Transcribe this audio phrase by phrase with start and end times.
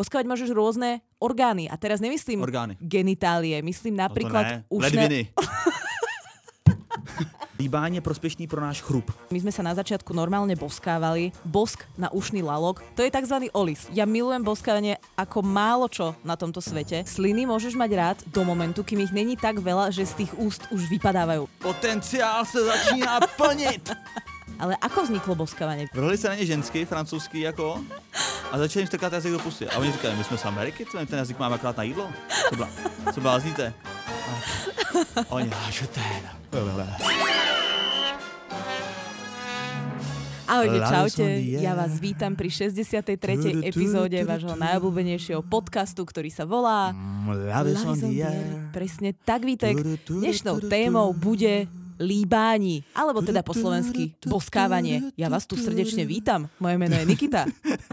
[0.00, 1.68] Boskávať môžeš rôzne orgány.
[1.68, 2.80] A teraz nemyslím Orgány.
[2.80, 4.56] genitálie, myslím No napríklad ne.
[4.72, 4.96] ušné...
[4.96, 5.20] Ledviny.
[7.60, 9.12] Líbání je prospěšný pro náš chrup.
[9.28, 11.28] My sme sa na začiatku normálne boskávali.
[11.44, 13.52] Bosk na ušný lalok, to je tzv.
[13.52, 13.84] olis.
[13.92, 17.04] Ja milujem boskávanie ako málo čo na tomto svete.
[17.04, 20.64] Sliny môžeš mať rád do momentu, kým ich není tak veľa, že z tých úst
[20.72, 21.44] už vypadávajú.
[21.60, 23.92] Potenciál se začíná plnit.
[24.60, 25.88] Ale ako vzniklo boskávanie?
[25.92, 27.80] Vrhli se na ně žensky, francouzský jako,
[28.50, 29.68] a začali jim strkat jazyk do pusy.
[29.68, 32.10] A oni říkají, my jsme z Ameriky, co ten jazyk máme akorát na jídlo.
[32.48, 32.68] Co, blá,
[33.14, 33.72] co blázníte?
[35.16, 36.22] A oni, a že ten.
[40.50, 41.26] Ahojte, čaute,
[41.62, 43.62] ja vás vítam pri 63.
[43.70, 46.90] epizóde vášho najobľúbenejšieho podcastu, ktorý sa volá
[47.30, 48.74] Love is on the air.
[48.74, 49.78] Presne tak, Vítek.
[50.10, 51.70] Dnešnou témou bude
[52.00, 55.12] líbáni, alebo teda po slovensky boskávanie.
[55.20, 56.48] Ja vás tu srdečne vítam.
[56.56, 57.44] Moje meno je Nikita.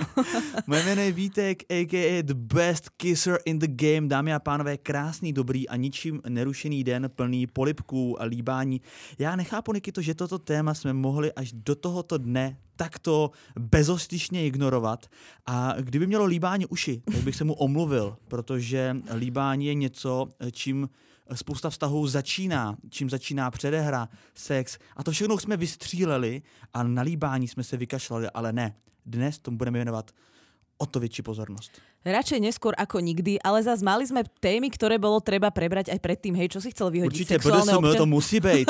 [0.68, 2.24] Moje jméno je Vítek, a.k.a.
[2.24, 4.08] the best kisser in the game.
[4.08, 8.82] Dámy a pánové, krásný, dobrý a ničím nerušený den plný polipků a líbání.
[9.20, 15.06] Já nechápu, Nikito, že toto téma jsme mohli až do tohoto dne takto bezostyšně ignorovat.
[15.46, 20.90] A kdyby mělo líbání uši, tak bych se mu omluvil, protože líbání je něco, čím
[21.34, 26.42] spousta vztahů začíná, čím začíná předehra, sex a to všechno jsme vystříleli
[26.74, 28.76] a na líbání jsme se vykašlali, ale ne.
[29.06, 30.12] Dnes tomu budeme věnovat
[30.78, 31.72] o to větší pozornost.
[32.06, 36.38] Radšej neskôr ako nikdy, ale zase mali sme témy, ktoré bolo treba prebrať aj predtým.
[36.38, 37.36] Hej, čo si chcel vyhodiť?
[37.36, 38.38] Sexuálne BDSM to musí.
[38.40, 38.66] Když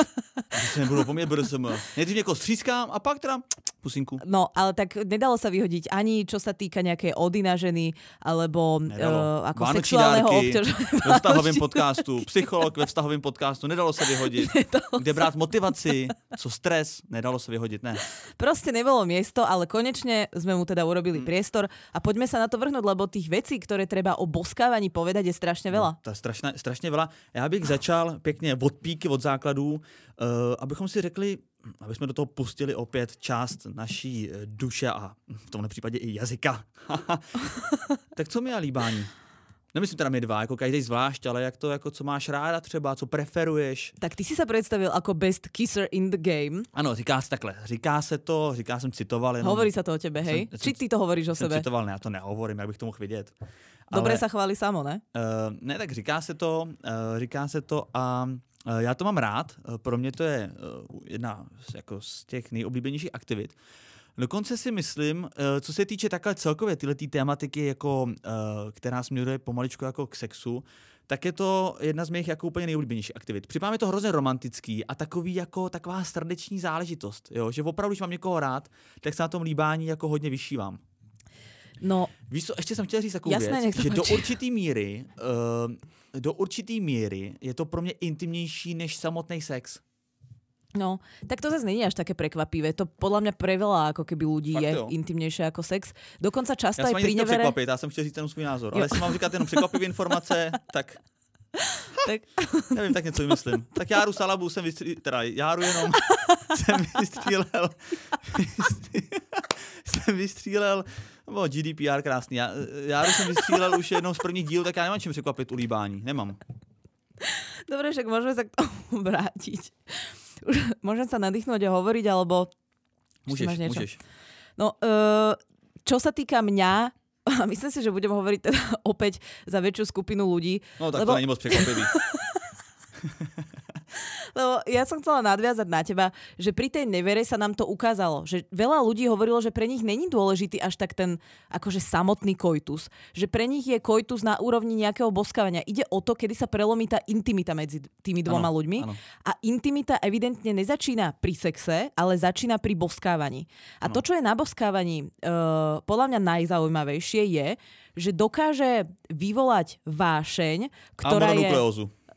[0.73, 1.67] se nebudou po BDSM.
[1.98, 3.38] Nejdřív někoho střískám a pak teda
[3.81, 4.20] pusinku.
[4.25, 9.16] No, ale tak nedalo sa vyhodiť ani čo sa týka nejakej odina ženy, alebo Nedalo.
[9.16, 11.05] uh, ako Vánoční sexuálneho obťažovania.
[11.05, 14.50] ve vztahovém podcastu, psycholog ve vztahovém podcastu, nedalo se vyhodit.
[15.00, 17.95] Kde brát motivaci, co stres, nedalo se vyhodit, ne.
[18.36, 20.89] Proste nebolo miesto, ale konečne sme mu teda Mm.
[20.89, 24.94] urobili priestor a poďme sa na to vrhnúť, lebo tých vecí, ktoré treba o boskávaní
[24.94, 25.98] povedať, je strašne veľa.
[26.06, 27.10] To je strašně, strašně veľa.
[27.34, 29.80] Já bych začal pěkně od píky, od základů, uh,
[30.60, 31.38] abychom si řekli,
[31.80, 36.14] aby jsme do toho pustili opět část naší eh, duše a v tomhle případě i
[36.14, 36.64] jazyka.
[38.16, 39.05] tak co mi je líbání?
[39.76, 42.95] Nemyslím teda my dva, jako každý zvlášť, ale jak to, jako co máš ráda třeba,
[42.95, 43.94] co preferuješ.
[44.00, 46.64] Tak ty si sa predstavil ako best kisser in the game.
[46.73, 49.98] Ano, říká se takhle, říká se to, říká jsem citoval, jenom Hovorí sa to o
[50.00, 50.48] tebe, hej?
[50.50, 51.60] Som- Či ty to hovoríš o jsem sebe?
[51.60, 53.32] citoval, ne, já to nehovorím, jak bych to mohl vidět.
[53.92, 55.00] Ale- sa chváli samo, ne?
[55.16, 58.28] Uh, ne, tak říká se to, uh, říká se to a
[58.66, 59.52] uh, já to mám rád.
[59.70, 60.52] Uh, pro mě to je
[60.92, 63.54] uh, jedna z, jako z těch nejoblíbenějších aktivit.
[64.17, 65.30] Dokonce si myslím, uh,
[65.61, 68.11] co se týče takhle celkově tyhle tý tématiky, jako, uh,
[68.72, 70.64] která směřuje pomaličku jako k sexu,
[71.08, 73.48] tak je to jedna z mých jako úplně nejoblíbenějších aktivit.
[73.48, 77.52] Připadá mi to hrozně romantický a takový jako taková srdeční záležitost, jo?
[77.52, 78.70] že opravdu, když mám někoho rád,
[79.02, 80.80] tak se na tom líbání jako hodně vyšívám.
[81.82, 85.05] No, Víš co, ještě jsem chtěl říct takovou Jasné, věc, že do určitý míry,
[85.66, 85.73] uh,
[86.20, 89.80] do určitý míry je to pro mě intimnější než samotný sex.
[90.77, 92.73] No, tak to zase není až také prekvapivé.
[92.73, 94.86] To podľa mňa pre veľa ako keby ľudí Fakt je jo.
[94.93, 95.92] intimnejšie ako sex.
[96.21, 97.43] Dokonca často Já aj pri nevere...
[97.43, 98.73] překvapit, já jsem chtěl říct jenom svůj názor.
[98.73, 98.76] Jo.
[98.77, 100.95] Ale jestli mám říkat jenom překvapivé informace, tak
[102.08, 102.21] Tak,
[102.76, 103.66] nevím, tak něco vymyslím.
[103.73, 105.92] Tak Járu Salabu jsem vystřílel, teda Járu jenom
[106.55, 107.45] jsem vystřílel,
[109.86, 110.83] jsem vystřílel,
[111.27, 112.52] nebo GDPR krásný, já,
[112.86, 116.02] Járu jsem vystřílel už jednou z prvních dílů, tak já nemám čím překvapit u líbání,
[116.04, 116.37] nemám.
[117.67, 119.73] dobre, však môžeme sa k tomu vrátiť.
[120.87, 122.49] Môžem sa nadýchnuť a hovoriť, alebo...
[123.27, 123.80] Můžeš, máš niečo?
[123.80, 123.92] můžeš.
[124.58, 125.36] No, uh,
[125.83, 126.92] čo sa týka mňa,
[127.52, 128.62] myslím si, že budem hovoriť teda
[128.92, 131.83] opäť za väčšiu skupinu ľudí, No tak Lebo- to není moc překvapivý.
[134.38, 136.06] Lebo ja som chcela nadviazať na teba,
[136.38, 139.81] že pri tej nevere sa nám to ukázalo, že veľa ľudí hovorilo, že pre nich
[139.81, 141.18] není dôležitý až tak ten
[141.50, 145.65] akože samotný koitus, že pre nich je koitus na úrovni nejakého boskávania.
[145.65, 148.94] Ide o to, kedy sa prelomí tá intimita medzi tými dvoma Áno, ľuďmi áno.
[149.25, 153.50] a intimita evidentne nezačína pri sexe, ale začína pri boskávaní.
[153.81, 157.48] A to, čo je na boskávaní uh, podľa mňa najzaujímavejšie je,
[157.98, 161.50] že dokáže vyvolať vášeň, ktorá je...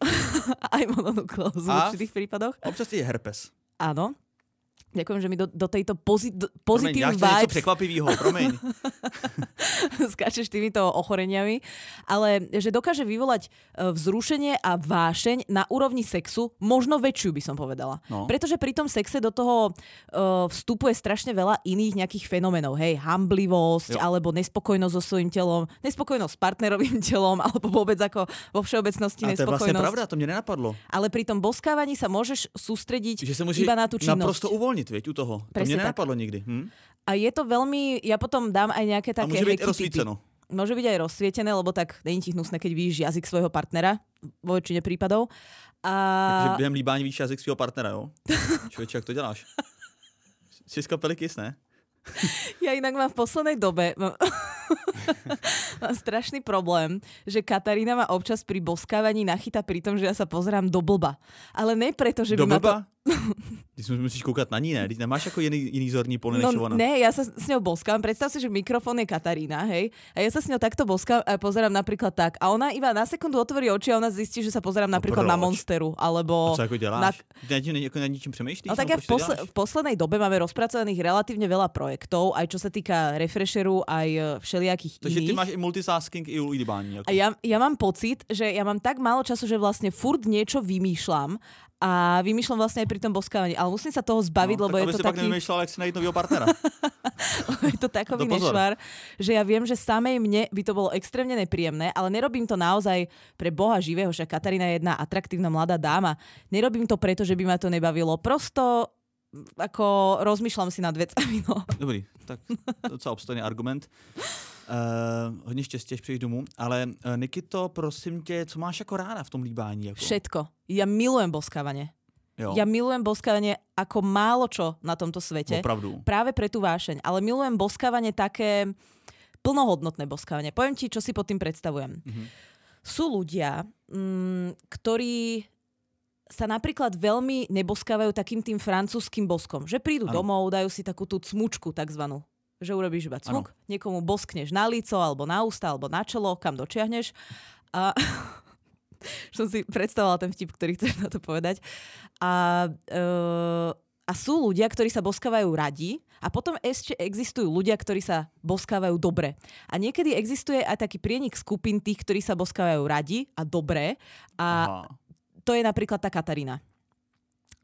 [0.74, 2.54] Aj mononukleózu v určitých prípadoch.
[2.64, 3.52] Občas je herpes.
[3.76, 4.16] Áno.
[4.90, 8.50] Ďakujem, že mi do, do tejto pozi- do, pozitív já chtěl něco vibes překvapivého, promiň.
[10.10, 11.60] skáčeš týmito ochoreniami,
[12.06, 13.50] ale že dokáže vyvolať e,
[13.92, 18.02] vzrušenie a vášeň na úrovni sexu, možno väčšiu by som povedala.
[18.10, 18.26] No.
[18.26, 22.74] Pretože pri tom sexe do toho uh, vstupuje strašne veľa iných nejakých fenomenov.
[22.76, 23.98] Hej, hamblivosť, Jo.
[24.00, 29.34] alebo nespokojnosť so svojím telom, nespokojnosť s partnerovým telom, alebo vôbec ako vo všeobecnosti A
[29.36, 29.82] to je vlastně nespokojnosť.
[29.82, 30.70] pravda, to mě nenapadlo.
[30.90, 34.18] Ale pri tom boskávaní sa môžeš sústrediť Že může iba na tú činnosť.
[34.18, 34.48] naprosto
[34.80, 35.38] uvolnit, viď, u toho.
[35.38, 35.84] to Presne mě tak.
[35.84, 36.44] nenapadlo nikdy.
[36.46, 36.70] Hm?
[37.06, 39.66] A je to veľmi, ja potom dám aj nejaké A také i hacky tipy.
[39.66, 40.18] rozsvíceno.
[40.50, 44.02] môže byť aj rozsvietené, lebo tak není ti hnusné, keď vidíš jazyk svojho partnera,
[44.42, 45.30] vo väčšine prípadov.
[45.82, 45.94] A...
[46.44, 48.10] Takže během líbání víš jazyk svého partnera, jo?
[48.68, 49.46] Člověče, jak to děláš?
[50.66, 51.56] Jsi z kapely Kiss, ne?
[52.64, 54.16] Ja inak mám v poslednej dobe mám,
[55.80, 60.24] mám strašný problém, že Katarína ma občas pri boskávaní nachyta pri tom, že ja sa
[60.26, 61.16] pozerám do blba.
[61.52, 62.72] Ale ne preto, že Do by ma to...
[63.80, 64.88] Ty musíš koukat na ní, ne?
[64.88, 66.76] Teď nemáš jako jiný, jiný zorní pole než No ona.
[66.76, 68.02] ne, ja sa s ňou boskám.
[68.04, 69.88] Predstav si, že mikrofón je Katarína, hej?
[70.12, 72.36] A ja sa s ňou takto boskám a pozerám napríklad tak.
[72.44, 75.32] A ona iba na sekundu otvorí oči a ona zistí, že sa pozerám napríklad na
[75.38, 75.44] proč?
[75.48, 75.96] Monsteru.
[75.96, 77.00] Alebo A co jako děláš?
[77.00, 77.10] na,
[77.56, 77.60] Na...
[77.88, 78.68] Ty ničím přemýšlíš?
[78.68, 82.58] No tak ja v, posle, v poslednej dobe máme rozpracovaných relatívne veľa projektov, aj čo
[82.60, 85.38] sa týka refresheru, aj e, všelijakých Takže ty iných.
[85.40, 87.00] máš i multitasking, i u líbání.
[87.00, 87.06] Jako.
[87.08, 90.60] A ja, ja mám pocit, že ja mám tak málo času, že vlastne furt niečo
[90.60, 91.40] vymýšľam
[91.80, 93.56] a vymýšľam vlastne aj pri tom boskávaní.
[93.56, 95.24] Ale musím sa toho zbaviť, no, lebo tak je to taký...
[95.24, 96.46] nevymýšlel, jak si najít nového partnera.
[97.72, 98.52] je to takový To pozor.
[98.52, 98.72] nešvar,
[99.16, 103.08] že ja viem, že samej mne by to bolo extrémne nepríjemné, ale nerobím to naozaj
[103.40, 106.20] pre Boha živého, že Katarína je jedna atraktívna mladá dáma.
[106.52, 108.20] Nerobím to preto, že by ma to nebavilo.
[108.20, 108.92] Prosto
[109.56, 111.40] ako rozmýšľam si nad vecami.
[111.46, 111.64] No.
[111.78, 112.44] Dobrý, tak
[112.84, 113.88] docela obstojný argument.
[114.70, 116.44] Uh, hodně štěstí, až přijdeš domů.
[116.56, 119.86] Ale uh, Nikito, prosím tě, co máš jako ráda v tom líbání?
[119.86, 119.98] Jako?
[120.00, 120.46] Všetko.
[120.70, 121.90] Ja milujem boskávanie.
[122.38, 125.58] Jo, Ja milujem boskávanie ako málo čo na tomto svete.
[125.58, 125.98] opravdu.
[126.06, 127.02] Práve pre tú vášeň.
[127.02, 128.70] Ale milujem boskávanie také
[129.42, 130.54] plnohodnotné boskávanie.
[130.54, 131.98] Poviem ti, čo si pod tým predstavujem.
[132.06, 132.22] Mhm.
[132.86, 135.44] Sú ľudia, mm, ktorí
[136.30, 139.66] sa napríklad veľmi neboskávajú takým tým francúzským boskom.
[139.66, 140.22] Že prídu Ano.
[140.22, 142.22] domov, dajú si takú tú cmučku takzvanú.
[142.60, 146.60] Že urobíš iba cmuk, niekomu boskneš na líco, alebo na ústa, alebo na čelo, kam
[146.60, 147.16] dočiahneš.
[147.72, 147.96] A
[149.36, 151.64] som si predstavovala ten vtip, ktorý chceš na to povedať.
[152.20, 153.00] A, e,
[154.04, 159.00] a sú ľudia, ktorí sa boskávajú radi a potom ešte existujú ľudia, ktorí sa boskávajú
[159.00, 159.40] dobre.
[159.72, 163.96] A niekedy existuje aj taký prienik skupín tých, ktorí sa boskávajú radi a dobre.
[164.36, 164.84] A Aha.
[165.48, 166.60] to je napríklad tá Katarína.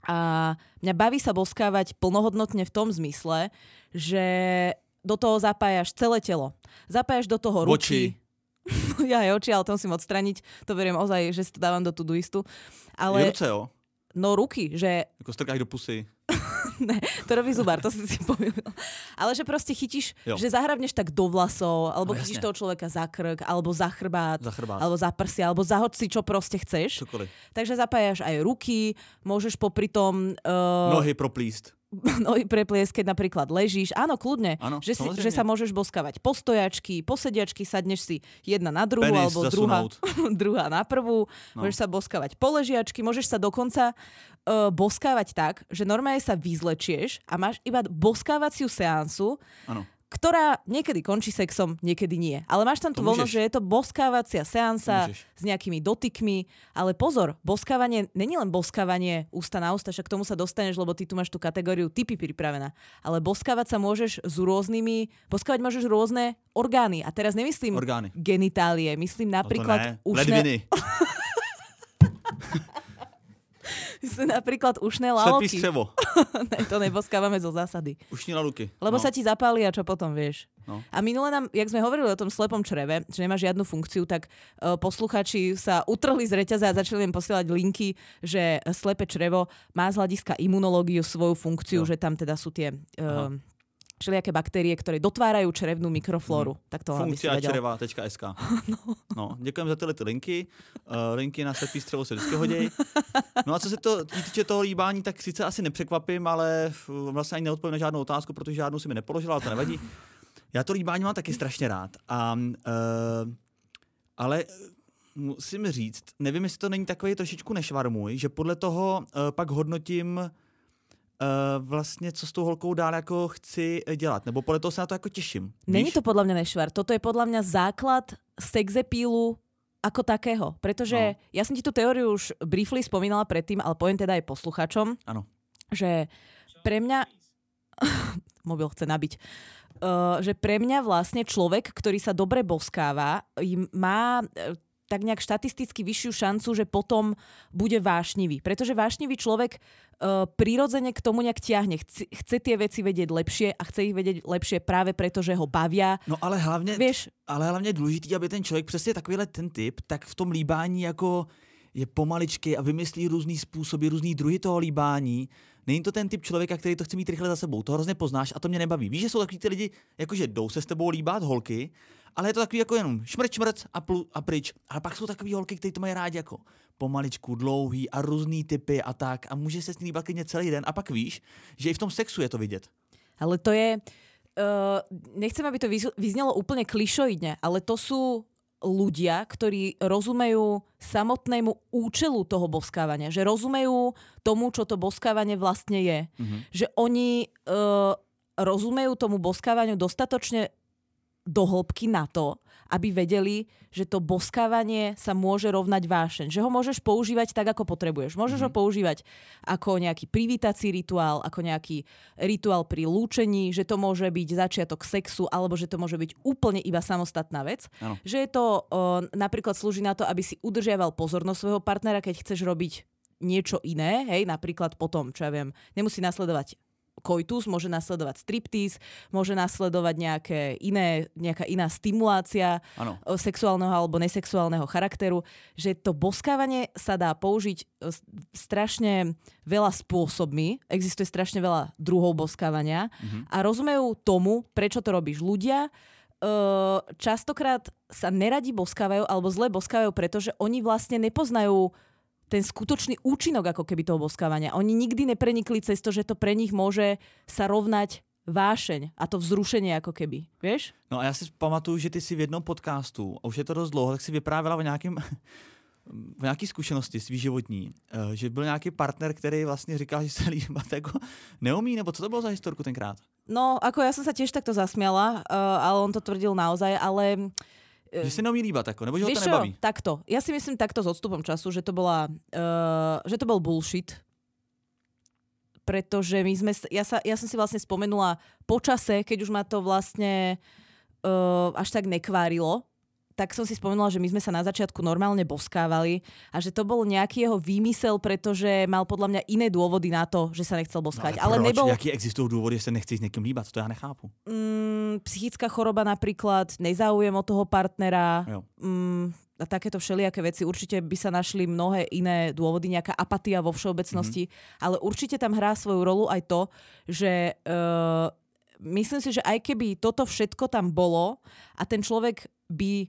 [0.06, 3.50] A mňa baví sa boskávať plnohodnotne v tom zmysle,
[3.90, 4.24] že
[5.06, 6.50] do toho zapájaš celé telo.
[6.90, 7.72] Zapájaš do toho ruky.
[7.78, 8.02] Oči.
[9.06, 10.42] ja aj oči, ale to musím odstraniť.
[10.66, 12.42] To beriem ozaj, že si to dávam do tuduistu.
[12.98, 13.30] Ale...
[13.30, 13.70] Ruce, jo?
[14.16, 16.08] no ruky, že Jako strkáš do pusy.
[16.80, 16.96] ne,
[17.28, 18.64] to robí zubár, to si si pomýlil.
[19.14, 20.34] Ale že proste chytíš, Jo.
[20.34, 22.46] že zahrabneš tak do vlasov, alebo No, chytíš jasne.
[22.48, 24.80] toho človeka za krk, alebo za chrbát, Za chrbát.
[24.80, 27.04] alebo za prsia, alebo za hoď si, čo proste chceš.
[27.04, 27.28] Cokoliv.
[27.52, 31.75] Takže zapájaš aj ruky, môžeš popri tom uh, Nohy proplíst.
[32.26, 33.92] nohy prepliesť, keď napríklad ležíš.
[33.96, 34.60] Áno, kľudne.
[34.60, 38.84] Áno, že, si, že sa môžeš boskavať po stojačky, po sediačky, sadneš si jedna na
[38.84, 39.78] druhú, Penis alebo druhá,
[40.42, 41.30] druhá na prvú.
[41.56, 41.64] No.
[41.64, 47.24] Môžeš sa boskavať po ležiačky, môžeš sa dokonca uh, boskávať tak, že normálne sa vyzlečieš
[47.26, 49.82] a máš iba boskávaciu seansu, Ano.
[50.06, 52.38] Ktorá niekedy končí sexom, niekedy nie.
[52.46, 56.46] Ale máš tam tú voľnosť, že je to boskávacia seansa s nejakými dotykmi.
[56.78, 60.94] Ale pozor, boskávanie není len boskávanie ústa na ústa, však k tomu sa dostaneš, lebo
[60.94, 62.70] ty tu máš tú kategóriu typy pripravená.
[63.02, 67.02] Ale boskávať sa môžeš s rôznymi, boskávať môžeš rôzne orgány.
[67.02, 68.14] A teraz nemyslím Orgány.
[68.14, 70.54] genitálie, myslím napríklad ušné, Ledviny.
[74.26, 75.48] napríklad ušné Slepý lalky.
[75.48, 75.82] střevo.
[76.50, 77.96] ne, to neboskávame zo zásady.
[78.12, 78.70] Ušní laluky.
[78.80, 79.02] Lebo no.
[79.02, 80.48] sa ti zapáli a čo potom vieš.
[80.66, 80.82] No.
[80.90, 84.26] A minule nám, jak sme hovorili o tom slepom čreve, že nemá žiadnu funkciu, tak
[84.26, 89.46] uh, posluchači sa utrhli z reťaze a začali im posielať linky, že slepe črevo
[89.78, 91.88] má z hľadiska imunológiu svoju funkciu, Jo.
[91.88, 93.30] že tam teda sú tie uh, Aha.
[93.96, 96.56] Všelijaké baktérie, ktoré dotvárajú črevnú mikroflóru.
[96.68, 98.22] Tak to Funkcia čreva.sk.
[98.68, 98.78] No.
[99.16, 99.36] no.
[99.40, 100.46] děkujeme za tyhle ty linky.
[100.86, 102.68] Uh, linky na slepý střevo se vždycky hodí.
[103.46, 107.36] No a co se to týče toho líbání, tak sice asi nepřekvapím, ale uh, vlastně
[107.36, 109.80] ani neodpovím na žádnou otázku, protože žádnou si mi nepoložila, ale to nevadí.
[110.52, 111.96] Já to líbání mám taky strašně rád.
[112.08, 113.32] A, uh,
[114.16, 114.44] ale
[115.14, 119.50] musím říct, nevím, jestli to není takový trošičku nešvar můj, že podle toho uh, pak
[119.50, 120.30] hodnotím
[121.22, 124.26] uh, vlastně, co s tou holkou dál jako chci dělat.
[124.26, 125.52] Nebo podle toho se na to jako těším.
[125.66, 126.70] Není to podľa mňa nešvar.
[126.70, 129.38] Toto je podľa mňa základ sexepílu
[129.82, 130.46] ako takého.
[130.60, 131.18] Pretože No.
[131.32, 135.24] ja som ti tú teóriu už briefly spomínala predtým, ale poviem teda aj posluchačom, Áno.
[135.72, 136.10] že
[136.66, 137.06] pre mňa...
[138.50, 139.12] mobil chce nabiť.
[139.76, 143.20] Uh, že pre mňa vlastne človek, ktorý sa dobre boskáva,
[143.76, 144.56] má eh,
[144.86, 147.18] tak nejak štatisticky vyššiu šancu, že potom
[147.50, 148.40] bude vášnivý.
[148.40, 151.76] Pretože vášnivý človek uh, prirodzene k tomu nejak ťahne.
[151.82, 155.46] Chce, chce tie veci vedieť lepšie a chce ich vedieť lepšie práve preto, že ho
[155.46, 155.98] bavia.
[156.06, 159.80] No ale hlavně, Vieš, ale hlavně je důležitý, aby ten člověk přesně takovýhle ten typ,
[159.86, 161.26] tak v tom líbání jako
[161.74, 165.28] je pomaličky a vymyslí různý způsoby, různý druhy toho líbání,
[165.66, 167.62] Není to ten typ člověka, který to chce mít rychle za sebou.
[167.62, 168.88] To hrozně poznáš a to mě nebaví.
[168.88, 171.70] Víš, že jsou takový ty lidi, jakože jdou se s tebou líbat holky,
[172.16, 174.52] ale je to takový jako jenom šmrč, šmrc a, plu, a pryč.
[174.68, 176.38] Ale pak jsou takový holky, kteří to mají rádi jako
[176.78, 179.26] pomaličku, dlouhý a různý typy a tak.
[179.30, 180.64] A může se s ní klidně celý den.
[180.66, 181.22] A pak víš,
[181.56, 182.68] že i v tom sexu je to vidět.
[183.18, 183.78] Ale to je...
[184.36, 184.84] Uh,
[185.16, 185.64] nechcem, aby to
[185.96, 188.20] vyznelo úplne klišoidne, ale to sú
[188.60, 193.08] ľudia, ktorí rozumejú samotnému účelu toho boskávania.
[193.08, 195.98] Že rozumejú tomu, čo to boskávanie vlastne je.
[196.20, 196.40] Mm-hmm.
[196.52, 197.96] Že oni uh,
[198.36, 200.52] rozumejú tomu boskávaniu dostatočne
[201.26, 202.38] do hĺbky na to,
[202.70, 206.26] aby vedeli, že to boskávanie sa môže rovnať vášeň.
[206.32, 208.18] Že ho môžeš používať tak, ako potrebuješ.
[208.18, 208.46] Môžeš mm-hmm.
[208.46, 208.58] ho mhm.
[208.58, 208.98] používať
[209.46, 211.86] ako nejaký privítací rituál, ako nejaký
[212.18, 216.58] rituál pri lúčení, že to môže byť začiatok sexu, alebo že to môže byť úplne
[216.62, 217.70] iba samostatná vec.
[217.78, 217.98] Ano.
[218.02, 218.56] Že je to o,
[219.14, 224.04] napríklad slúži na to, aby si udržiaval pozornosť svojho partnera, keď chceš robiť niečo iné,
[224.12, 226.60] hej, napríklad potom, čo ja viem, nemusí nasledovať
[227.06, 228.82] koitus, môže nasledovať striptease,
[229.14, 232.98] môže nasledovať nejaké iné, nejaká iná stimulácia ano.
[233.14, 235.22] sexuálneho alebo nesexuálneho charakteru,
[235.54, 237.66] že to boskávanie sa dá použiť e,
[238.34, 239.14] strašne
[239.46, 243.22] veľa spôsobmi, existuje strašne veľa druhov boskávania mm-hmm.
[243.30, 245.70] a rozumejú tomu, prečo to robíš ľudia, e,
[246.98, 251.70] častokrát sa neradi boskávajú alebo zle boskávajú, pretože oni vlastne nepoznajú
[252.26, 254.54] ten skutočný účinok ako keby toho boskávania.
[254.54, 259.22] Oni nikdy neprenikli cez to, že to pre nich môže sa rovnať vášeň a to
[259.22, 260.74] vzrušenie ako keby, vieš?
[260.90, 263.54] No a já si pamatuju, že ty si v jednom podcastu, a už je to
[263.54, 264.96] dost dlouho, tak si vyprávěla o nějakém
[266.18, 270.30] v nějaké zkušenosti svý životní, eh, že byl nějaký partner, který vlastně říkal, že se
[270.30, 270.98] líbat jako
[271.40, 272.98] neumí, nebo co to bylo za historku tenkrát?
[273.26, 277.34] No, ako ja som sa tiež takto zasmiala, uh, ale on to tvrdil naozaj, ale
[277.92, 279.50] že si neumí líbať, ako, nebo že ho to nebaví.
[279.54, 279.62] Čo?
[279.62, 279.92] Takto.
[280.10, 283.96] Ja si myslím takto s odstupom času, že to, bola, uh, že to bol bullshit.
[285.66, 289.58] Pretože my sme, ja, sa, ja som si vlastne spomenula počase, keď už ma to
[289.58, 290.38] vlastne
[291.02, 292.62] uh, až tak nekvárilo,
[293.16, 296.68] tak som si spomenula, že my sme sa na začiatku normálne boskávali a že to
[296.68, 300.84] bol nejaký jeho výmysel, pretože mal podľa mňa iné dôvody na to, že sa nechcel
[300.84, 301.16] boskať.
[301.16, 301.48] No ale, ale proč?
[301.48, 301.66] nebol...
[301.72, 303.48] Jaký existujú dôvody, že sa nechceš s niekým líbať?
[303.56, 304.12] To ja nechápu.
[304.28, 308.28] Mm, psychická choroba napríklad, nezáujem od toho partnera,
[308.60, 310.48] mm, a takéto všelijaké veci.
[310.48, 314.64] Určite by sa našli mnohé iné dôvody, nejaká apatia vo všeobecnosti, mm-hmm.
[314.64, 316.40] ale určite tam hrá svoju rolu aj to,
[316.88, 318.08] že uh,
[318.64, 321.20] myslím si, že aj keby toto všetko tam bolo
[321.56, 322.88] a ten človek by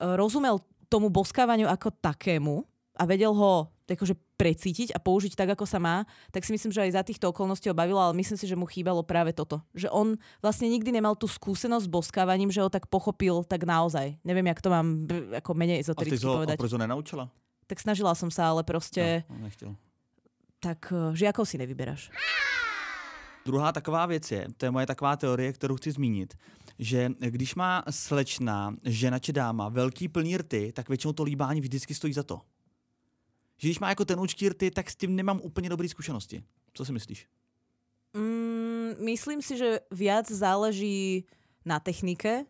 [0.00, 2.64] rozumel tomu boskávaniu ako takému
[2.98, 6.84] a vedel ho akože precítiť a použiť tak, ako sa má, tak si myslím, že
[6.84, 9.64] aj za týchto okolností ho bavilo, ale myslím si, že mu chýbalo práve toto.
[9.72, 10.06] Že on
[10.44, 14.20] vlastne nikdy nemal tú skúsenosť s boskávaním, že ho tak pochopil tak naozaj.
[14.22, 16.54] Neviem, jak to mám ako menej ezotericky povedať.
[16.54, 17.24] A ty ho nenaučila?
[17.64, 19.24] Tak snažila som sa, ale proste...
[19.28, 19.72] No, nechtěl.
[20.60, 22.12] Tak eh, žiakov si nevyberáš.
[23.46, 26.34] Druhá taková věc je, to je moje taková teorie, kterou chci zmínit,
[26.78, 31.94] že když má slečna, žena či dáma velký plný rty, tak většinou to líbání vždycky
[31.94, 32.40] stojí za to.
[33.58, 36.42] Že když má jako ten učký rty, tak s tím nemám úplně dobré zkušenosti.
[36.72, 37.26] Co si myslíš?
[38.14, 41.24] Mm, myslím si, že viac záleží
[41.64, 42.44] na technike,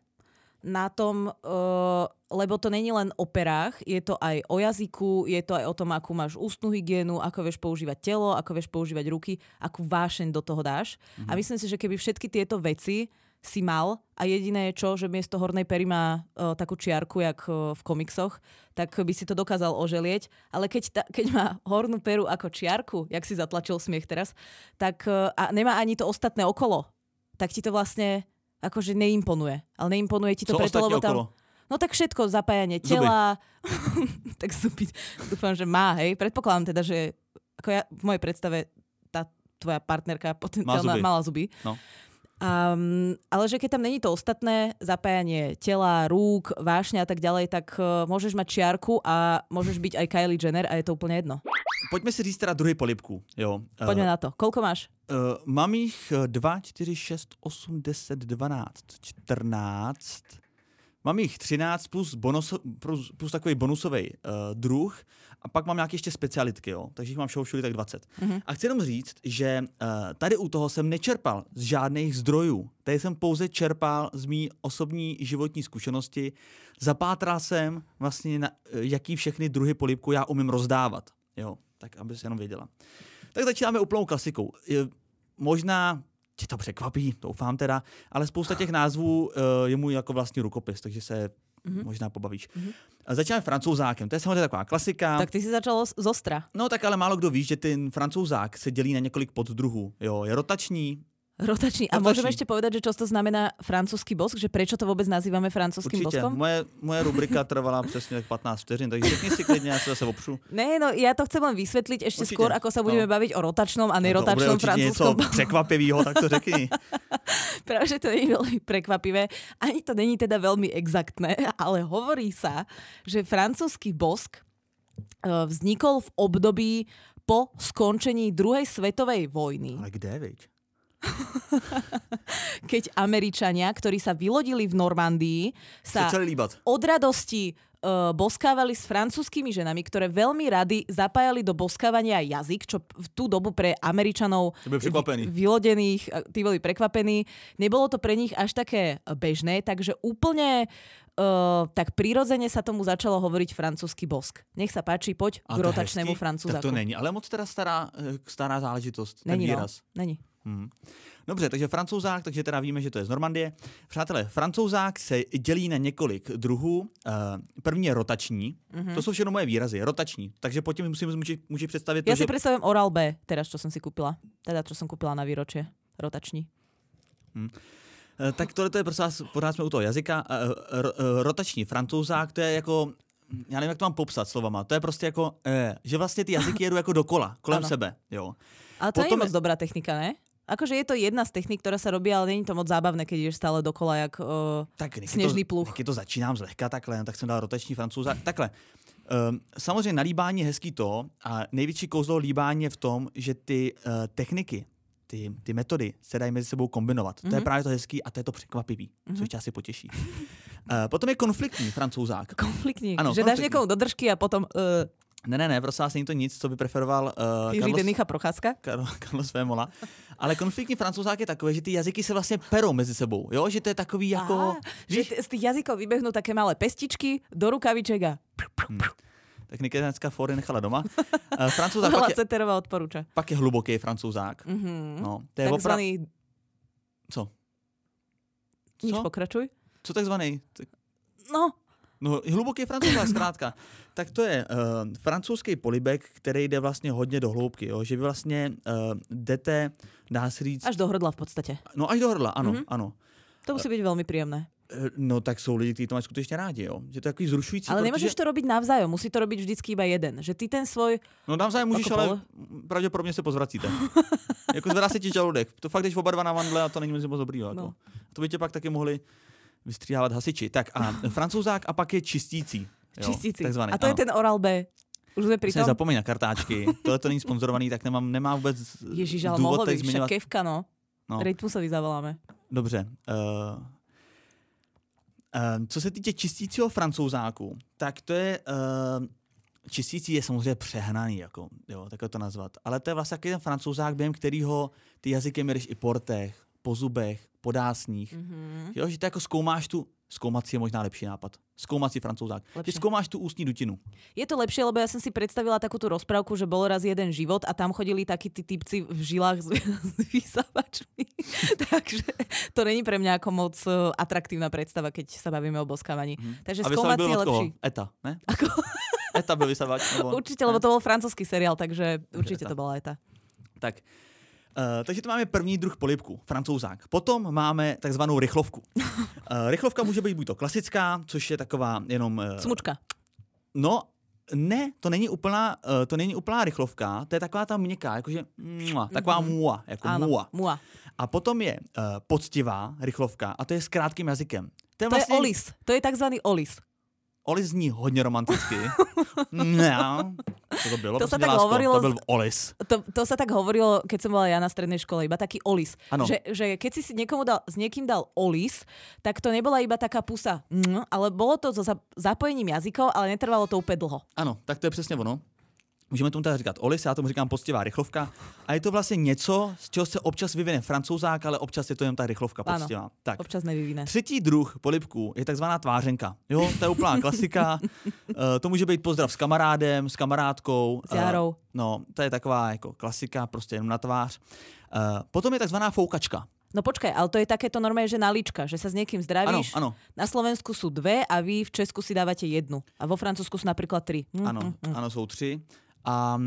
[0.63, 5.43] na tom, uh, lebo to není len o perách, je to aj o jazyku, je
[5.43, 9.07] to aj o tom, akú máš ústnu hygienu, ako vieš používať telo, ako vieš používať
[9.09, 9.33] ruky,
[9.63, 10.99] akú vášeň do toho dáš.
[10.99, 11.29] Mm-hmm.
[11.31, 11.39] A mhm.
[11.39, 13.09] myslím si, že keby všetky tieto veci
[13.39, 17.39] si mal a jediné je čo, že miesto hornej pery má uh, takú čiarku, jak
[17.47, 18.43] uh, v komiksoch,
[18.75, 20.27] tak by si to dokázal oželieť.
[20.51, 24.35] Ale keď, ta, keď má hornú peru ako čiarku, jak si zatlačil smiech teraz,
[24.75, 26.91] tak uh, a nemá ani to ostatné okolo,
[27.39, 28.27] tak ti to vlastne
[28.59, 29.63] akože neimponuje.
[29.79, 31.15] Ale neimponuje ti to Čo preto, lebo tam...
[31.15, 31.25] Okolo?
[31.69, 33.37] No tak všetko, zapájanie tela.
[34.41, 34.89] tak zuby,
[35.29, 36.17] dúfam, že má, hej.
[36.17, 37.13] Predpokladám teda, že
[37.61, 38.59] ako ja v mojej predstave
[39.13, 39.29] tá
[39.61, 41.05] tvoja partnerka potenciálna zuby.
[41.05, 41.45] mala zuby.
[41.61, 41.77] No.
[42.39, 47.51] Um, ale že keď tam není to ostatné, zapájanie tela, rúk, vášňa a tak ďalej,
[47.51, 51.19] tak uh, môžeš mať čiarku a môžeš byť aj Kylie Jenner a je to úplne
[51.19, 51.43] jedno.
[51.91, 53.23] Poďme si říct teda druhý polipku.
[53.35, 53.63] Jo.
[53.75, 54.31] Poďme uh, na to.
[54.39, 54.87] Koľko máš?
[55.11, 60.47] Uh, mám ich 2, 4, 6, 8, 10, 12, 14.
[61.03, 64.95] Mám ich 13 plus, bonus, plus, plus takový bonusový uh, druh
[65.43, 66.89] a pak mám nějaké ještě specialitky, jo.
[66.95, 68.07] takže jich mám všeho všude tak 20.
[68.21, 68.43] Mm-hmm.
[68.47, 72.71] A chci jenom říct, že uh, tady u toho jsem nečerpal z žádných zdrojů.
[72.85, 76.33] Tady jsem pouze čerpal z mý osobní životní zkušenosti.
[76.81, 81.11] Zapátral jsem vlastně, na, uh, jaký všechny druhy polipku já umím rozdávat.
[81.37, 82.69] Jo, tak aby se jenom věděla.
[83.33, 84.53] Tak začínáme úplnou klasikou.
[85.37, 86.03] Možná
[86.37, 89.33] tě to překvapí, doufám teda, ale spousta těch názvů uh,
[89.67, 91.31] je můj jako vlastní rukopis, takže se
[91.69, 91.85] mm-hmm.
[91.85, 92.49] možná pobavíš.
[92.49, 92.73] Mm-hmm.
[93.09, 95.19] Začínáme francouzákem, to je samozřejmě taková klasika.
[95.19, 96.45] Tak ty si začal z ostra.
[96.55, 99.93] No tak ale málo kdo ví, že ten francouzák se dělí na několik poddruhů.
[100.01, 101.03] Jo, je rotační,
[101.39, 101.87] Rotačný.
[101.87, 102.03] A Rotačný.
[102.03, 104.35] môžeme ešte povedať, že čo to znamená francúzsky bosk?
[104.35, 106.19] Že prečo to vôbec nazývame francúzským Určitě.
[106.19, 106.35] boskom?
[106.35, 110.35] Moje, moje rubrika trvala přesně 15 vteřin, takže řekni si klidně, já se zase opřu.
[110.51, 112.35] Ne, no ja to chcem len vysvetliť ešte Určite.
[112.35, 113.15] skôr, ako sa budeme No.
[113.15, 115.15] baviť o rotačnom a No nerotačnom něco francúzskom.
[115.31, 116.67] překvapivého, tak to řekni.
[117.69, 119.31] Práve, že to nie je veľmi prekvapivé.
[119.61, 122.67] Ani to není teda veľmi exaktné, ale hovorí sa,
[123.07, 124.43] že francúzsky bosk e,
[125.47, 126.73] vznikol v období
[127.23, 130.39] po skončení druhej svetovej vojny, Ale kde, veď?
[132.71, 135.43] keď Američania, ktorí sa vylodili v Normandii,
[135.81, 136.11] sa
[136.67, 137.53] od radosti e,
[138.13, 143.55] boskávali s francúzskými ženami, ktoré veľmi rady zapájali do boskávania jazyk, čo v tú dobu
[143.55, 144.59] pre Američanov
[145.31, 147.25] vylodených, e, tí boli prekvapení.
[147.63, 150.67] Nebolo to pre nich až také bežné, takže úplne
[151.19, 154.47] uh, tak prirodzene sa tomu začalo hovoriť francúzsky bosk.
[154.55, 156.63] Nech sa páči, poď A k rotačnému francúzaku.
[156.63, 157.91] Tak to není, ale moc teda stará,
[158.25, 159.59] stará záležitost, ten Není, no.
[159.59, 159.83] výraz.
[159.99, 160.23] Není.
[160.49, 160.69] Hmm.
[161.29, 163.53] Dobře, takže francouzák, takže teda víme, že to je z Normandie.
[163.89, 166.89] Přátelé, francouzák se dělí na několik druhů.
[167.07, 167.13] Eh,
[167.63, 168.87] První je rotační, Mhm.
[168.89, 168.95] mm-hmm.
[168.95, 170.33] to jsou všechno moje výrazy, rotační.
[170.41, 172.25] Takže po tím musím, můžeš, můžeš představit to, Ja že...
[172.25, 174.17] si predstavujem Oral B, teraz čo som si kúpila.
[174.41, 175.69] Teda čo som kúpila na výročie.
[176.01, 176.49] Rotační.
[177.37, 180.25] Eh, Tak tohle to je prostě vás, pořád jsme u toho jazyka.
[180.31, 180.49] Eh,
[180.83, 182.93] ro- Rotační francouzák, to je jako,
[183.49, 185.35] já nevím, jak to mám popsat slovama, to je prostě jako,
[185.85, 187.69] že vlastně ty jazyky jedou jako dokola, kolem Ano.
[187.69, 188.35] sebe, jo.
[188.81, 190.15] Ale to je Potom moc dobrá technika, ne?
[190.49, 193.29] Akože je to jedna z technik, ktorá sa robí, ale není to moc zábavné, keď
[193.29, 194.17] ideš stále dokola, jak...
[194.17, 195.69] Uh, Tak než Sněžný to, pluh.
[195.69, 198.17] než to začínám zlehka takhle, no, tak jsem dal rotační francouza.
[198.25, 198.51] Takhle.
[199.29, 203.35] Um, samozřejmě na líbání je hezký to a největší kouzlo líbání je v tom, že
[203.35, 204.65] ty uh, techniky,
[205.07, 207.21] ty, ty metody se dají mezi sebou kombinovat.
[207.21, 207.31] Mm-hmm.
[207.31, 209.17] To je právě to hezký a to je to překvapivý, mm-hmm.
[209.19, 209.89] což tě asi potěší.
[209.93, 212.35] Uh, potom je konfliktní francouzák.
[212.35, 212.97] konfliktní.
[212.97, 213.43] Ano, že dáš konfliktní.
[213.45, 214.47] někomu do držky a potom...
[214.57, 214.61] Uh,
[215.27, 218.05] Ne, ne, ne, prosím vás, není to nic, co by preferoval uh, Jiří Carlos, Denicha
[218.05, 218.55] Procházka?
[218.99, 219.69] Carlos Vémola.
[220.19, 223.49] Ale konfliktní francouzák je takový, že ty jazyky se vlastně perou mezi sebou, jo?
[223.51, 224.35] Že to je takový jako...
[224.41, 224.57] Á,
[224.89, 228.13] že t- z tých jazykov vybehnú také malé pestičky do rukaviček a
[229.49, 230.85] tak Nika dneska Fory nechala doma.
[231.41, 233.05] Uh, francouzák pak je, odporúča.
[233.15, 234.47] pak je hluboký francouzák.
[234.47, 235.01] Mhm.
[235.03, 235.49] No, to je.
[235.51, 236.07] Takzvaný...
[237.11, 237.29] Co?
[238.83, 239.03] Nič, Co?
[239.03, 239.49] pokračuj.
[239.83, 240.41] Co takzvaný?
[240.53, 240.69] Tak-
[241.33, 241.51] No,
[242.01, 243.55] No, hluboký francouzák zkrátka.
[243.95, 247.67] tak to je uh, francouzský polibek, který jde vlastně hodně do hloubky.
[247.69, 247.85] Jo?
[247.85, 249.71] Že vy vlastně uh, jdete,
[250.11, 250.67] dá se říct...
[250.67, 251.59] až do hrdla v podstate.
[251.77, 252.61] No až do hrdla, ano, Mhm.
[252.61, 252.65] mm-hmm.
[252.69, 252.93] ano.
[253.47, 254.45] To musí byť veľmi príjemné.
[254.69, 256.81] Eh, No tak jsou lidi, kteří to mají skutečně rádi, jo.
[256.91, 257.69] Že to je takový zrušující.
[257.73, 257.85] Ale protože...
[257.89, 260.21] nemôžeš to robiť navzájom, musí to robiť vždycky iba jeden.
[260.23, 261.01] Že ty ten svoj...
[261.29, 262.21] No navzájem můžeš, ale
[262.69, 263.71] pravděpodobně se pozvracíte.
[264.55, 265.49] jako zvedá se ti žaludek.
[265.61, 267.39] To fakt jdeš oba dva na vandle a to není moc dobrý.
[267.39, 267.55] Jako.
[267.55, 267.75] No.
[268.13, 269.01] To by tě pak taky mohli
[269.67, 270.51] vystříhávat hasiči.
[270.51, 272.69] Tak a francouzák a pak je čistící.
[273.01, 273.43] Jo, Čistící.
[273.43, 273.97] Takzvaný, A to je ano.
[273.97, 274.67] ten Oral B.
[275.19, 275.67] Už sme pri tom?
[275.67, 276.63] zapomeň na kartáčky.
[276.87, 278.57] Tohle to není sponzorovaný, tak nemám, nemá vůbec
[278.95, 280.09] Ježiš, ale mohlo by, zmiňovat.
[280.09, 280.65] kevka, no.
[281.11, 281.23] No.
[281.23, 282.17] Rytmusovi zavoláme.
[282.51, 282.87] Dobře.
[282.87, 288.39] Uh, uh, co se týče čistícího francouzáku, tak to je...
[288.39, 289.07] Uh,
[289.71, 292.57] čistící je samozřejmě přehnaný, jako, jo, takhle to nazvat.
[292.65, 296.43] Ale to je vlastně takový ten francouzák, během kterého ty jazyky měříš i po rtech,
[296.63, 298.13] po zubech, po dásních.
[298.13, 298.29] Mhm.
[298.29, 298.73] Mm-hmm.
[298.77, 299.89] Jo, že ty jako zkoumáš tu...
[300.09, 301.37] Zkoumací je možná lepší nápad.
[301.57, 302.41] Zkoumací francouzák.
[302.57, 302.81] Lepšie.
[302.81, 303.77] Že tu ústní dutinu.
[304.17, 307.13] Je to lepšie, lebo ja som si predstavila takú tú rozprávku, že bol raz jeden
[307.13, 309.49] život a tam chodili takí tí typci v žilách s,
[309.93, 311.05] s vysávačmi.
[311.73, 312.09] Takže
[312.57, 316.17] to není pre mňa ako moc eh, atraktívna predstava, keď sa bavíme o boskávaní.
[316.41, 317.47] Takže A vysavač skoumací byl je lepší.
[317.61, 318.13] Eta, ne?
[318.25, 318.49] Ako?
[319.13, 319.83] Eta byl vysavač.
[320.01, 320.17] Nebo...
[320.17, 322.97] Určite, lebo to bol francúzsky seriál, takže určite to bola eta.
[323.61, 323.85] Tak.
[324.59, 326.89] Uh, takže to máme první druh polibku, francouzák.
[326.89, 328.63] Potom máme takzvanou rychlovku.
[328.77, 328.83] Uh,
[329.51, 332.19] rychlovka může být buď to klasická, což je taková jenom...
[332.19, 332.79] Uh, Smučka.
[333.55, 333.83] no,
[334.35, 338.89] ne, to není úplná, to není úplná rychlovka, to je taková ta měkká, jakože mua,
[338.93, 339.29] taková mm-hmm.
[339.29, 340.29] mua, jako Áno, mua.
[340.33, 340.61] mua.
[340.99, 344.51] A potom je uh, poctivá rychlovka a to je s krátkým jazykem.
[344.77, 345.53] To je, To je olis.
[345.65, 346.59] To je takzvaný olis.
[347.29, 348.57] Olis zní hodně romanticky.
[349.33, 349.77] ne,
[350.63, 350.99] co to bylo?
[350.99, 351.45] To sa tak lásko?
[351.45, 352.57] hovorilo To byl olis.
[352.67, 355.77] To, to sa tak hovorilo, keď som bola ja na strednej škole, iba taký olis.
[355.93, 356.09] Ano.
[356.09, 358.65] Že, že keď si niekomu dal, s niekým dal olis,
[359.05, 363.13] tak to nebola iba taká pusa, mm, ale bolo to so za- zapojením jazykov, ale
[363.13, 364.01] netrvalo to úplne dlho.
[364.17, 365.21] Ano, tak to je přesně ono.
[365.91, 368.13] Můžeme tomu teda říkat olis, já tomu říkám poctivá rychlovka.
[368.47, 371.85] A je to vlastně něco, z čeho se občas vyvine francouzák, ale občas je to
[371.85, 372.59] jen ta rychlovka Ano.
[372.59, 372.91] poctivá.
[373.03, 373.21] Tak.
[373.21, 373.85] Občas nevyvine.
[373.85, 376.17] Třetí druh polibků je takzvaná tvářenka.
[376.29, 377.59] Jo, to je úplná klasika.
[377.65, 380.83] uh, to může být pozdrav s kamarádem, s kamarádkou.
[380.91, 381.35] S Járou.
[381.55, 384.19] no, to je taková jako klasika, prostě jenom na tvář.
[384.77, 386.27] Uh, potom je takzvaná foukačka.
[386.55, 389.53] No počkaj, ale to je takéto normálne, že nalička, že sa s niekým Áno, zdravíš.
[389.53, 392.65] áno, Na Slovensku sú dve a vy v Česku si dávate jednu.
[392.81, 394.09] A vo Francúzsku sú napríklad tri.
[394.17, 394.75] Hm, ano, hm, hm.
[394.77, 395.41] ano, jsou tři.
[395.89, 396.21] A,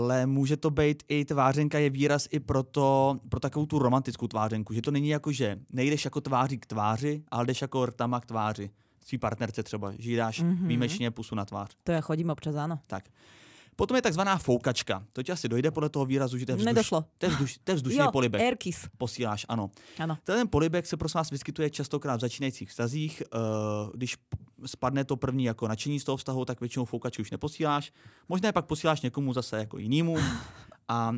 [0.00, 4.26] ale může to být i tvářenka je výraz i pro, to, pro takovou tu romantickou
[4.28, 8.20] tvářenku, že to není jako, že nejdeš jako tváří k tváři, ale jdeš jako rtama
[8.20, 8.70] k tváři.
[9.04, 10.50] Svý partnerce třeba, že jí dáš Mhm.
[10.54, 10.66] mm-hmm.
[10.66, 11.76] výjimečně pusu na tvář.
[11.84, 12.80] To ja chodím občas, áno.
[12.88, 13.04] Tak.
[13.76, 15.02] Potom je takzvaná foukačka.
[15.12, 17.04] To ti asi dojde podle toho výrazu, že to je, vzduš, Nedošlo.
[17.18, 18.40] to je, vzduš, to je vzdušný Jo, polibek.
[18.40, 18.88] Airkiss.
[18.98, 19.70] Posíláš, ano.
[19.98, 20.18] Áno.
[20.24, 23.22] Ten polibek se prosím vás vyskytuje častokrát v začínajících vztazích.
[23.34, 24.16] Uh, když
[24.66, 27.92] spadne to první jako nadšení z toho vztahu, tak většinou foukači už neposíláš.
[28.28, 30.16] Možná je pak posíláš někomu zase jako jinému.
[30.88, 31.16] A uh,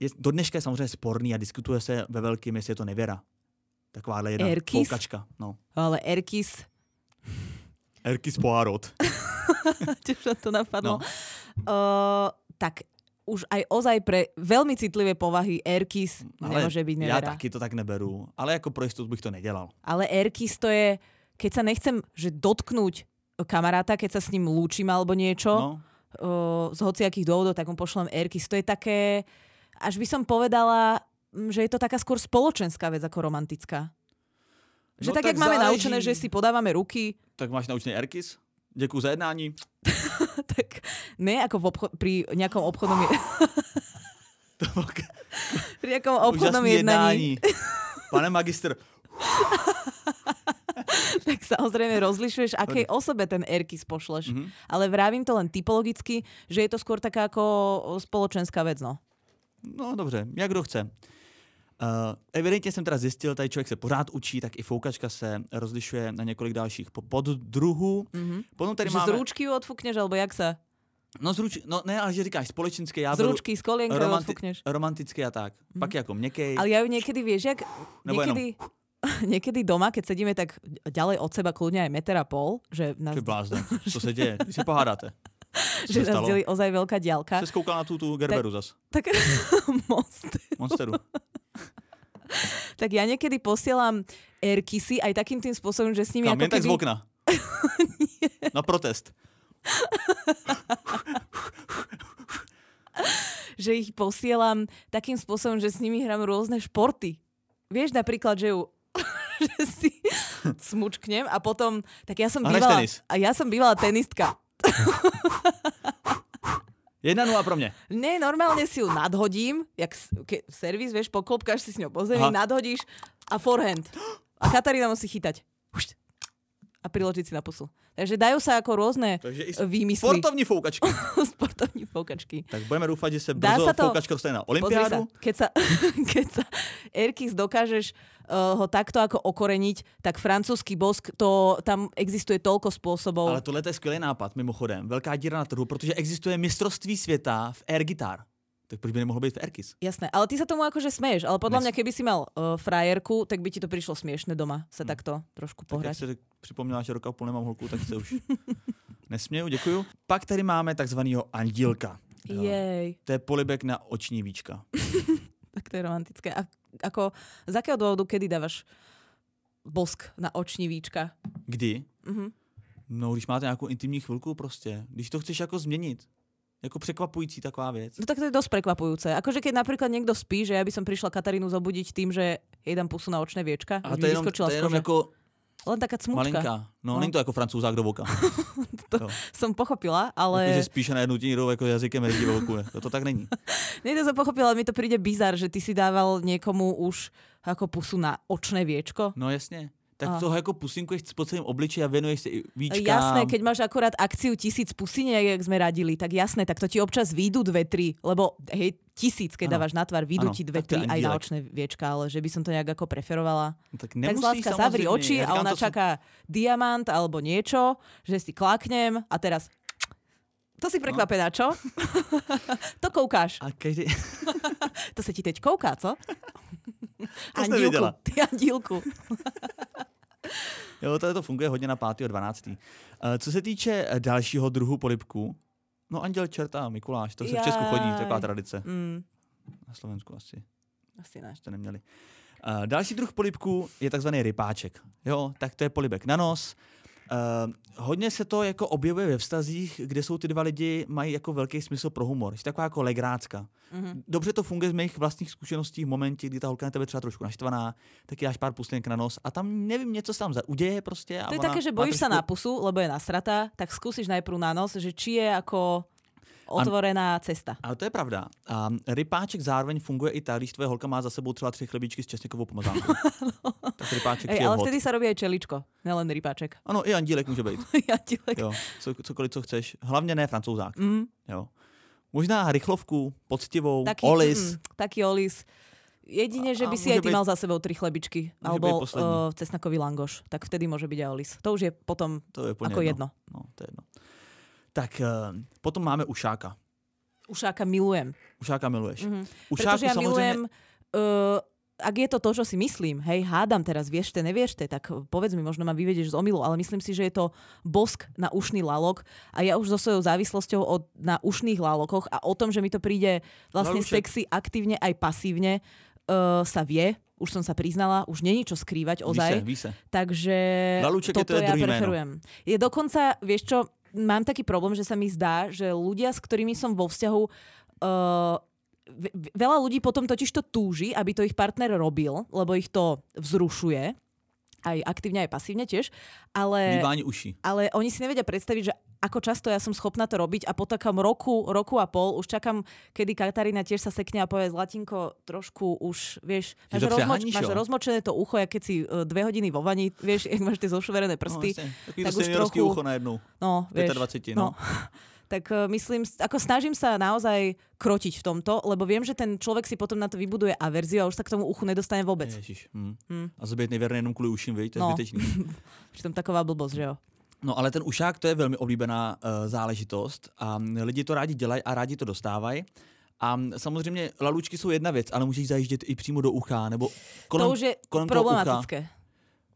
[0.00, 3.22] je, do dneška je samozřejmě sporný a diskutuje se ve velkým, jestli je to nevěra.
[3.92, 4.88] Takováhle jedna Airkiss?
[4.88, 5.26] foukačka.
[5.40, 5.56] No.
[5.74, 6.64] Ale Airkiss,
[8.04, 8.92] Erkis Poirot.
[10.06, 10.96] tiež ma to napadlo.
[10.96, 11.04] No.
[11.66, 12.84] Uh, tak
[13.28, 17.30] už aj ozaj pre veľmi citlivé povahy Airkiss nemôže byť nevera.
[17.36, 19.68] taky to tak neberu, ale jako pro jistotu bych to nedělal.
[19.84, 20.98] Ale Airkiss to je,
[21.36, 23.06] keď sa nechcem že dotknúť
[23.46, 25.70] kamaráta, keď sa s ním lúčim alebo niečo, No,
[26.20, 28.50] uh, z hociakých dôvodov, tak mu pošlem Airkiss.
[28.50, 29.22] To je také,
[29.78, 30.98] až by som povedala,
[31.30, 33.94] že je to taká skôr spoločenská vec ako romantická.
[35.00, 35.70] Že No tak, tak jak máme záleží.
[35.72, 38.36] naučené, že si podávame ruky, tak máš naučený Erkis?
[38.74, 39.54] Děkuji za jednání.
[40.56, 40.66] tak
[41.18, 43.18] ne ako v obcho- pri nejakom obchodnom, je-
[45.80, 47.38] pri nejakom obchodnom úžasný jednaní,
[48.12, 48.76] Pane magister,
[51.26, 54.28] tak samozrejme rozlišuješ, akej osobe ten Airkiss pošleš.
[54.34, 54.44] Mhm.
[54.68, 57.42] Ale vravím to len typologicky, že je to skôr taká ako
[58.02, 58.98] spoločenská vec, no.
[59.64, 60.90] No dobře, jak kdo chce.
[61.80, 66.12] Uh, evidentně jsem teda zjistil, tady člověk se pořád učí, tak i foukačka se rozlišuje
[66.12, 68.06] na několik dalších po- poddruhů.
[68.12, 68.40] Mhm.
[68.56, 69.12] Potom tady Že máme...
[69.12, 70.56] z rúčky ju odfúkneš, alebo jak sa?
[71.20, 71.58] No, z ruč...
[71.66, 74.62] no ne, ale že říkáš společenské, já Z beru rúčky, z kolienka romanti- odfúkneš.
[74.66, 75.52] romantické a tak.
[75.74, 75.80] Mm.
[75.80, 76.54] Pak jako měkkej.
[76.58, 77.58] Ale ja ju niekedy, vieš, jak...
[78.04, 78.36] Nebo jenom-
[79.26, 83.14] Niekedy, doma, keď sedíme tak ďalej od seba, kľudne aj meter a pol, že nás,
[83.16, 85.10] Ty blázne, co se děje, když se pohádáte.
[85.92, 87.40] Že nás delí ozaj veľká diálka.
[87.42, 88.76] Se skoukal na tu, tu Gerberu zas.
[88.92, 89.10] Tak,
[89.90, 90.30] most.
[90.60, 90.94] Monsteru.
[92.80, 94.06] tak ja niekedy posielam
[94.40, 96.76] airkissy aj takým tým spôsobom, že s nimi Kam, ako tak z keby...
[96.76, 96.94] okna.
[98.56, 99.12] na protest.
[103.60, 107.20] že ich posielam takým spôsobom, že s nimi hrám rôzne športy.
[107.68, 108.72] Vieš napríklad, že ju
[109.40, 109.90] že si
[110.60, 114.36] smučknem a potom, tak ja som bývala, a ja som bývala tenistka.
[117.02, 117.72] Jedna nula pro mě.
[117.90, 119.96] Ne, normálne si ju nadhodím, jak
[120.28, 122.84] ke, servis, vieš, poklopkáš si s ňou po zemi, nadhodíš
[123.32, 123.88] a forehand.
[124.36, 125.40] A Katarína musí chytať.
[126.80, 127.68] A priložiť si na pusu.
[127.96, 130.00] Takže dajú sa ako rôzne Takže výmysly.
[130.20, 130.88] sportovní foukačky.
[131.36, 132.44] Sportovní foukačky.
[132.48, 135.00] Tak budeme doufat, že Dá brzo sa to- foukačka dostane na Pozri sa, olympiádu.
[135.20, 135.46] keď sa,
[136.16, 136.44] keď sa
[136.92, 137.92] Airkiss dokážeš
[138.30, 143.28] ho takto ako okoreniť, tak francúzsky bosk, to, tam existuje toľko spôsobov.
[143.28, 144.88] Ale tohle je skvělý nápad, mimochodem.
[144.88, 148.24] Velká díra na trhu, protože existuje mistrovství světa v air guitar.
[148.70, 149.74] Tak proč by nemohlo být v airkiss?
[149.82, 152.54] Jasné, ale ty sa tomu akože smeješ, ale podľa Nes- mňa, keby si mal uh,
[152.54, 155.96] frajerku, tak by ti to prišlo smiešne doma sa takto trošku Tak jak pohrať.
[155.98, 158.14] se připomněla, že roka a půl nemám holku, tak se už
[159.10, 159.86] nesměju, děkuju.
[160.06, 161.98] Pak tady máme takzvanýho andílka.
[162.30, 164.62] Jej, To je polibek na oční víčka.
[165.70, 166.34] tak to je romantické.
[166.34, 166.42] A
[166.82, 167.14] ako,
[167.46, 168.66] z akého dôvodu, kedy dávaš
[169.62, 171.14] bosk na oční víčka?
[171.46, 171.86] Kdy?
[172.10, 172.34] Mhm.
[172.90, 174.86] No, když máte nějakou intimní chvilku prostě.
[174.90, 176.10] Když to chceš jako změnit.
[176.62, 177.98] Jako překvapující taková věc.
[177.98, 179.08] No tak to je dosť prekvapujúce.
[179.16, 182.76] Akože keď napríklad niekto spí, že ja by som prišla Katarínu zobudiť tým, že jej
[182.76, 185.08] dám pusu na očné viečka, aby to je jenom, to je jenom jako
[185.66, 186.16] Len taká cmučka.
[186.16, 186.54] malinká.
[186.82, 187.00] No, No.
[187.00, 188.04] není to jako francouzák do voka.
[188.90, 189.08] To Jo.
[189.30, 190.54] som pochopila, Ale...
[190.54, 192.56] Že spíše na jednu tínirou jako jazykem ve voku.
[192.72, 193.28] To, to tak není.
[193.84, 197.14] Nie, to som pochopila, ale mi to príde bizar, že ty si dával niekomu už
[197.46, 199.12] ako pusu na očné viečko.
[199.16, 199.70] No jasně.
[200.00, 200.20] Tak A.
[200.20, 202.80] toho jako pusinkuješ po celém obličeji a věnuješ se i víčkám.
[202.88, 206.80] Jasné, keď máš akorát akciu tisíc pusiniek, jak sme radili, tak jasné, tak to ti
[206.80, 209.52] občas výjdu dve, tri, lebo hej, tisíc, keď Ano.
[209.60, 211.20] dávaš na tvár, Ano, ti dve, tri aj na andílek.
[211.20, 213.52] očné viečka, ale že by som to nejak ako preferovala.
[213.72, 217.76] No, tak tak zláska, zavri oči Ja a ona to sú- čaká diamant alebo niečo,
[218.08, 219.52] že si klaknem a teraz
[220.60, 221.52] to si prekvapená, čo?
[222.84, 223.36] to koukáš.
[223.44, 223.84] A každý...
[224.96, 225.92] To sa ti teď kouká, co?
[227.72, 227.92] To.
[228.02, 228.82] Ty andílku.
[230.82, 232.00] Jo, to, to funguje hodně na 5.
[232.04, 232.46] a 12.
[232.46, 232.54] Uh,
[233.18, 235.36] co se týče eh, dalšího druhu polibků,
[235.90, 237.98] no anděl čerta, Mikuláš, to se v Česku chodí, Jaj.
[237.98, 238.62] taková tradice.
[238.66, 239.02] Mm,
[239.68, 240.42] Na Slovensku asi
[241.00, 241.36] asi ne.
[241.36, 241.80] jste neměli.
[242.46, 244.80] Uh, další druh polibků je takzvaný rypáček.
[245.04, 246.56] Jo, tak to je polibek na nos.
[247.10, 251.32] Uh, hodně se to jako objevuje ve vztazích, kde jsou ty dva lidi, mají jako
[251.32, 252.36] velký smysl pro humor.
[252.36, 253.46] Jsi taková jako legrácka.
[253.74, 254.02] Mm-hmm.
[254.08, 257.00] Dobře to funguje z mých vlastních zkušeností v momentě, kdy ta holka na tebe třeba
[257.00, 257.74] trošku naštvaná,
[258.06, 261.24] tak dáš pár puslenek na nos a tam nevím, něco se tam uděje prostě.
[261.28, 262.10] To je také, že bojíš trošku...
[262.10, 265.84] sa na pusu, lebo je nasratá, tak skúsiš najprv na nos, že či je ako
[266.50, 267.56] otvorená cesta.
[267.62, 268.26] Ale to je pravda.
[268.48, 272.02] A rypáček zároveň funguje i tak, když tvoje holka má za sebou třeba tři chlebičky
[272.02, 272.92] s česnekovou pomazánkou.
[273.44, 273.52] no.
[273.76, 274.66] Tak rypáček Ej, ale hod.
[274.66, 276.60] vtedy sa robí aj čeličko, nelen rypáček.
[276.66, 277.60] Ano, i andílek může být.
[277.96, 278.38] Andílek.
[278.38, 279.76] Jo, co, cokoliv, co chceš.
[279.82, 280.76] Hlavně ne francouzák.
[280.76, 281.04] Mm.
[281.28, 281.48] Jo.
[282.12, 284.52] Možná rychlovku, poctivou, taký, olis.
[284.52, 285.44] Mm, taký olis.
[286.10, 287.14] Jedine, že by si aj ty byť...
[287.14, 291.30] mal za sebou tri chlebičky alebo uh, cesnakový langoš, tak vtedy môže byť aj olis.
[291.38, 293.14] To už je potom to je ako jedno.
[293.14, 293.30] jedno.
[293.30, 293.82] No, to je jedno.
[294.70, 296.54] Tak uh, potom máme ušáka.
[297.30, 298.14] Ušáka milujem.
[298.42, 299.06] Ušáka miluješ.
[299.06, 299.24] Mm-hmm.
[299.54, 300.10] Ušáku Pretože ja samozrejme...
[300.10, 300.40] milujem...
[300.90, 301.38] Uh,
[301.80, 304.84] ak je to to, čo si myslím, hej, hádam teraz, vieš te, nevieš te, tak
[305.08, 307.32] povedz mi, možno ma vyvedieš z omilu, ale myslím si, že je to
[307.64, 309.00] bosk na ušný lalok
[309.32, 312.68] a ja už so svojou závislosťou od, na ušných lalokoch a o tom, že mi
[312.68, 315.64] to príde vlastne sexy aktívne aj pasívne,
[316.12, 319.44] uh, sa vie, už som sa priznala, už není čo skrývať ozaj.
[319.44, 319.88] Víse, víse.
[319.92, 320.36] Takže
[320.84, 322.08] Laluček toto je to ja preferujem.
[322.16, 322.44] Meno.
[322.48, 323.58] Je dokonca, vieš čo,
[323.94, 328.36] mám taký problém, že sa mi zdá, že ľudia, s ktorými som vo vzťahu, uh,
[329.34, 333.94] veľa ľudí potom totiž to túži, aby to ich partner robil, lebo ich to vzrušuje
[334.60, 335.88] aj aktívne, aj pasívne tiež,
[336.36, 337.30] ale, uši.
[337.40, 340.68] ale oni si nevedia predstaviť, že ako často ja som schopná to robiť a po
[340.68, 342.60] takom roku, roku a pol už čakám,
[342.92, 348.04] kedy Katarína tiež sa sekne a povie Zlatinko, trošku už, vieš, máš, rozmoč, máš rozmočené
[348.04, 351.16] to ucho, jak keď si uh, dve hodiny vo vani, vieš, jak máš tie zošverené
[351.16, 351.56] prsty.
[351.56, 352.60] No, tak už trochu...
[352.60, 353.16] ucho na jednu.
[353.40, 354.36] No, vieš, 20, no.
[354.36, 354.48] no.
[355.32, 359.64] tak uh, myslím, ako snažím sa naozaj krotiť v tomto, lebo viem, že ten človek
[359.64, 362.28] si potom na to vybuduje averziu a už sa k tomu uchu nedostane vôbec.
[362.28, 362.68] Ježiš.
[362.76, 362.98] Hm.
[363.08, 363.26] Hm.
[363.38, 364.90] A zobyť neverný jenom kvôli uším, vieš, to je no.
[364.92, 365.22] zbytečný.
[365.94, 366.94] Přitom taková blbosť, že jo.
[367.44, 371.62] No ale ten ušák to je velmi oblíbená uh, záležitost a lidi to rádi dělají
[371.62, 372.64] a rádi to dostávají.
[373.20, 376.88] A samozřejmě lalučky jsou jedna věc, ale můžeš zajíždět i přímo do ucha, nebo
[377.28, 378.88] kolem, To už je kolem problematické.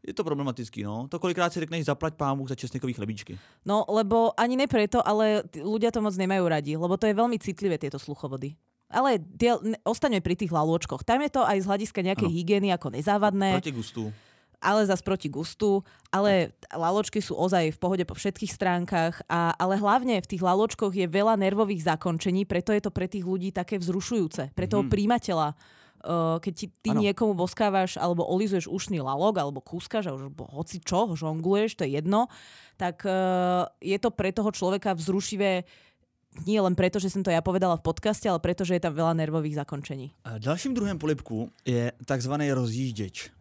[0.07, 1.07] Je to problematický, no.
[1.09, 3.39] To kolikrát si řekneš zaplať pámu za česnekový chlebíčky.
[3.65, 7.41] No, lebo ani ne preto, ale ľudia to moc nemajú radi, lebo to je veľmi
[7.41, 8.53] citlivé tieto sluchovody.
[8.85, 11.01] Ale tie, ostaňme pri tých lalôčkoch.
[11.01, 12.35] Tam je to aj z hľadiska nejakej ano.
[12.37, 13.57] hygieny ako nezávadné.
[13.57, 14.13] Proti gustu
[14.65, 19.77] ale zas proti gustu, ale laločky sú ozaj v pohode po všetkých stránkach, a, ale
[19.77, 23.77] hlavne v tých laločkoch je veľa nervových zakončení, preto je to pre tých ľudí také
[23.77, 24.89] vzrušujúce, pre toho mm.
[24.89, 25.53] príjimateľa.
[26.05, 27.01] Uh, keď ti, ty ano.
[27.01, 32.29] niekomu boskávaš alebo olizuješ ušný lalok alebo kúskaš alebo hoci čo, žongluješ, to je jedno,
[32.77, 35.65] tak uh, je to pre toho človeka vzrušivé
[36.43, 38.91] nie len preto, že som to ja povedala v podcaste, ale preto, že je tam
[38.91, 40.11] veľa nervových zakončení.
[40.27, 43.31] Ďalším druhým polipku je takzvaný rozjížděč.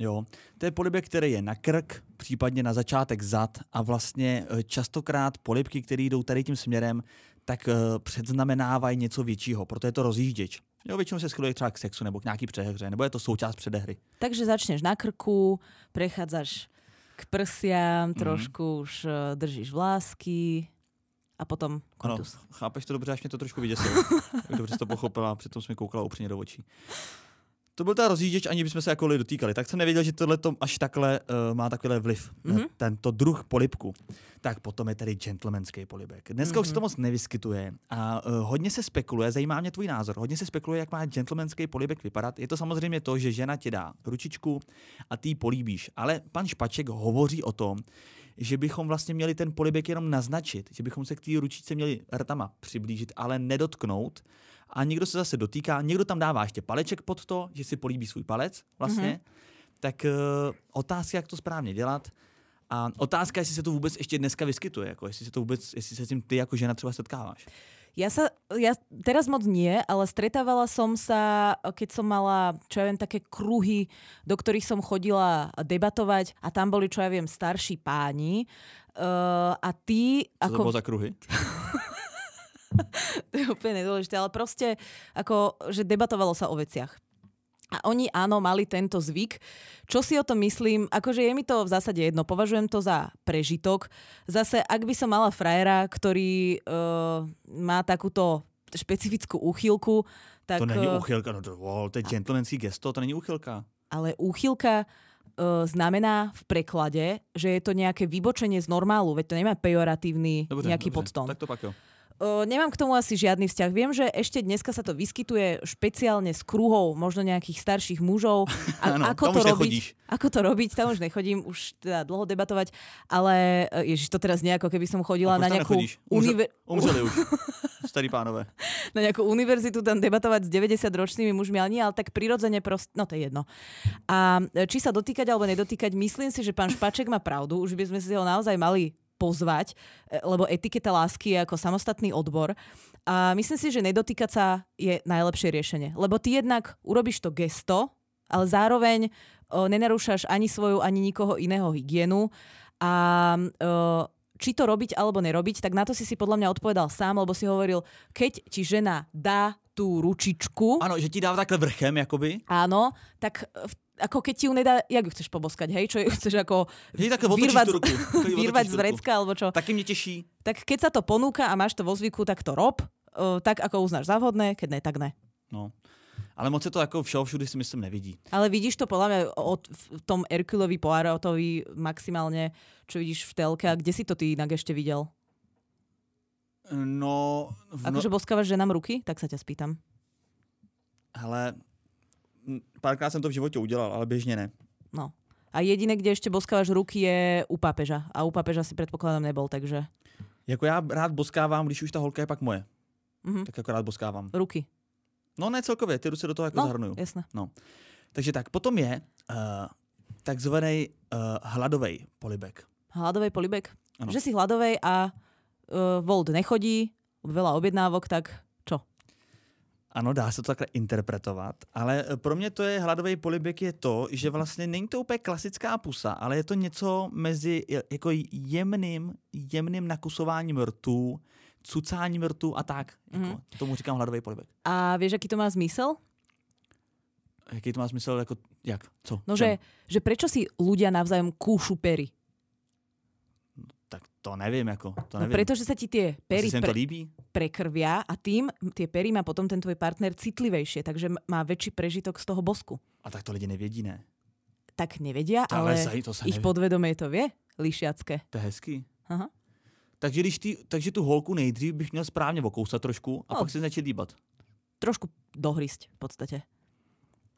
[0.00, 0.24] Jo.
[0.58, 5.38] To je polibek, který je na krk, případně na začátek zad a vlastně eh, častokrát
[5.38, 7.02] polibky, které jdou tady tím směrem,
[7.44, 10.60] tak uh, předznamenávají něco většího, proto je to rozjížděč.
[10.88, 13.56] Jo, většinou se schyluje třeba k sexu nebo k nějaký přehře, nebo je to součást
[13.56, 13.96] předehry.
[14.18, 15.60] Takže začneš na krku,
[15.92, 16.68] prechádzaš
[17.16, 18.14] k prsiam, mm.
[18.14, 20.68] trošku už uh, držíš vlásky
[21.38, 22.34] a potom kontus.
[22.34, 24.04] Ano, chápeš to dobře, až mě to trošku vyděsilo.
[24.56, 26.64] dobře jsi to pochopila, přitom jsme koukala upřímně do očí
[27.80, 29.54] to byl ta rozjížděč, ani bychom se jako dotýkali.
[29.54, 32.66] Tak jsem nevěděl, že tohle až takhle uh, má takový vliv, mm-hmm.
[32.76, 33.94] tento druh polipku.
[34.40, 36.28] Tak potom je tady gentlemanský polibek.
[36.32, 36.60] Dneska mm-hmm.
[36.60, 36.84] už se to mhm.
[36.84, 40.92] moc nevyskytuje a uh, hodně se spekuluje, zajímá mě tvůj názor, hodně se spekuluje, jak
[40.92, 42.38] má gentlemanský polibek vypadat.
[42.38, 44.60] Je to samozřejmě to, že žena ti dá ručičku
[45.10, 45.90] a ty políbíš.
[45.96, 47.78] Ale pan Špaček hovoří o tom,
[48.36, 52.00] že bychom vlastně měli ten polibek jenom naznačit, že bychom se k té ručičce měli
[52.16, 54.22] rtama přiblížit, ale nedotknout
[54.72, 58.06] a někdo se zase dotýká, někdo tam dává ještě paleček pod to, že si políbí
[58.06, 59.80] svůj palec vlastně, mm-hmm.
[59.80, 62.08] tak uh, otázka, jak to správně dělat.
[62.70, 65.96] A otázka, jestli se to vůbec ještě dneska vyskytuje, jako jestli se to vůbec, jestli
[65.96, 67.46] se s tím ty jako žena třeba setkáváš.
[67.98, 72.86] Ja sa, ja teraz moc nie, ale stretávala som sa, keď som mala, čo ja
[72.86, 73.90] viem, také kruhy,
[74.22, 78.46] do ktorých som chodila debatovať a tam boli, čo ja viem, starší páni.
[78.94, 80.30] Uh, a ty...
[80.38, 80.54] Co ako...
[80.54, 81.08] to bolo za kruhy?
[83.30, 84.78] to je úplne nedôležité, ale proste
[85.12, 86.90] ako, že debatovalo sa o veciach.
[87.70, 89.38] A oni áno, mali tento zvyk.
[89.86, 90.90] Čo si o tom myslím?
[90.90, 92.26] Akože je mi to v zásade jedno.
[92.26, 93.86] Považujem to za prežitok.
[94.26, 98.42] Zase, ak by som mala frajera, ktorý uh, má takúto
[98.74, 100.02] špecifickú úchylku,
[100.50, 100.66] tak...
[100.66, 103.62] To není úchylka, no to, wow, to je gentlemanský gesto, to není úchylka.
[103.90, 107.06] Ale úchylka uh, znamená v preklade,
[107.38, 111.26] že je to nejaké vybočenie z normálu, veď to nemá pejoratívny dobre, nejaký dobre, podtón.
[111.30, 111.70] Tak to pak jo.
[112.20, 113.70] Nemám k tomu asi žiadny vzťah.
[113.72, 118.44] Viem, že ešte dneska sa to vyskytuje špeciálne s kruhou možno nejakých starších mužov.
[118.84, 119.48] A Áno, ako to robiť?
[119.48, 119.86] nechodíš.
[120.04, 120.70] Ako to robiť?
[120.74, 125.00] Tam už nechodím, už teda dlho debatovať, ale e, ježiš, to teraz nejako, keby som
[125.00, 125.80] chodila A na nejakú,
[126.10, 127.12] univer- Umřeli už,
[127.94, 128.44] starí pánové.
[128.92, 133.06] na nejakú univerzitu tam debatovať s 90-ročnými mužmi, ale nie, ale tak prirodzene proste, no
[133.06, 133.48] to je jedno.
[134.04, 137.72] A e, či sa dotýkať alebo nedotýkať, myslím si, že pán Špaček má pravdu, už
[137.72, 139.76] by sme si ho naozaj mali pozvať,
[140.08, 142.56] e, lebo etiketa lásky je ako samostatný odbor.
[143.04, 144.46] A myslím si, že nedotýkať sa
[144.80, 145.88] je najlepšie riešenie.
[145.92, 147.92] Lebo ty jednak urobíš to gesto,
[148.32, 149.12] ale zároveň
[149.50, 152.30] o, nenarúšaš ani svoju, ani nikoho iného hygienu.
[152.78, 152.92] A
[153.36, 154.06] o,
[154.40, 157.36] či to robiť alebo nerobiť, tak na to si si podľa mňa odpovedal sám, lebo
[157.36, 157.84] si hovoril,
[158.16, 162.44] keď ti žena dá tú ručičku, Ano, že ti dává takhle vrchem, jakoby.
[162.48, 165.84] áno, tak v- ako keď ti ju nedá, jak ju chceš poboskať, hej?
[165.88, 167.90] Čo ju chceš ako takhle otočíš vyrvať, tú ruku.
[168.24, 169.52] Vyrvať z vrecka, alebo čo.
[169.52, 170.16] Taky mě těší.
[170.42, 172.80] Tak keď sa to ponúka a máš to vo zvyku, tak to rob.
[173.12, 175.12] O, tak ako uznáš za vhodné, keď ne, tak ne.
[175.52, 175.72] No.
[176.36, 178.16] Ale moc se to jako všeho všudy si myslím nevidí.
[178.32, 182.56] Ale vidíš to podľa mňa od, v tom Erkulovi Poirotovi maximálne,
[182.88, 183.68] čo vidíš v telke.
[183.68, 185.04] A kde si to ty inak ešte videl?
[186.70, 189.02] No, v no Akože boskávaš ženám ruky?
[189.02, 189.76] Tak sa ťa spýtam.
[191.18, 191.58] hele,
[192.80, 194.50] párkrát jsem to v životě udělal, ale běžně ne.
[194.92, 195.12] No.
[195.52, 198.06] A jediné, kde ešte boskávaš ruky, je u pápeža.
[198.14, 199.82] A u pápeža si predpokladám nebol, takže
[200.46, 202.64] Jako já rád boskávám, když už ta holka je pak moje.
[203.24, 203.44] Mhm.
[203.44, 204.30] Tak jako rád boskávám.
[204.34, 204.66] ruky.
[205.38, 206.94] No ne celkově, ty ruce do toho jako No, zahrnuju.
[206.98, 207.24] jasné.
[208.12, 209.36] Takže tak, potom je uh,
[210.22, 212.62] takzvaný uh, hladový polibek.
[212.90, 213.70] Hladovej polibek?
[214.02, 214.10] Áno.
[214.12, 216.90] Že si hladovej a uh, Volt nechodí,
[217.22, 218.34] veľa objednávok, tak?
[219.92, 223.72] Ano, dá se to takhle interpretovat, ale eh, pro mě to je hladový polibek je
[223.72, 229.14] to, že vlastně není to úplně klasická pusa, ale je to něco mezi jako jemným,
[229.32, 231.20] jemným nakusováním rtů,
[231.62, 232.92] cucáním rtů a tak.
[233.12, 233.40] Jako, Mhm.
[233.58, 234.46] Tomu říkám hladový polibek.
[234.64, 235.96] A vieš, aký to má zmysel?
[237.52, 239.22] Jaký to má smysl, jako, jak, co?
[239.26, 239.46] No, čem?
[239.46, 242.06] že, že prečo si ľudia navzájom kúšu pery?
[244.22, 245.32] To nevím, jako, to No nevím.
[245.32, 246.72] pretože sa ti tie pery pre,
[247.32, 252.20] prekrvia a tým tie pery má potom ten tvoj partner citlivejšie, takže má väčší prežitok
[252.20, 252.76] z toho bosku.
[253.00, 254.04] A tak to lidi nevědí, ne?
[254.76, 258.20] Tak nevedia, To ale ale sa- to sa ich podvedomie to vie, lišiacké.
[258.28, 258.74] To je hezký.
[259.08, 259.28] Aha.
[259.98, 263.40] Takže, když ty, takže tu holku nejdřív bych měl správně okousat trošku a No.
[263.40, 264.12] pak si začít líbat.
[264.78, 266.42] Trošku dohrysť v podstate.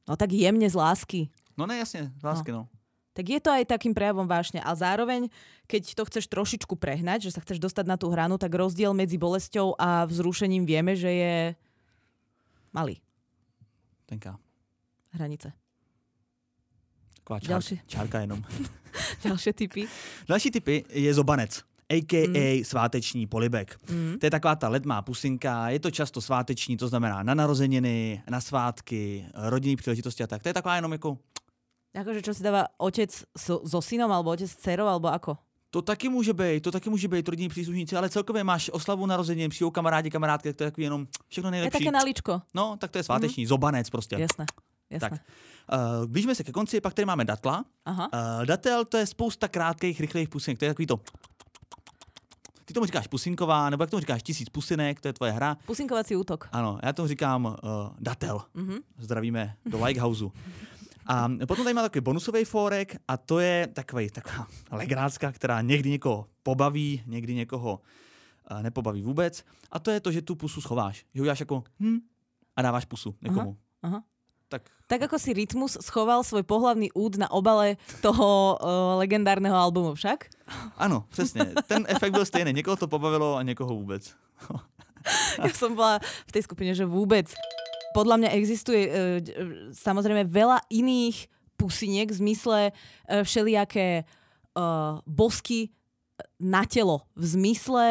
[0.08, 1.30] No tak jemne z lásky.
[1.58, 2.66] No ne, jasně, lásky, no.
[3.12, 4.64] Tak je to aj takým prejavom vášne.
[4.64, 5.28] A zároveň,
[5.68, 9.20] keď to chceš trošičku prehnať, že sa chceš dostať na tú hranu, tak rozdiel medzi
[9.20, 11.34] bolesťou a vzrušením vieme, že je
[12.72, 12.96] malý.
[14.08, 14.40] Tenká.
[15.12, 15.52] Hranice.
[17.20, 17.80] Taková čár, Další.
[17.86, 18.40] čárka jenom.
[19.24, 19.82] Ďalšie typy.
[20.28, 21.62] Další typy je zobanec.
[21.92, 22.24] a.k.a.
[22.58, 22.64] Mm.
[22.64, 23.76] sváteční polibek.
[23.90, 24.16] Mm.
[24.18, 28.40] To je taková ta letmá pusinka, je to často sváteční, to znamená na narozeniny, na
[28.40, 30.42] svátky, rodinné příležitosti a tak.
[30.42, 31.18] To je taková jenom jako,
[31.92, 35.36] Akože čo si dáva otec so, so synom, alebo otec s dcerou, alebo ako?
[35.72, 39.50] to taky může být, to taky může být rodinní příslušníci, ale celkově máš oslavu narozenin,
[39.50, 41.78] přijdou kamarádi, kamarádky, to je takový jenom všechno Je nejlepší.
[41.78, 42.42] také naličko.
[42.54, 43.48] No, tak to je sváteční, mm.
[43.48, 44.16] zobanec prostě.
[44.18, 44.46] Jasné.
[44.90, 45.10] Jasné.
[45.10, 45.20] Tak.
[45.72, 47.64] Uh, blížíme se ke konci, pak tady máme datla.
[47.84, 48.08] Aha.
[48.12, 51.00] Uh, datel to je spousta krátkých, rychlých pusinek, to je takový to...
[52.64, 55.56] Ty tomu říkáš pusinková, nebo jak tomu říkáš tisíc pusinek, to je tvoje hra.
[55.66, 56.48] Pusinkovací útok.
[56.52, 57.54] Ano, já tomu říkám uh,
[57.98, 58.40] datel.
[58.54, 58.76] Mhm.
[58.98, 60.24] Zdravíme do Likehouse.
[61.06, 65.90] A potom tady má takový bonusový fórek a to je takový, taková legrácka, která někdy
[65.90, 67.80] někoho pobaví, někdy někoho
[68.50, 69.44] uh, nepobaví vůbec.
[69.70, 71.04] A to je to, že tu pusu schováš.
[71.14, 71.98] Že uděláš jako hm,
[72.56, 73.56] a dáváš pusu někomu.
[73.82, 74.02] Aha.
[74.48, 79.94] Tak Tak ako si Rytmus schoval svoj pohlavný úd na obale toho uh, legendárneho albumu
[79.96, 80.28] však?
[80.76, 81.56] ano, přesně.
[81.66, 82.52] Ten efekt byl stejný.
[82.52, 84.12] Někoho to pobavilo a někoho vůbec.
[85.38, 87.34] Ja som bola v tej skupine, že vôbec.
[87.92, 95.70] Podľa mňa existuje d- uh, samozrejme veľa iných pusiniek v zmysle uh, všelijaké uh, bosky
[96.36, 97.06] na telo.
[97.14, 97.84] V zmysle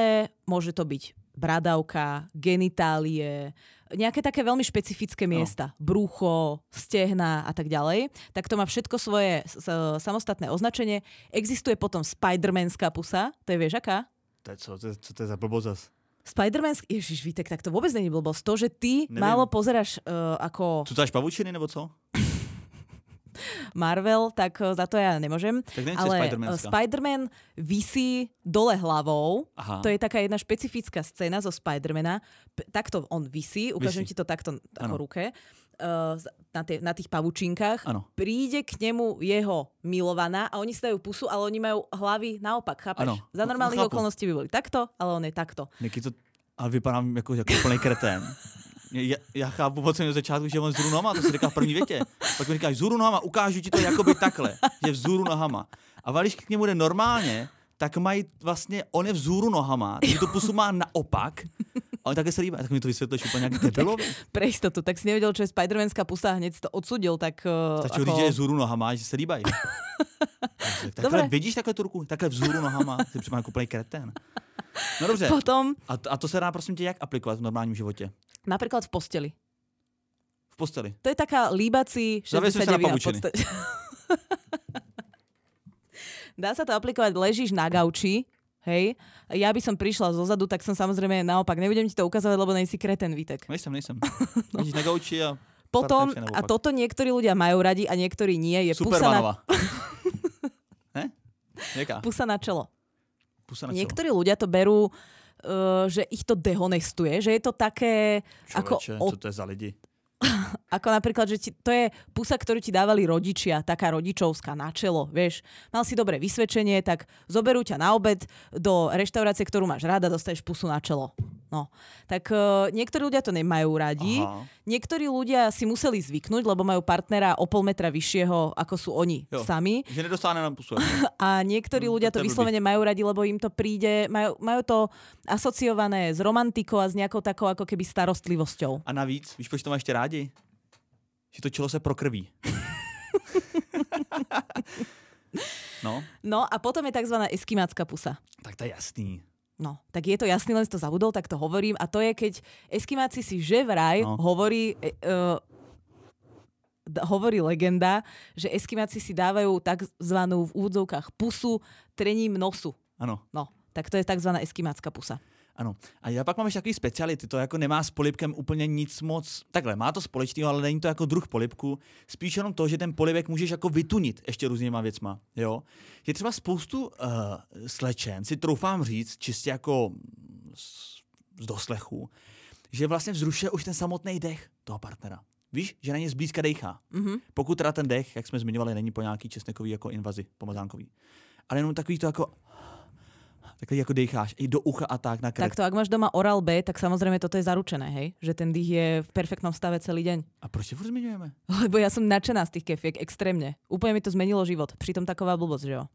[0.43, 3.55] môže to byť bradavka, genitálie,
[3.91, 5.71] nejaké také veľmi špecifické miesta.
[5.79, 8.11] Brucho, stehna a tak ďalej.
[8.31, 9.63] Tak to má všetko svoje s-
[9.99, 11.03] samostatné označenie.
[11.31, 14.07] Existuje potom Spidermanská pusa, to je vieš aká?
[14.43, 15.81] To co, to co to je za blbost zas?
[16.21, 18.41] Spider-Man, ježiš, Vítek, tak to vôbec není blbosť.
[18.45, 19.21] To, že ty Neviem.
[19.21, 21.89] málo pozeráš uh, ako Cucáš pavučiny nebo co?
[23.75, 25.63] Marvel, tak uh, za to ja nemôžem.
[25.63, 26.15] Tak neviem, Ale
[26.51, 29.47] uh, Spider-Man visí dole hlavou.
[29.55, 29.79] Aha.
[29.79, 32.19] To je taká jedna špecifická scéna zo Spidermana.
[32.51, 34.11] P- takto on visí, ukážem Visí.
[34.11, 35.01] ti to takto ako Áno.
[35.01, 35.31] ruke,
[35.81, 36.15] uh,
[36.53, 37.89] na, tie, na tých pavučinkách.
[37.89, 38.05] Áno.
[38.13, 42.77] Príde k nemu jeho milovaná a oni si dajú pusu, ale oni majú hlavy naopak,
[42.77, 43.09] chápeš?
[43.09, 43.17] Áno.
[43.33, 43.89] Za No, normálnych chápu.
[43.91, 45.67] okolností by boli takto, ale on je takto.
[45.81, 46.09] Niky to...
[46.57, 48.21] ale vypadám jako, jako plný kretén.
[48.91, 51.73] Já, já chápu po celém začátku, že on vzhůru nohama, to si říká v první
[51.73, 51.99] větě.
[52.37, 55.67] Pak mi říkáš, vzhůru nohama, ukážu ti to jakoby takhle, že vzhůru nohama.
[56.03, 60.27] A když k němu jde normálně, tak mají vlastně, on je vzhůru nohama, takže tu
[60.27, 61.41] pusu má naopak
[62.05, 62.57] a on také se líbí.
[62.57, 64.03] Tak mi to vysvětlíš úplně nějak debilovi.
[64.31, 67.45] Pre istotu, tak si nevedel, čo je Spidermanská pusa a hneď si to odsudil, tak...
[67.45, 68.15] Uh, Stačí ako...
[68.17, 69.43] že je vzhůru nohama, že se líbají.
[70.93, 71.27] takhle, Dobre.
[71.27, 72.05] vidíš takhle tu ruku?
[72.05, 74.11] Takhle vzhůru nohama, si připadá jako úplný kretén.
[75.01, 75.27] No dobře.
[75.27, 78.11] Potom, A, a to se dá prosím tě jak aplikovat v normálním životě?
[78.47, 79.29] napríklad v posteli.
[80.49, 80.93] V posteli.
[81.01, 83.37] To je taká líbací Zaviesím sa na 69 v podstate.
[86.41, 88.25] Dá sa to aplikovať, ležíš na gauči,
[88.69, 88.97] hej,
[89.31, 92.51] ja by som prišla zo zadu, tak som samozrejme naopak, nebudem ti to ukazovať, lebo
[92.53, 93.45] nejsi kreten, Vítek.
[93.49, 93.95] Nejsem, nejsem.
[94.57, 95.37] Vidíš na gauči a
[95.71, 99.39] Potom, a toto niektorí ľudia majú radi a niektorí nie, je pusa na,
[102.03, 102.67] pusa na čelo.
[103.47, 103.79] Pusa na čelo.
[103.79, 108.19] Niektorí ľudia to berú, uh, že ich to dehonestuje, že je to také,
[108.51, 109.71] ako, Človeče, o, co to je za lidi?
[110.71, 115.11] Ako napríklad, že ti, to je pusa, ktorú ti dávali rodičia, taká rodičovská na čelo,
[115.11, 115.43] vieš.
[115.69, 118.23] Mal si dobré vysvedčenie, tak zoberú ťa na obed
[118.55, 121.11] do reštaurácie, ktorú máš rada, dostaneš pusu na čelo.
[121.51, 121.67] No,
[122.07, 124.23] tak uh, niektorí ľudia to nemajú radi.
[124.23, 124.47] Aha.
[124.63, 129.27] Niektorí ľudia si museli zvyknúť, lebo majú partnera o pol metra vyššieho, ako sú oni
[129.27, 129.43] Jo.
[129.43, 129.83] sami.
[129.83, 130.79] Že nedostáne nám pusu.
[131.19, 134.77] A niektorí Mm, ľudia to vyslovene majú radi, lebo im to príde, majú, majú to
[135.27, 138.87] asociované s romantikou a s nejakou takou ako keby starostlivosťou.
[138.87, 140.31] A navíc, víš, proč to máš ještě rádi?
[141.31, 142.27] Že to čelo se prokrví.
[145.83, 147.15] no, No a potom je tzv.
[147.31, 148.17] eskimácka pusa.
[148.43, 149.21] tak to je jasný.
[149.61, 151.77] No, tak je to jasný, len si to zabudol, tak to hovorím.
[151.77, 152.33] A to je, keď
[152.73, 154.17] Eskimáci si že vraj No.
[154.17, 155.37] hovorí, e, uh,
[157.05, 158.01] hovorí legenda,
[158.33, 161.61] že Eskimáci si dávajú takzvanú v úvodzovkách pusu
[161.93, 162.73] trením nosu.
[162.97, 165.21] Ano, No, tak to je takzvaná eskimácka pusa.
[165.61, 165.75] Ano.
[166.01, 169.43] A já pak mám ještě takový speciality, to jako nemá s polibkem úplně nic moc,
[169.51, 172.95] takhle, má to společného, ale není to jako druh polibku, spíš jenom to, že ten
[172.95, 175.63] polibek můžeš jako vytunit ještě různýma věcma, jo.
[176.07, 176.91] Je třeba spoustu uh,
[177.67, 179.91] slečen, si troufám říct, čistě jako
[180.53, 180.97] z,
[181.41, 182.09] z doslechu,
[182.71, 185.19] že vlastně vzrušuje už ten samotný dech toho partnera.
[185.53, 186.79] Víš, že na ně zblízka dejchá.
[186.91, 187.15] Mhm.
[187.33, 190.91] Pokud teda ten dech, jak jsme zmiňovali, není po nějaký česnekový jako invazi pomazánkový.
[191.49, 192.33] Ale jenom takový to jako
[193.61, 195.37] takhle jako dejcháš i do ucha a tak na krk.
[195.53, 198.07] Takto, ak máš doma oral B, tak samozrejme toto je zaručené, hej?
[198.17, 200.25] Že ten dých je v perfektnom stave celý deň.
[200.41, 201.29] A proč furt zmiňujeme?
[201.61, 203.53] Lebo ja som nadšená z tých kefiek, extrémne.
[203.69, 204.73] Úplne mi to zmenilo život.
[204.81, 205.85] Pritom taková blbosť, že jo?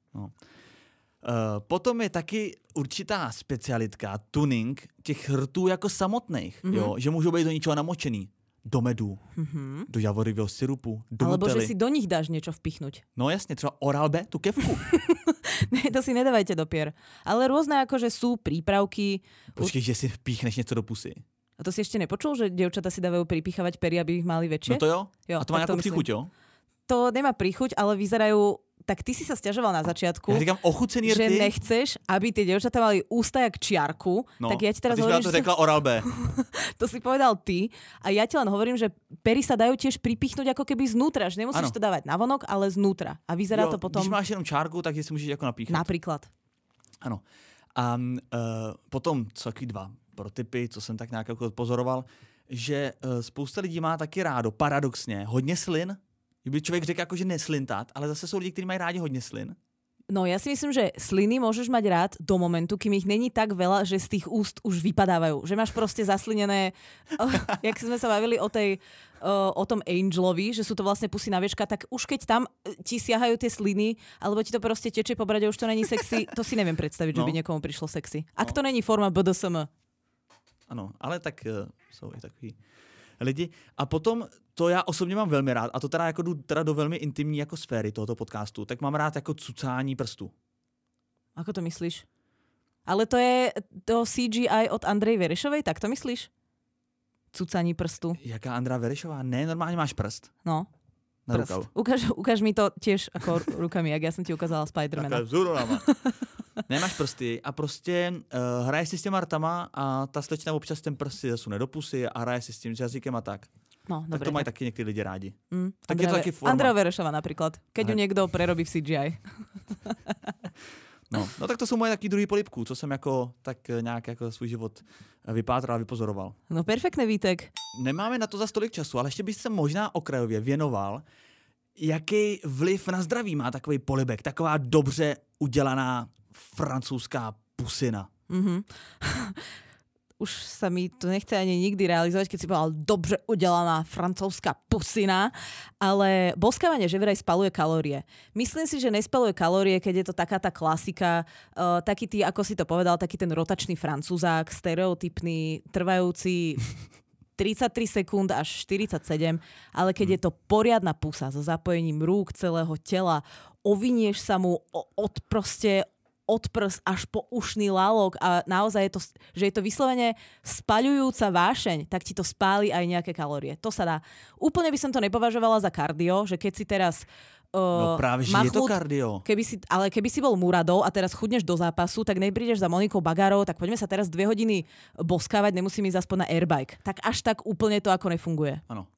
[1.27, 2.41] Uh, potom je taky
[2.79, 6.73] určitá specialitka, tuning těch rtů jako samotných, Mhm.
[6.73, 6.79] mm-hmm.
[6.79, 6.95] jo?
[6.99, 8.29] že můžou být do ničeho namočený.
[8.67, 9.87] Do medu, Mhm.
[9.89, 11.67] do javorivého syrupu, do Alebo že nutely.
[11.71, 13.07] si do nich dáš niečo vpichnúť.
[13.17, 14.75] No jasně, třeba oral B, tu kevku.
[15.71, 16.93] Ne, to si nedávajte do pier.
[17.25, 19.23] Ale rôzne akože sú prípravky.
[19.57, 21.15] Počkej, že si vpíchneš něco do pusy.
[21.57, 24.77] A to si ešte nepočul, že dievčata si dávajú pripichovať pery, aby ich mali väčšie?
[24.77, 25.01] No to jo?
[25.25, 25.79] Jo, a to má myslím.
[25.81, 26.21] příchuť, jo?
[26.87, 28.59] to nemá príchuť, ale vyzerajú...
[28.87, 31.39] Tak ty si sa stiažoval na začiatku, Já říkám ochucený že rty.
[31.43, 35.03] nechceš, aby tie dievčatá mali ústa jak čiarku, No, tak ja ti teraz a ty
[35.03, 36.03] hovorím, to že oral B.
[36.79, 37.67] to si povedal ty
[38.05, 38.95] a ja ti len hovorím, že
[39.27, 41.75] pery sa dajú tiež pripichnúť ako keby znútra, že nemusíš Ano.
[41.75, 43.19] to dávať navonok, ale znútra.
[43.27, 45.75] A vyzerá Jo, to potom Když máš jenom čárku, tak je si můžeš jako napíchat.
[45.75, 46.27] napríklad.
[47.03, 47.21] Ano.
[47.75, 48.11] A uh,
[48.91, 52.05] potom, taky dva protypy, co jsem tak nějak pozoroval,
[52.49, 55.97] že uh, spousta lidí má taky rádo, paradoxně, hodně slin.
[56.47, 59.55] Kdyby člověk řekl jako, že neslintat, ale zase jsou lidi, kteří mají rádi hodně slin.
[60.07, 63.51] No ja si myslím, že sliny môžeš mať rád do momentu, kým ich není tak
[63.59, 65.43] veľa, že z tých úst už vypadávajú.
[65.43, 66.71] Že máš proste zaslinené,
[67.19, 67.27] oh,
[67.59, 68.79] jak sme sa bavili o, tej,
[69.19, 72.47] uh, o tom Angelovi, že sú to vlastne pusy na viečka, tak už keď tam
[72.47, 75.83] eh, ti siahajú tie sliny, alebo ti to proste teče po brade, už to není
[75.83, 77.27] sexy, to si neviem predstaviť, že No.
[77.27, 78.23] by niekomu prišlo sexy.
[78.39, 79.67] Ak to není forma BDSM.
[80.71, 82.55] Ano, ale tak uh, jsou i takový
[83.21, 83.49] lidi.
[83.77, 86.75] A potom, to já osobně mám velmi rád, a to teda jako jdu teda do
[86.75, 90.31] velmi intimní jako sféry tohoto podcastu, tak mám rád jako cucání prstů.
[91.37, 92.07] Ako to myslíš?
[92.87, 93.53] Ale to je
[93.85, 96.31] to CGI od Andrej Verešovej, tak to myslíš?
[97.33, 98.15] Cucaní prstu.
[98.21, 99.23] Jaká Andra Verešová?
[99.23, 100.67] Ne, normálně máš prst No,
[101.29, 101.51] na prst.
[101.51, 101.65] rukavu.
[101.75, 105.11] Ukáž, ukáž mi to tiež ako rukami, jak ja som ti ukázala Spidermana.
[105.11, 105.81] Takhle vzhůru nohama.
[106.69, 110.97] Nemáš prsty a prostě uh, hraješ si s těma rtama a ta slečna občas ten
[110.97, 113.47] prst si zasune do pusy a hraje si s tím s jazykem a tak.
[113.89, 114.25] No, tak dobre.
[114.25, 115.33] to mají taky někteří lidi rádi.
[115.51, 116.51] Mm, tak je to taky forma.
[116.51, 118.01] Andrea Verešova napríklad, keď ju Aha.
[118.03, 119.09] niekto prerobí v CGI.
[121.11, 124.09] No, no tak to jsou moje taky druhý polipků, co jsem jako tak eh, nějak
[124.09, 124.85] jako svůj život
[125.25, 126.35] eh, vypátral a vypozoroval.
[126.51, 127.51] No perfektný Vítek.
[127.83, 131.03] Nemáme na to za stolik času, ale ještě bych se možná okrajově věnoval,
[131.79, 138.09] jaký vliv na zdraví má takový polibek, taková dobře udělaná francouzská pusina.
[138.29, 138.63] Mhm.
[140.17, 145.29] už sa mi to nechce ani nikdy realizovať, keď si povedal dobře udelaná francúzska pusina,
[145.77, 148.01] ale boskávanie že vraj spaluje kalórie.
[148.33, 152.41] Myslím si, že nespaluje kalórie, keď je to taká tá klasika, uh, taký ty, ako
[152.41, 156.57] si to povedal, taký ten rotačný francúzák, stereotypný, trvajúci
[157.37, 159.37] 33 sekúnd až 47,
[159.77, 163.21] ale keď je to poriadna pusa so zapojením rúk, celého tela,
[163.61, 164.65] ovinieš sa mu
[164.97, 165.85] od proste
[166.27, 169.01] od prs až po ušný lalok a naozaj je to,
[169.33, 173.55] že je to vyslovene spaľujúca vášeň, tak ti to spáli aj nejaké kalórie.
[173.63, 173.97] To sa dá.
[174.37, 177.07] Úplne by som to nepovažovala za kardio, že keď si teraz
[177.55, 179.23] Uh, no práve, že je to kardio.
[179.23, 182.67] Keby si, ale keby si bol Muradov a teraz chudneš do zápasu, tak neprídeš za
[182.67, 184.67] Monikou Bagarou, tak poďme sa teraz dve hodiny
[184.99, 186.77] boskávať, nemusím ísť aspoň na airbike.
[186.83, 188.61] Tak až tak úplne to ako nefunguje.
[188.67, 188.91] Áno.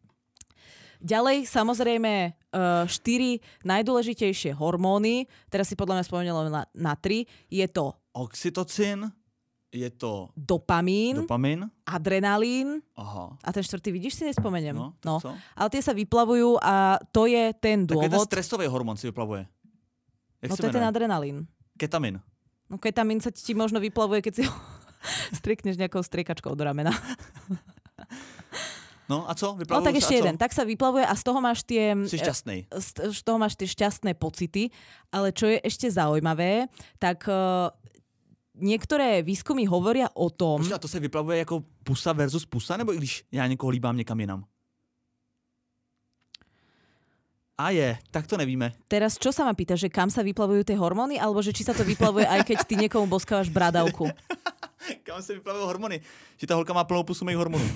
[0.99, 7.67] Ďalej, samozrejme, uh, štyri najdôležitejšie hormóny, teraz si podľa mňa spomenul na, na tri, je
[7.71, 9.15] to oxytocín,
[9.71, 11.69] je to dopamín, dopamín.
[11.85, 13.37] adrenalín Aha.
[13.45, 14.75] a ten štvrtý, vidíš, si nespomeniem.
[14.75, 15.21] No, no.
[15.21, 15.37] Co?
[15.55, 18.09] Ale tie sa vyplavujú a to je ten dôvod.
[18.09, 19.45] Tak ten stresový hormón si vyplavuje.
[20.43, 21.45] Jak no to je ten adrenalín.
[21.77, 22.19] Ketamin.
[22.69, 24.53] No ketamín sa ti možno vyplavuje, keď si ho
[25.39, 26.91] strikneš nejakou striekačkou do ramena.
[29.09, 29.57] No a co?
[29.57, 30.37] Vyplavuje no tak ešte jeden.
[30.37, 31.97] Tak sa vyplavuje a z toho máš tie...
[32.05, 32.69] Si šťastný.
[32.69, 34.69] Z, z toho máš tie šťastné pocity.
[35.09, 36.69] Ale čo je ešte zaujímavé,
[37.01, 37.73] tak uh,
[38.61, 40.61] niektoré výskumy hovoria o tom...
[40.61, 43.97] Počkej, a to sa vyplavuje ako pusa versus pusa, nebo i když ja niekoho líbám
[43.97, 44.45] niekam inam?
[47.59, 48.71] A je, tak to nevíme.
[48.87, 51.75] Teraz čo sa ma pýta, že kam sa vyplavujú tie hormóny, alebo že či sa
[51.75, 54.07] to vyplavuje aj keď ty niekomu boskávaš bradavku?
[55.07, 55.99] Kam sa vyplavujú hormóny?
[56.39, 57.67] Či tá holka má plnou pusu mojich hormónov.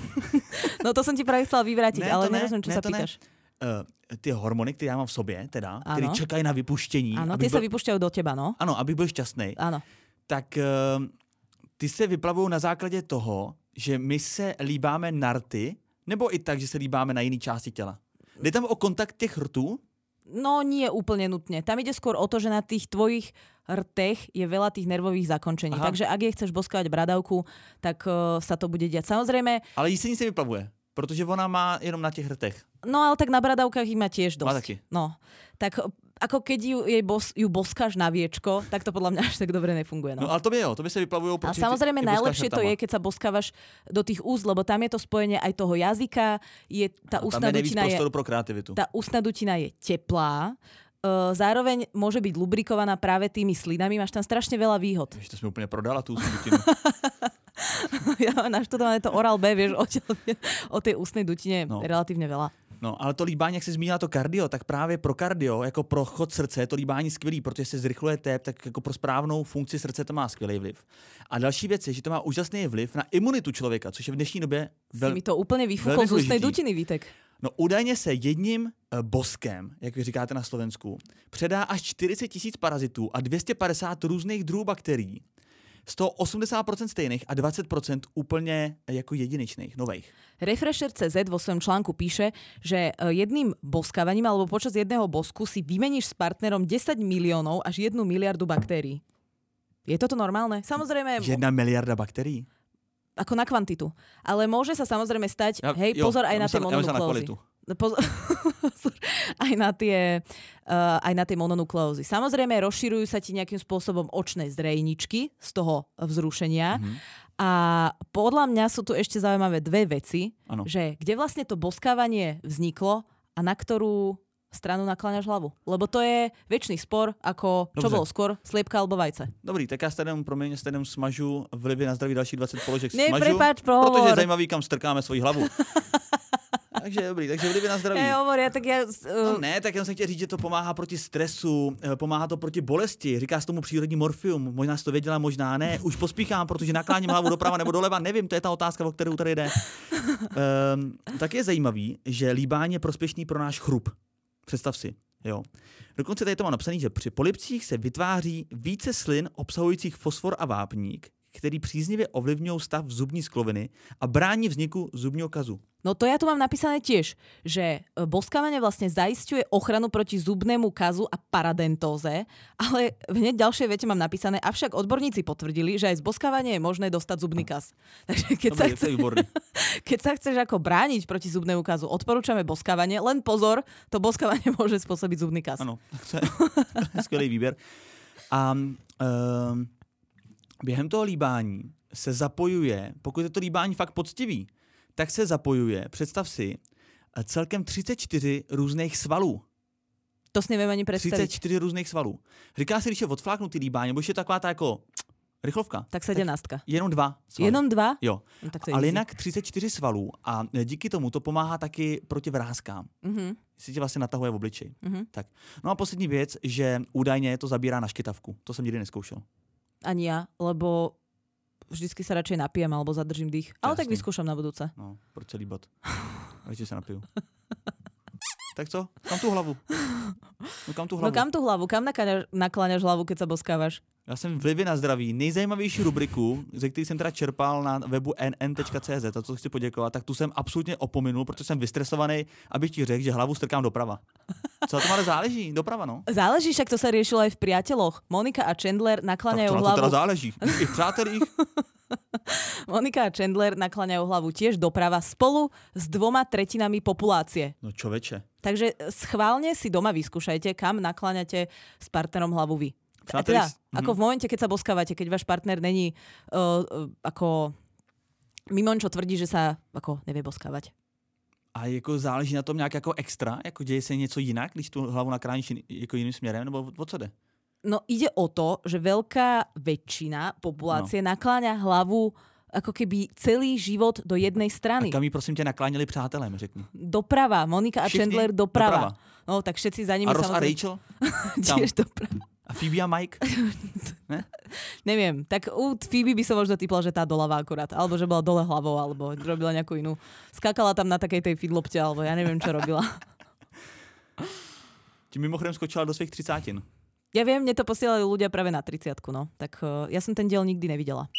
[0.85, 3.19] no to som ti práve chcela vyvrátiť, ne, ale ne, nerozumiem, čo ne, sa pýtaš.
[3.63, 3.87] Uh,
[4.19, 7.17] ty hormony, které já mám v sobě, teda, které čekají na vypuštění.
[7.17, 7.51] Ano, ty byl...
[7.51, 8.55] se vypušťají do teba, no.
[8.59, 9.57] Ano, aby byl šťastný.
[9.57, 9.83] Ano.
[10.27, 11.07] Tak uh,
[11.77, 15.77] ty se vyplavují na základě toho, že my se líbáme na rty,
[16.07, 17.99] nebo i tak, že se líbáme na jiné části těla.
[18.43, 19.79] Jde tam o kontakt těch rtů?
[20.33, 21.67] No nie úplne nutne.
[21.67, 23.35] Tam ide skôr o to, že na tých tvojich
[23.69, 25.79] rtech je veľa tých nervových zakončení.
[25.79, 25.87] Aha.
[25.91, 27.47] Takže ak je chceš boskávať bradavku,
[27.79, 29.07] tak uh, sa to bude diať.
[29.07, 29.63] Samozrejme...
[29.79, 32.57] Ale jí se nic nevyplavuje, protože ona má jenom na těch rtech.
[32.83, 34.49] No ale tak na bradavkách ich má tiež dosť.
[34.51, 34.75] Má taky.
[34.91, 35.15] No,
[35.55, 35.79] tak
[36.23, 39.51] ako keď ju, jej bos, ju boskáš na viečko, tak to podľa mňa až tak
[39.51, 40.15] dobre nefunguje.
[40.15, 41.35] No, no ale to by jo, to by sa vyplavujú.
[41.43, 43.51] A samozrejme ty, najlepšie to je, keď sa boskávaš
[43.91, 46.39] do tých úst, lebo tam je to spojenie aj toho jazyka,
[46.71, 48.71] je tá no, ústna dutina je, pro kreativitu.
[48.79, 50.55] Tá ústna dutina je teplá,
[51.35, 53.99] zároveň môže byť lubrikovaná práve tými slinami.
[53.99, 55.11] Máš tam strašne veľa výhod.
[55.11, 56.59] To sme úplne prodala tú dutinu.
[58.27, 59.85] ja mám naštudované to Oral B, vieš, o,
[60.71, 61.83] o tej ústnej dutine no.
[61.83, 62.55] relatívne veľa.
[62.83, 66.05] No, ale to líbání, jak jsi zmínila to kardio, tak právě pro kardio, jako pro
[66.05, 69.79] chod srdce, je to líbání skvělý, protože se zrychluje tep, tak jako pro správnou funkci
[69.79, 70.85] srdce to má skvělý vliv.
[71.31, 74.17] A další věc je, že to má úžasný vliv na imunitu člověka, což je v
[74.17, 75.15] dnešní době velmi.
[75.15, 77.07] mi to úplně vyfúkol z ústnej dutiny, Vítek.
[77.43, 80.99] No údajně se jedním uh, boskem, jak vy říkáte na Slovensku,
[81.31, 85.21] předá až 40 tisíc parazitů a 250 různých druhů bakterií
[85.83, 87.67] z toho 80% stejných a 20%
[88.15, 90.07] úplne jako jedinečných, nových.
[90.39, 92.31] Refresher CZ vo svojom článku píše,
[92.63, 97.91] že e, jedným boskávaním alebo počas jedného bosku si vymeníš s partnerom 10 miliónov až
[97.91, 99.03] 1 miliardu baktérií.
[99.83, 100.63] Je toto normálne?
[100.63, 101.19] Samozrejme...
[101.27, 102.47] Jedna miliarda baktérií?
[103.13, 103.93] Ako na kvantitu.
[104.25, 107.25] Ale môže sa samozrejme stať, ja, hej, jo, pozor aj ja na tie mononukleózy.
[109.47, 110.19] aj na tie,
[110.67, 112.03] uh, aj na tie mononukleózy.
[112.03, 116.81] Samozrejme, rozširujú sa ti nejakým spôsobom očné zrejničky z toho vzrušenia.
[116.81, 116.97] Mm-hmm.
[117.39, 117.51] A
[118.13, 120.67] podľa mňa sú tu ešte zaujímavé dve veci, ano.
[120.69, 123.03] že kde vlastne to boskávanie vzniklo
[123.35, 124.21] a na ktorú
[124.53, 125.53] stranu nakláňaš hlavu.
[125.67, 127.95] Lebo to je väčší spor, ako čo Dobře.
[127.97, 129.33] bolo skôr, sliepka alebo vajce.
[129.41, 133.09] Dobrý, tak ja s tedem, promiň, s smažu vlivy na zdraví další 20 položek Ne,
[133.09, 135.47] smažu, prepáč, protože je zajímavý, kam strkáme svoji hlavu.
[136.83, 138.01] takže dobrý, takže vlivy na zdraví.
[138.01, 138.85] Ne, hovor, ja tak ja...
[138.85, 139.25] Uh...
[139.25, 142.37] No ne, tak jenom jsem chtěl říct, že to pomáhá proti stresu, eh, pomáhá to
[142.37, 146.47] proti bolesti, říká se tomu přírodní morfium, možná jsi to věděla, možná ne, už pospíchám,
[146.47, 149.49] protože nakláním hlavu doprava nebo doleva, nevím, to je ta otázka, o kterou tady jde.
[149.49, 153.89] Um, tak je zajímavý, že líbání je prospěšný pro náš chrup.
[154.47, 154.95] Představ si.
[155.25, 155.43] Jo.
[155.97, 160.45] Dokonce tady to má napsané, že při polipcích se vytváří více slin obsahujících fosfor a
[160.45, 163.69] vápník, který příznivě ovlivňují stav zubní skloviny
[164.01, 165.61] a brání vzniku zubního kazu.
[165.83, 170.71] No to ja tu mám napísané tiež, že e, boskávanie vlastne zaistuje ochranu proti zubnému
[170.71, 172.23] kazu a paradentóze,
[172.55, 176.87] ale hneď ďalšie vete mám napísané, avšak odborníci potvrdili, že aj z boskávania je možné
[176.87, 177.75] dostať zubný kaz.
[178.09, 178.89] Takže keď, Dobre, sa, chce,
[179.91, 184.79] keď sa chceš ako brániť proti zubnému kazu, odporúčame boskávanie, len pozor, to boskávanie môže
[184.87, 185.59] spôsobiť zubný kaz.
[185.59, 185.83] Áno,
[186.15, 186.25] to je,
[187.03, 187.59] skvělý výber.
[188.31, 188.79] A um,
[190.65, 191.63] během toho líbání
[191.95, 194.47] se zapojuje, pokud je to líbání fakt poctivý,
[194.95, 196.59] tak se zapojuje, představ si,
[197.25, 199.43] celkem 34 různých svalů.
[200.33, 201.15] To si neviem ani predstaviť.
[201.15, 202.21] 34 různých svalů.
[202.59, 204.85] Říká se, když je odfláknutý líbání, nebo je taková ta jako
[205.45, 205.87] rychlovka.
[205.91, 206.61] Tak sedemnáctka.
[206.67, 207.47] Jenom dva svaly.
[207.47, 207.97] Jenom dva?
[208.01, 208.23] Jo.
[208.43, 208.87] No, tak to Ale easy.
[208.89, 212.89] jinak 34 svalů a díky tomu to pomáhá taky proti vrázkám.
[213.03, 214.75] Mhm, Si tě vlastně natahuje v obličeji.
[214.83, 215.05] mhm.
[215.11, 215.27] Tak.
[215.65, 218.37] No a poslední věc, že údajně to zabírá na škytavku.
[218.45, 219.19] To jsem nikdy neskoušel.
[219.85, 220.97] Ani ja, lebo
[221.71, 223.57] vždycky sa radšej napijem alebo zadržím dých.
[223.65, 223.95] Ale tak Jasne.
[223.97, 224.69] vyskúšam na budúce.
[224.77, 225.67] No, proč celý bod?
[226.47, 227.01] Radši se napiju.
[228.55, 228.89] tak co?
[229.09, 229.57] Kam tu hlavu?
[230.69, 231.07] No kam tu hlavu?
[231.07, 231.65] No kam tú hlavu?
[231.67, 233.81] Kam nakláňaš, nakláňaš hlavu, keď sa boskávaš?
[234.07, 235.13] Já jsem vlivy na zdraví.
[235.13, 240.05] Nejzajímavější rubriku, ze který jsem teda čerpal na webu nn.cz, a to chci poděkovat, tak
[240.05, 243.99] tu jsem absolutně opominul, protože jsem vystresovaný, abych ti řekl, že hlavu strkám doprava.
[244.69, 245.53] Co tom ale záleží?
[245.53, 246.03] Doprava, no.
[246.11, 248.03] Záleží, však to sa riešilo aj v priateľoch.
[248.11, 249.79] Monika a Chandler Tak nakláňajú to na to hlavu.
[249.79, 250.29] teda záleží.
[250.43, 251.23] I v přátelích.
[252.73, 257.55] Monika a Chandler nakláňajú hlavu tiež doprava spolu s dvoma tretinami populácie.
[257.63, 258.23] No čoveče.
[258.43, 261.47] Takže schválne si doma vyskúšajte, kam nakláňate
[261.79, 262.71] s partnerom hlavu vy.
[263.05, 265.91] Přáteli teda, s- ako v momente, keď sa boskávate, keď váš partner není
[266.31, 267.51] uh, uh, ako
[268.51, 270.75] Mimon, čo tvrdí, že sa ako nevie boskávať.
[271.55, 273.39] A jako záleží na tom nějak jako extra?
[273.45, 276.45] Jako děje se něco jinak, když tu hlavu nakráníš jako jiným směrem?
[276.45, 277.11] Nebo o co jde?
[277.63, 281.15] No ide o to, že veľká väčšina populácie no.
[281.15, 282.11] nakláňa hlavu
[282.53, 284.91] ako keby celý život do jednej A strany.
[284.91, 286.65] kam jí prosím tě nakláněli přátelé, mi řekni.
[286.75, 287.47] Doprava.
[287.47, 288.77] Monika a Všichni Chandler doprava.
[288.77, 288.97] doprava.
[289.29, 290.79] No tak všetci za nimi A Ross a samozrejme Rachel?
[291.47, 291.59] Kam?
[291.59, 292.27] tiež doprava.
[292.47, 293.17] A Phoebe a Mike?
[294.85, 297.73] Neviem, tak u Phoebe by som možno typla, že tá doľava akurát.
[297.73, 299.97] Alebo že bola dole hlavou, alebo robila nejakú inú.
[300.35, 302.85] Skakala tam na takej tej fidlopte, alebo ja neviem, čo robila.
[305.11, 306.61] Ti mimochodem skočila do svých třicátin.
[307.13, 309.29] Ja viem, mne to posielajú ľudia práve na 30 no.
[309.37, 311.13] Tak uh, ja som ten diel nikdy nevidela.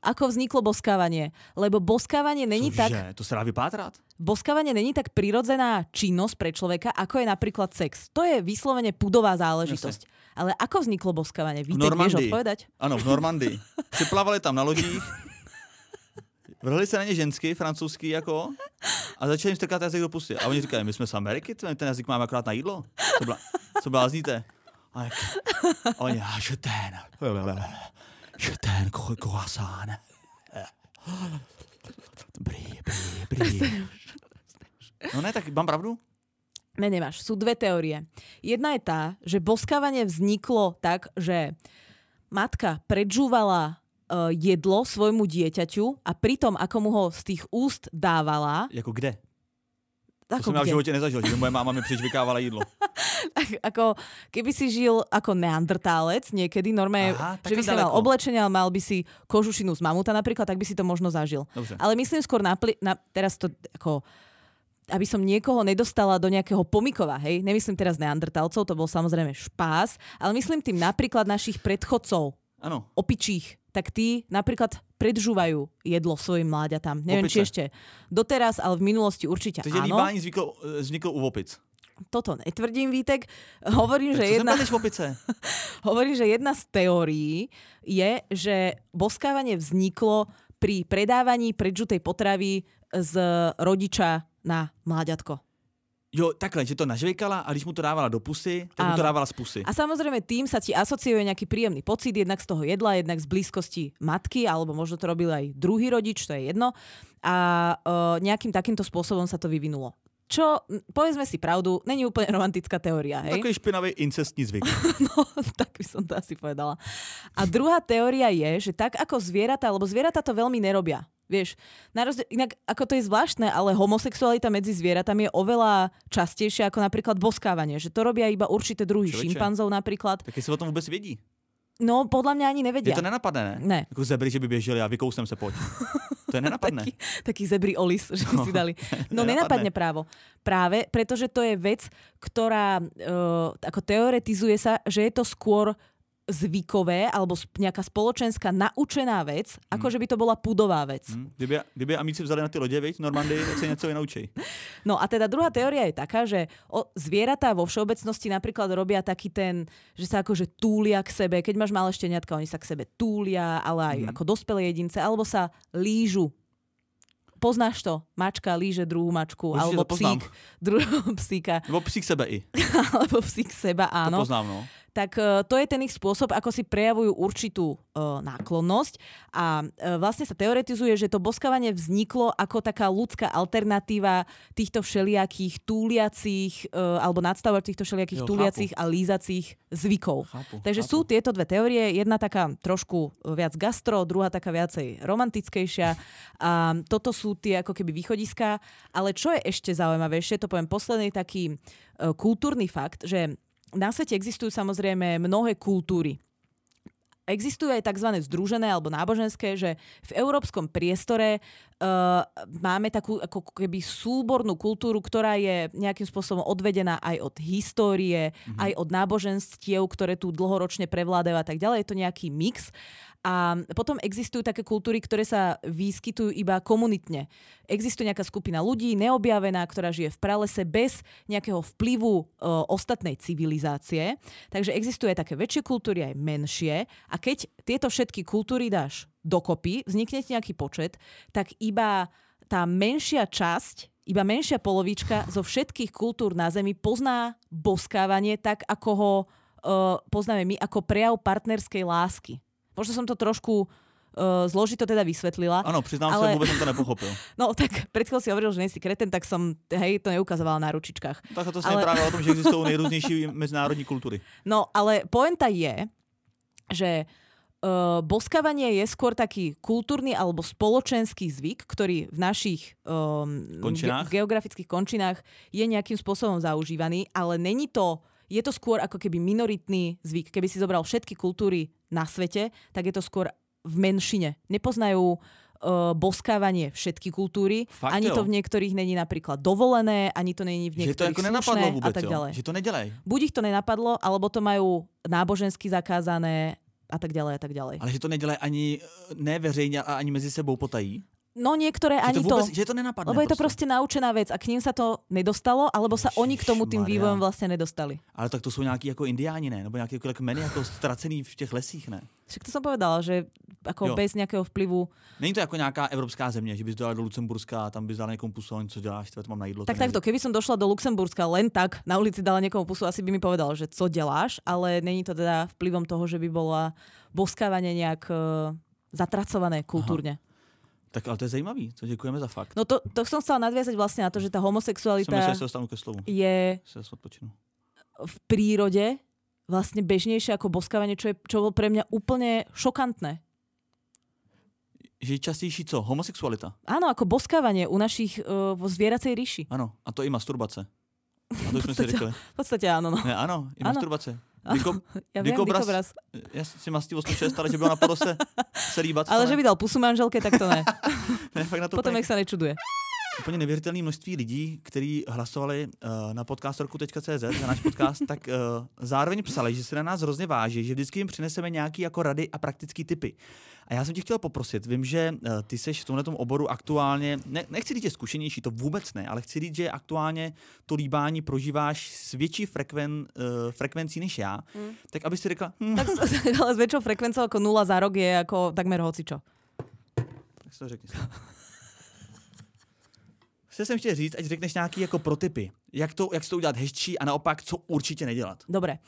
[0.00, 1.36] Ako vzniklo boskávanie?
[1.52, 3.12] Lebo boskávanie není tak, Cože?
[3.14, 4.00] To se dá vypátrat?
[4.20, 8.12] boskávanie není tak prirodzená činnosť pre človeka, ako je napríklad sex.
[8.12, 10.04] To je vyslovene pudová záležitosť.
[10.36, 11.64] Ale ako vzniklo boskávanie?
[11.64, 12.28] Víte, vieš Normandii.
[12.28, 12.58] odpovedať?
[12.76, 13.54] Ano, v Normandii.
[13.96, 15.02] Připlavali tam na lodích,
[16.62, 18.48] vrhli se na ně žensky, francouzský jako,
[19.18, 20.36] a začali jim strkat jazyk do pusy.
[20.36, 22.84] A oni říkají, my jsme z Ameriky, ten jazyk máme akorát na jídlo.
[23.18, 23.36] Co, blá,
[23.82, 24.44] co blázníte?
[24.90, 25.14] A jak,
[25.98, 26.90] a oni, a že ten,
[28.38, 29.94] že ten ko- croissant.
[32.40, 33.50] Brý, brý, brý.
[35.14, 35.96] No ne, tak mám pravdu?
[36.78, 37.20] Ne, nemáš.
[37.22, 38.04] Sú dve teórie.
[38.40, 41.52] Jedna je tá, že boskávanie vzniklo tak, že
[42.32, 48.66] matka predžúvala uh, jedlo svojmu dieťaťu a pritom, ako mu ho z tých úst dávala,
[48.72, 49.10] Jako kde?
[50.30, 50.70] To ako, jsem já v kde?
[50.70, 52.60] životě nezažil, že moje máma mi přižvykávala jídlo.
[53.62, 53.98] ako
[54.30, 57.98] keby si žil ako neandertálec niekedy, normálne, Aha, že by si mal ďaleko.
[57.98, 61.50] oblečenie, ale mal by si kožušinu z mamuta napríklad, tak by si to možno zažil.
[61.54, 61.74] Dobře.
[61.82, 64.02] Ale myslím skôr na, na teraz to ako
[64.90, 67.46] aby som niekoho nedostala do nejakého pomikova, hej?
[67.46, 73.56] Nemyslím teraz neandertálcov, to bol samozrejme špás, ale myslím tým napríklad našich predchodcov, Ano, opičích,
[73.72, 77.00] tak tí napríklad predžúvajú jedlo svojim mláďatám.
[77.00, 77.46] Neviem, či Opice.
[77.48, 77.62] ešte
[78.12, 79.96] doteraz, ale v minulosti určite takže áno.
[79.96, 80.44] líbání vzniklo,
[80.84, 81.56] vzniklo u opic.
[82.08, 83.28] Toto netvrdím, Vítek.
[83.64, 84.52] Hovorím, Tak že jedna...
[84.56, 84.72] jedna...
[84.72, 85.04] v opice?
[85.88, 87.52] Hovorí, že jedna z teórií
[87.84, 88.56] je, že
[88.92, 90.28] boskávanie vzniklo
[90.60, 93.12] pri predávaní predžutej potravy z
[93.60, 95.49] rodiča na mláďatko.
[96.10, 99.02] Jo, takhle, že to nažvejkala a když mu to dávala do pusy, tak mu to
[99.02, 99.08] Áno.
[99.14, 99.60] dávala z pusy.
[99.62, 103.30] A samozrejme tým sa ti asociuje nejaký príjemný pocit, jednak z toho jedla, jednak z
[103.30, 106.74] blízkosti matky, alebo možno to robil aj druhý rodič, to je jedno.
[107.22, 107.34] A
[107.78, 109.94] uh, nejakým takýmto spôsobom sa to vyvinulo.
[110.30, 110.62] Čo,
[110.94, 113.42] povedzme si pravdu, není úplne romantická teória, hej?
[113.42, 114.62] Takový špinavý incestní zvyk.
[115.10, 115.26] No,
[115.58, 116.78] tak by som to asi povedala.
[117.34, 121.02] A druhá teória je, že tak ako zvieratá, lebo zvieratá to veľmi nerobia.
[121.26, 121.54] Vieš,
[121.90, 126.82] na rozdiel, inak ako to je zvláštne, ale homosexualita medzi zvieratami je oveľa častejšia ako
[126.82, 129.34] napríklad boskávanie, že to robia iba určité druhy Človeče.
[129.34, 130.22] šimpanzov napríklad.
[130.26, 131.18] Tak jestli o tom vůbec vědí.
[131.80, 132.94] No, podľa mňa ani Je nevedia.
[132.94, 133.54] to nenapadne, ne?
[133.64, 133.80] Ne.
[133.88, 135.54] Jako zebry, že by běželi a vykousnem se, pojď.
[136.30, 136.82] To je nenapadne.
[136.86, 136.92] Taký,
[137.26, 138.72] taký zebrí olis, že by si dali.
[139.10, 139.28] No Nenapadne.
[139.66, 140.00] nenapadne právo.
[140.40, 141.84] Práve, pretože to je vec,
[142.16, 145.76] ktorá uh, ako teoretizuje sa, že je to skôr
[146.30, 151.10] zvykové alebo nejaká spoločenská naučená vec, ako že by to bola pudová vec.
[151.10, 151.34] Hm?
[151.36, 154.30] Kdyby, kdyby amíci vzali na ty lodě, viď, Normandii, tak se něco vynaučí.
[154.84, 159.28] No a teda druhá teória je taká, že o, zvieratá vo všeobecnosti napríklad robia taký
[159.28, 161.42] ten, že sa akože túlia k sebe.
[161.44, 164.08] Keď máš malé šteniatka, oni sa k sebe túlia, ale aj Mhm.
[164.14, 166.32] ako dospelé jedince, alebo sa lížu.
[167.40, 168.04] Poznáš to?
[168.20, 170.22] Mačka líže druhú mačku, Určite alebo to psík
[170.60, 172.38] druhého psíka, Nebo psík sebe i.
[172.96, 174.16] alebo psík seba, To áno.
[174.20, 174.58] poznám, no.
[174.90, 178.98] Tak uh, to je ten ich spôsob, ako si prejavujú určitú uh, náklonnosť
[179.30, 184.26] a uh, vlastne sa teoretizuje, že to boskávanie vzniklo ako taká ľudská alternatíva
[184.58, 190.26] týchto všelijakých túliacich alebo nadstavov týchto všelijakých Jo, túliacich a lízacích zvykov.
[190.26, 190.90] Chápu, Takže chápu.
[190.90, 195.94] sú tieto dve teórie, jedna taká trošku viac gastro, druhá taká viacej romantickejšia.
[196.42, 198.58] A toto sú tie ako keby východiská.
[198.90, 201.56] Ale čo je ešte zaujímavejšie, to poviem posledný taký
[202.18, 203.38] kultúrny fakt, že
[203.74, 206.18] na svete existujú samozrejme mnohé kultúry.
[207.30, 208.10] Existujú aj tzv.
[208.26, 212.26] združené alebo náboženské, že v európskom priestore uh,
[212.58, 218.58] máme takú ako keby súbornú kultúru, ktorá je nejakým spôsobom odvedená aj od histórie, mm-hmm.
[218.58, 221.86] aj od náboženstiev, ktoré tu dlhoročne prevládajú a tak ďalej.
[221.86, 222.74] Je to nejaký mix.
[223.20, 227.28] A potom existujú také kultúry, ktoré sa vyskytujú iba komunitne.
[227.68, 232.24] Existuje nejaká skupina ľudí, neobjavená, ktorá žije v pralese bez nejakého vplyvu e,
[232.72, 234.16] ostatnej civilizácie.
[234.48, 236.88] Takže existuje také väčšie kultúry, aj menšie.
[237.12, 240.96] A keď tieto všetky kultúry dáš dokopy, vznikne ti nejaký počet,
[241.28, 242.08] tak iba
[242.48, 248.90] tá menšia časť iba menšia polovička zo všetkých kultúr na Zemi pozná boskávanie tak, ako
[248.98, 252.42] ho uh, poznáme my, ako prejav partnerskej lásky.
[252.80, 255.60] Možno som to trošku uh, zložito teda vysvetlila.
[255.68, 257.12] Ano, přiznám Ale- se, vůbec jsem to nepochopil.
[257.38, 260.72] No tak pred chvíľou si hovoril, že nejsi kreten, tak som hej, to neukazovala na
[260.72, 261.36] ručičkách.
[261.36, 264.20] Tak to se Ale- právě o tom, že existují nejrůznější mezinárodní kultury.
[264.48, 265.84] No ale poenta je,
[266.72, 267.04] že
[267.60, 274.08] uh, boskávanie je skôr taký kultúrny alebo spoločenský zvyk, ktorý v našich um, Končinách?
[274.08, 275.20] geografických končinách
[275.52, 278.00] je nejakým spôsobom zaužívaný, ale není to,
[278.30, 280.30] je to skôr ako keby minoritný zvyk.
[280.30, 283.26] Keby si zobral všetky kultúry na svete, tak je to skôr
[283.66, 284.38] v menšine.
[284.48, 285.18] Nepoznajú
[285.60, 288.16] uh, boskávanie všetky kultúry, Fakt ani jo?
[288.16, 291.68] to v niektorých není napríklad dovolené, ani to není v Že to niektorých nenapadlo slušné
[291.68, 292.10] a vůbec, tak jo?
[292.10, 292.86] ďalej Že to nedělej.
[293.04, 296.56] buď ich to nenapadlo, alebo to majú nábožensky zakázané
[296.90, 297.76] a tak ďalej a tak ďalej.
[297.82, 301.02] Ale že to nedělají ani eh, ne veřejně a ani mezi sebou potají.
[301.38, 303.14] No niektoré Že ani to to, vůbec, že to nenapadne.
[303.14, 306.34] lebo je to proste naučená vec a k ním sa to nedostalo, alebo sa oni
[306.34, 308.02] k tomu tým vývojom vlastne nedostali.
[308.18, 309.62] Ale tak to jsou nějaký jako indiáni, ne?
[309.62, 312.02] Nebo nějaké jako kmeny jako ztracený v těch lesích, ne?
[312.26, 313.30] Však to som povedala, že
[313.66, 313.94] ako Jo.
[313.94, 314.88] bez nejakého vplyvu.
[315.20, 318.10] Není to jako nějaká evropská země, že bys dala do Lucemburska a tam bys dala
[318.10, 319.64] někomu pusu, a co děláš, to mám na jídlo.
[319.64, 322.86] Tak to takto, keby som došla do Luxemburska len tak, na ulici dala niekomu pusu,
[322.86, 326.28] asi by mi povedal, že co deláš, ale není to teda vplyvom toho, že by
[326.30, 326.74] bola
[327.14, 328.54] boskávanie nejak uh,
[328.94, 330.18] zatracované kultúrne.
[330.90, 332.56] Tak ale to je zajímavý, to děkujeme za fakt.
[332.58, 335.76] No to, to som chcela nadviazať vlastne na to, že tá homosexualita myslel, dostanu ke
[335.78, 336.02] slovu.
[336.02, 336.58] je
[338.00, 338.98] v prírode
[339.46, 343.22] vlastne bežnejšie ako boskávanie, čo, je, čo bolo pre mňa úplne šokantné.
[345.00, 345.80] Že je častější co?
[345.80, 346.52] Homosexualita.
[346.66, 349.42] Áno, ako boskávanie u našich uh, vo zvieracej ríši.
[349.48, 349.78] Ano.
[349.86, 350.66] A to i masturbace.
[351.30, 352.10] A to si podstate- řekli.
[352.12, 352.98] V podstate áno, no.
[353.00, 353.72] Ne, ano, i Ano.
[353.72, 354.18] masturbace.
[354.54, 354.80] Vyko,
[355.14, 355.86] Ja viem, Dikobraz- dikobraz.
[356.32, 358.16] já si mastí 86, ale že bylo na podose
[358.56, 359.06] se líbat.
[359.10, 360.64] Ale že by dal pusu manželke, tak to ne.
[361.34, 362.54] ne, fakt na to Potom nech sa nečuduje.
[363.20, 369.22] Úplně neuvěřitelné množství lidí, kteří hlasovali uh, na podcastorku.cz za náš podcast, tak uh, zároveň
[369.22, 372.38] psali, že se na nás hrozně váží, že vždycky jim přineseme nějaký jako rady a
[372.38, 373.14] praktický typy.
[373.68, 377.18] A já jsem tě chtěl poprosit, vím, že uh, ty seš v tomhle oboru aktuálně,
[377.26, 380.32] ne, nechci říct, že zkušenější, to vůbec ne, ale chci říct, že aktuálně
[380.66, 384.70] to líbání prožíváš s větší frekven, uh, frekvencí než já, Mm.
[384.90, 388.18] tak aby si řekla, hm, Tak, ale s väčšou frekvenciou ako nula za rok je
[388.18, 389.20] ako takmer hocičo.
[389.94, 390.88] Tak si to řekni.
[393.60, 395.50] Chtěl jsem chtěl říct, ať řekneš nějaký jako protypy.
[395.72, 398.44] Jak to, jak to udělat hezčí a naopak, co určitě nedělat.
[398.48, 398.78] Dobre.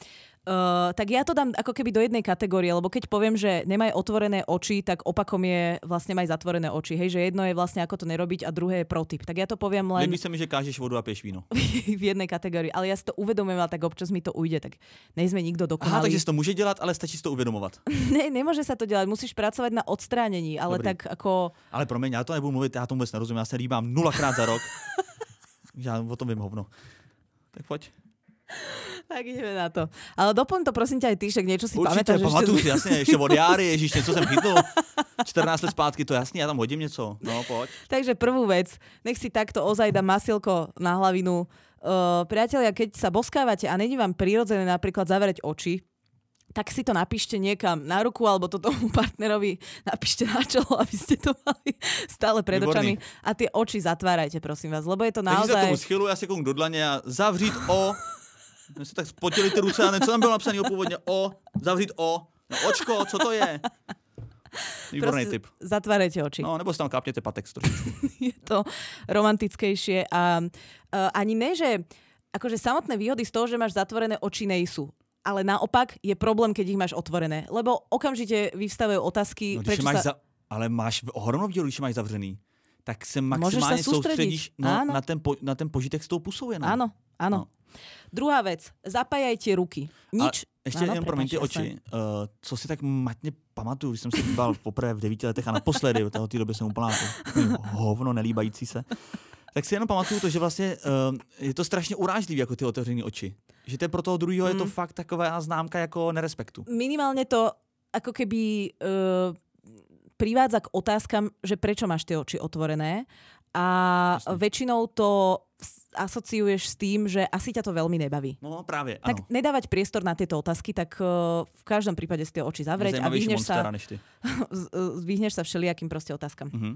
[0.42, 3.94] Uh, tak ja to dám ako keby do jednej kategórie, lebo keď poviem, že nemaj
[3.94, 6.98] otvorené oči, tak opakom je vlastne maj zatvorené oči.
[6.98, 9.22] Hej, že jedno je vlastne ako to nerobiť a druhé je protip.
[9.22, 11.46] Tak ja to poviem len Líbí mi, že kážeš vodu a piješ víno.
[12.00, 14.82] v jednej kategórii, ale ja si to uvedomujem, ale tak občas mi to ujde, tak
[15.14, 16.02] nejsme nikto Aha, dokonalý.
[16.10, 17.78] takže se to může dělat, ale stačí si to uvědomovat.
[18.12, 20.84] Ne, nemôže sa to delať, musíš pracovať na odstránení, ale Dobrý.
[20.90, 21.54] tak ako...
[21.72, 24.46] Ale promiň, já to nebudu mluvit, já tomu vůbec nerozumím, já se líbám nulakrát za
[24.46, 24.60] rok.
[25.76, 26.66] já o tom vím hovno.
[27.50, 28.01] Tak pojď.
[29.12, 29.92] Tak ideme na to.
[30.16, 32.20] Ale doplň to prosím ťa aj ty, však niečo si Určitě, pamätáš.
[32.22, 32.62] pamatuju ešte...
[32.62, 34.56] si, jasně, ještě od Járy, ježíš, něco jsem chytnul.
[35.26, 37.16] 14 let zpátky, to jasně, já tam hodím něco.
[37.20, 37.70] No, pojď.
[37.88, 38.72] Takže prvú vec,
[39.04, 41.44] nech si takto ozaj dá masilko na hlavinu.
[41.82, 45.82] Uh, priatelia, keď sa boskávate a není vám prirodzené napríklad zavrieť oči,
[46.52, 50.94] tak si to napíšte niekam na ruku alebo to tomu partnerovi napíšte na čelo, aby
[50.94, 51.74] ste to mali
[52.06, 52.70] stále pred Výborný.
[52.70, 52.92] očami.
[53.24, 55.64] A tie oči zatvárajte, prosím vás, lebo je to Takže se naozaj...
[55.64, 57.92] tomu schylu, si kouknu do dlaně a zavřít o.
[58.78, 60.96] My se tak spotili ty ruce a ne, co tam bylo napsané původně?
[61.04, 62.26] O, zavřít o.
[62.50, 63.60] No, očko, co to je?
[64.92, 65.46] Výborný tip.
[65.60, 66.42] zatvárajte oči.
[66.42, 67.90] No, nebo si tam kápněte patex trošičku.
[68.20, 68.64] je to
[69.08, 70.48] romantickejšie a uh,
[71.14, 71.84] ani ne, že
[72.36, 74.92] akože samotné výhody z toho, že máš zatvorené oči nejsú.
[75.24, 79.86] ale naopak je problém, keď ich máš otvorené, lebo okamžite vyvstavujú otázky, No, když prečo
[79.86, 80.02] máš sa...
[80.02, 80.12] za...
[80.50, 82.38] Ale máš hornovdělo, když je máš zavřený,
[82.84, 83.94] tak se sa maximálně sústrediť.
[83.94, 84.92] soustředíš no, Áno.
[84.92, 86.66] na, ten po, na ten požitek s tou pusou jenom.
[86.68, 87.46] Áno, áno.
[87.46, 87.48] No.
[88.12, 89.88] Druhá vec, zapájajte ruky.
[90.12, 90.44] Nič...
[90.64, 91.74] Ještě Áno, jenom promiň ty oči.
[91.90, 91.98] Uh,
[92.40, 96.04] co si tak matně pamatuju, když jsem se díval poprvé v devíti letech a naposledy,
[96.04, 96.88] od té doby jsem úplná
[97.74, 98.84] hovno nelíbající se,
[99.54, 100.76] tak si jenom pamatuju to, že vlastně
[101.10, 103.34] uh, je to strašně urážlivý jako ty otevřené oči.
[103.66, 104.70] Že to je pro toho druhého je to Mm.
[104.70, 106.64] fakt taková známka jako nerespektu.
[106.70, 107.50] minimálne to
[107.92, 109.34] ako keby uh,
[110.16, 113.04] privádza k otázkam, že prečo máš tie oči otvorené
[113.54, 113.66] a
[114.22, 114.38] Jasne.
[114.38, 115.38] väčšinou to
[115.94, 118.40] asociuješ s tým, že asi ťa to veľmi nebaví.
[118.42, 119.08] No právě, ano.
[119.08, 123.00] Tak nedávať priestor na tieto otázky, tak uh, v každom prípade si tie oči zavrieť
[123.00, 123.64] a vyhneš sa,
[124.60, 124.70] z-
[125.04, 126.48] vyhneš sa všelijakým proste otázkam.
[126.52, 126.70] Mhm.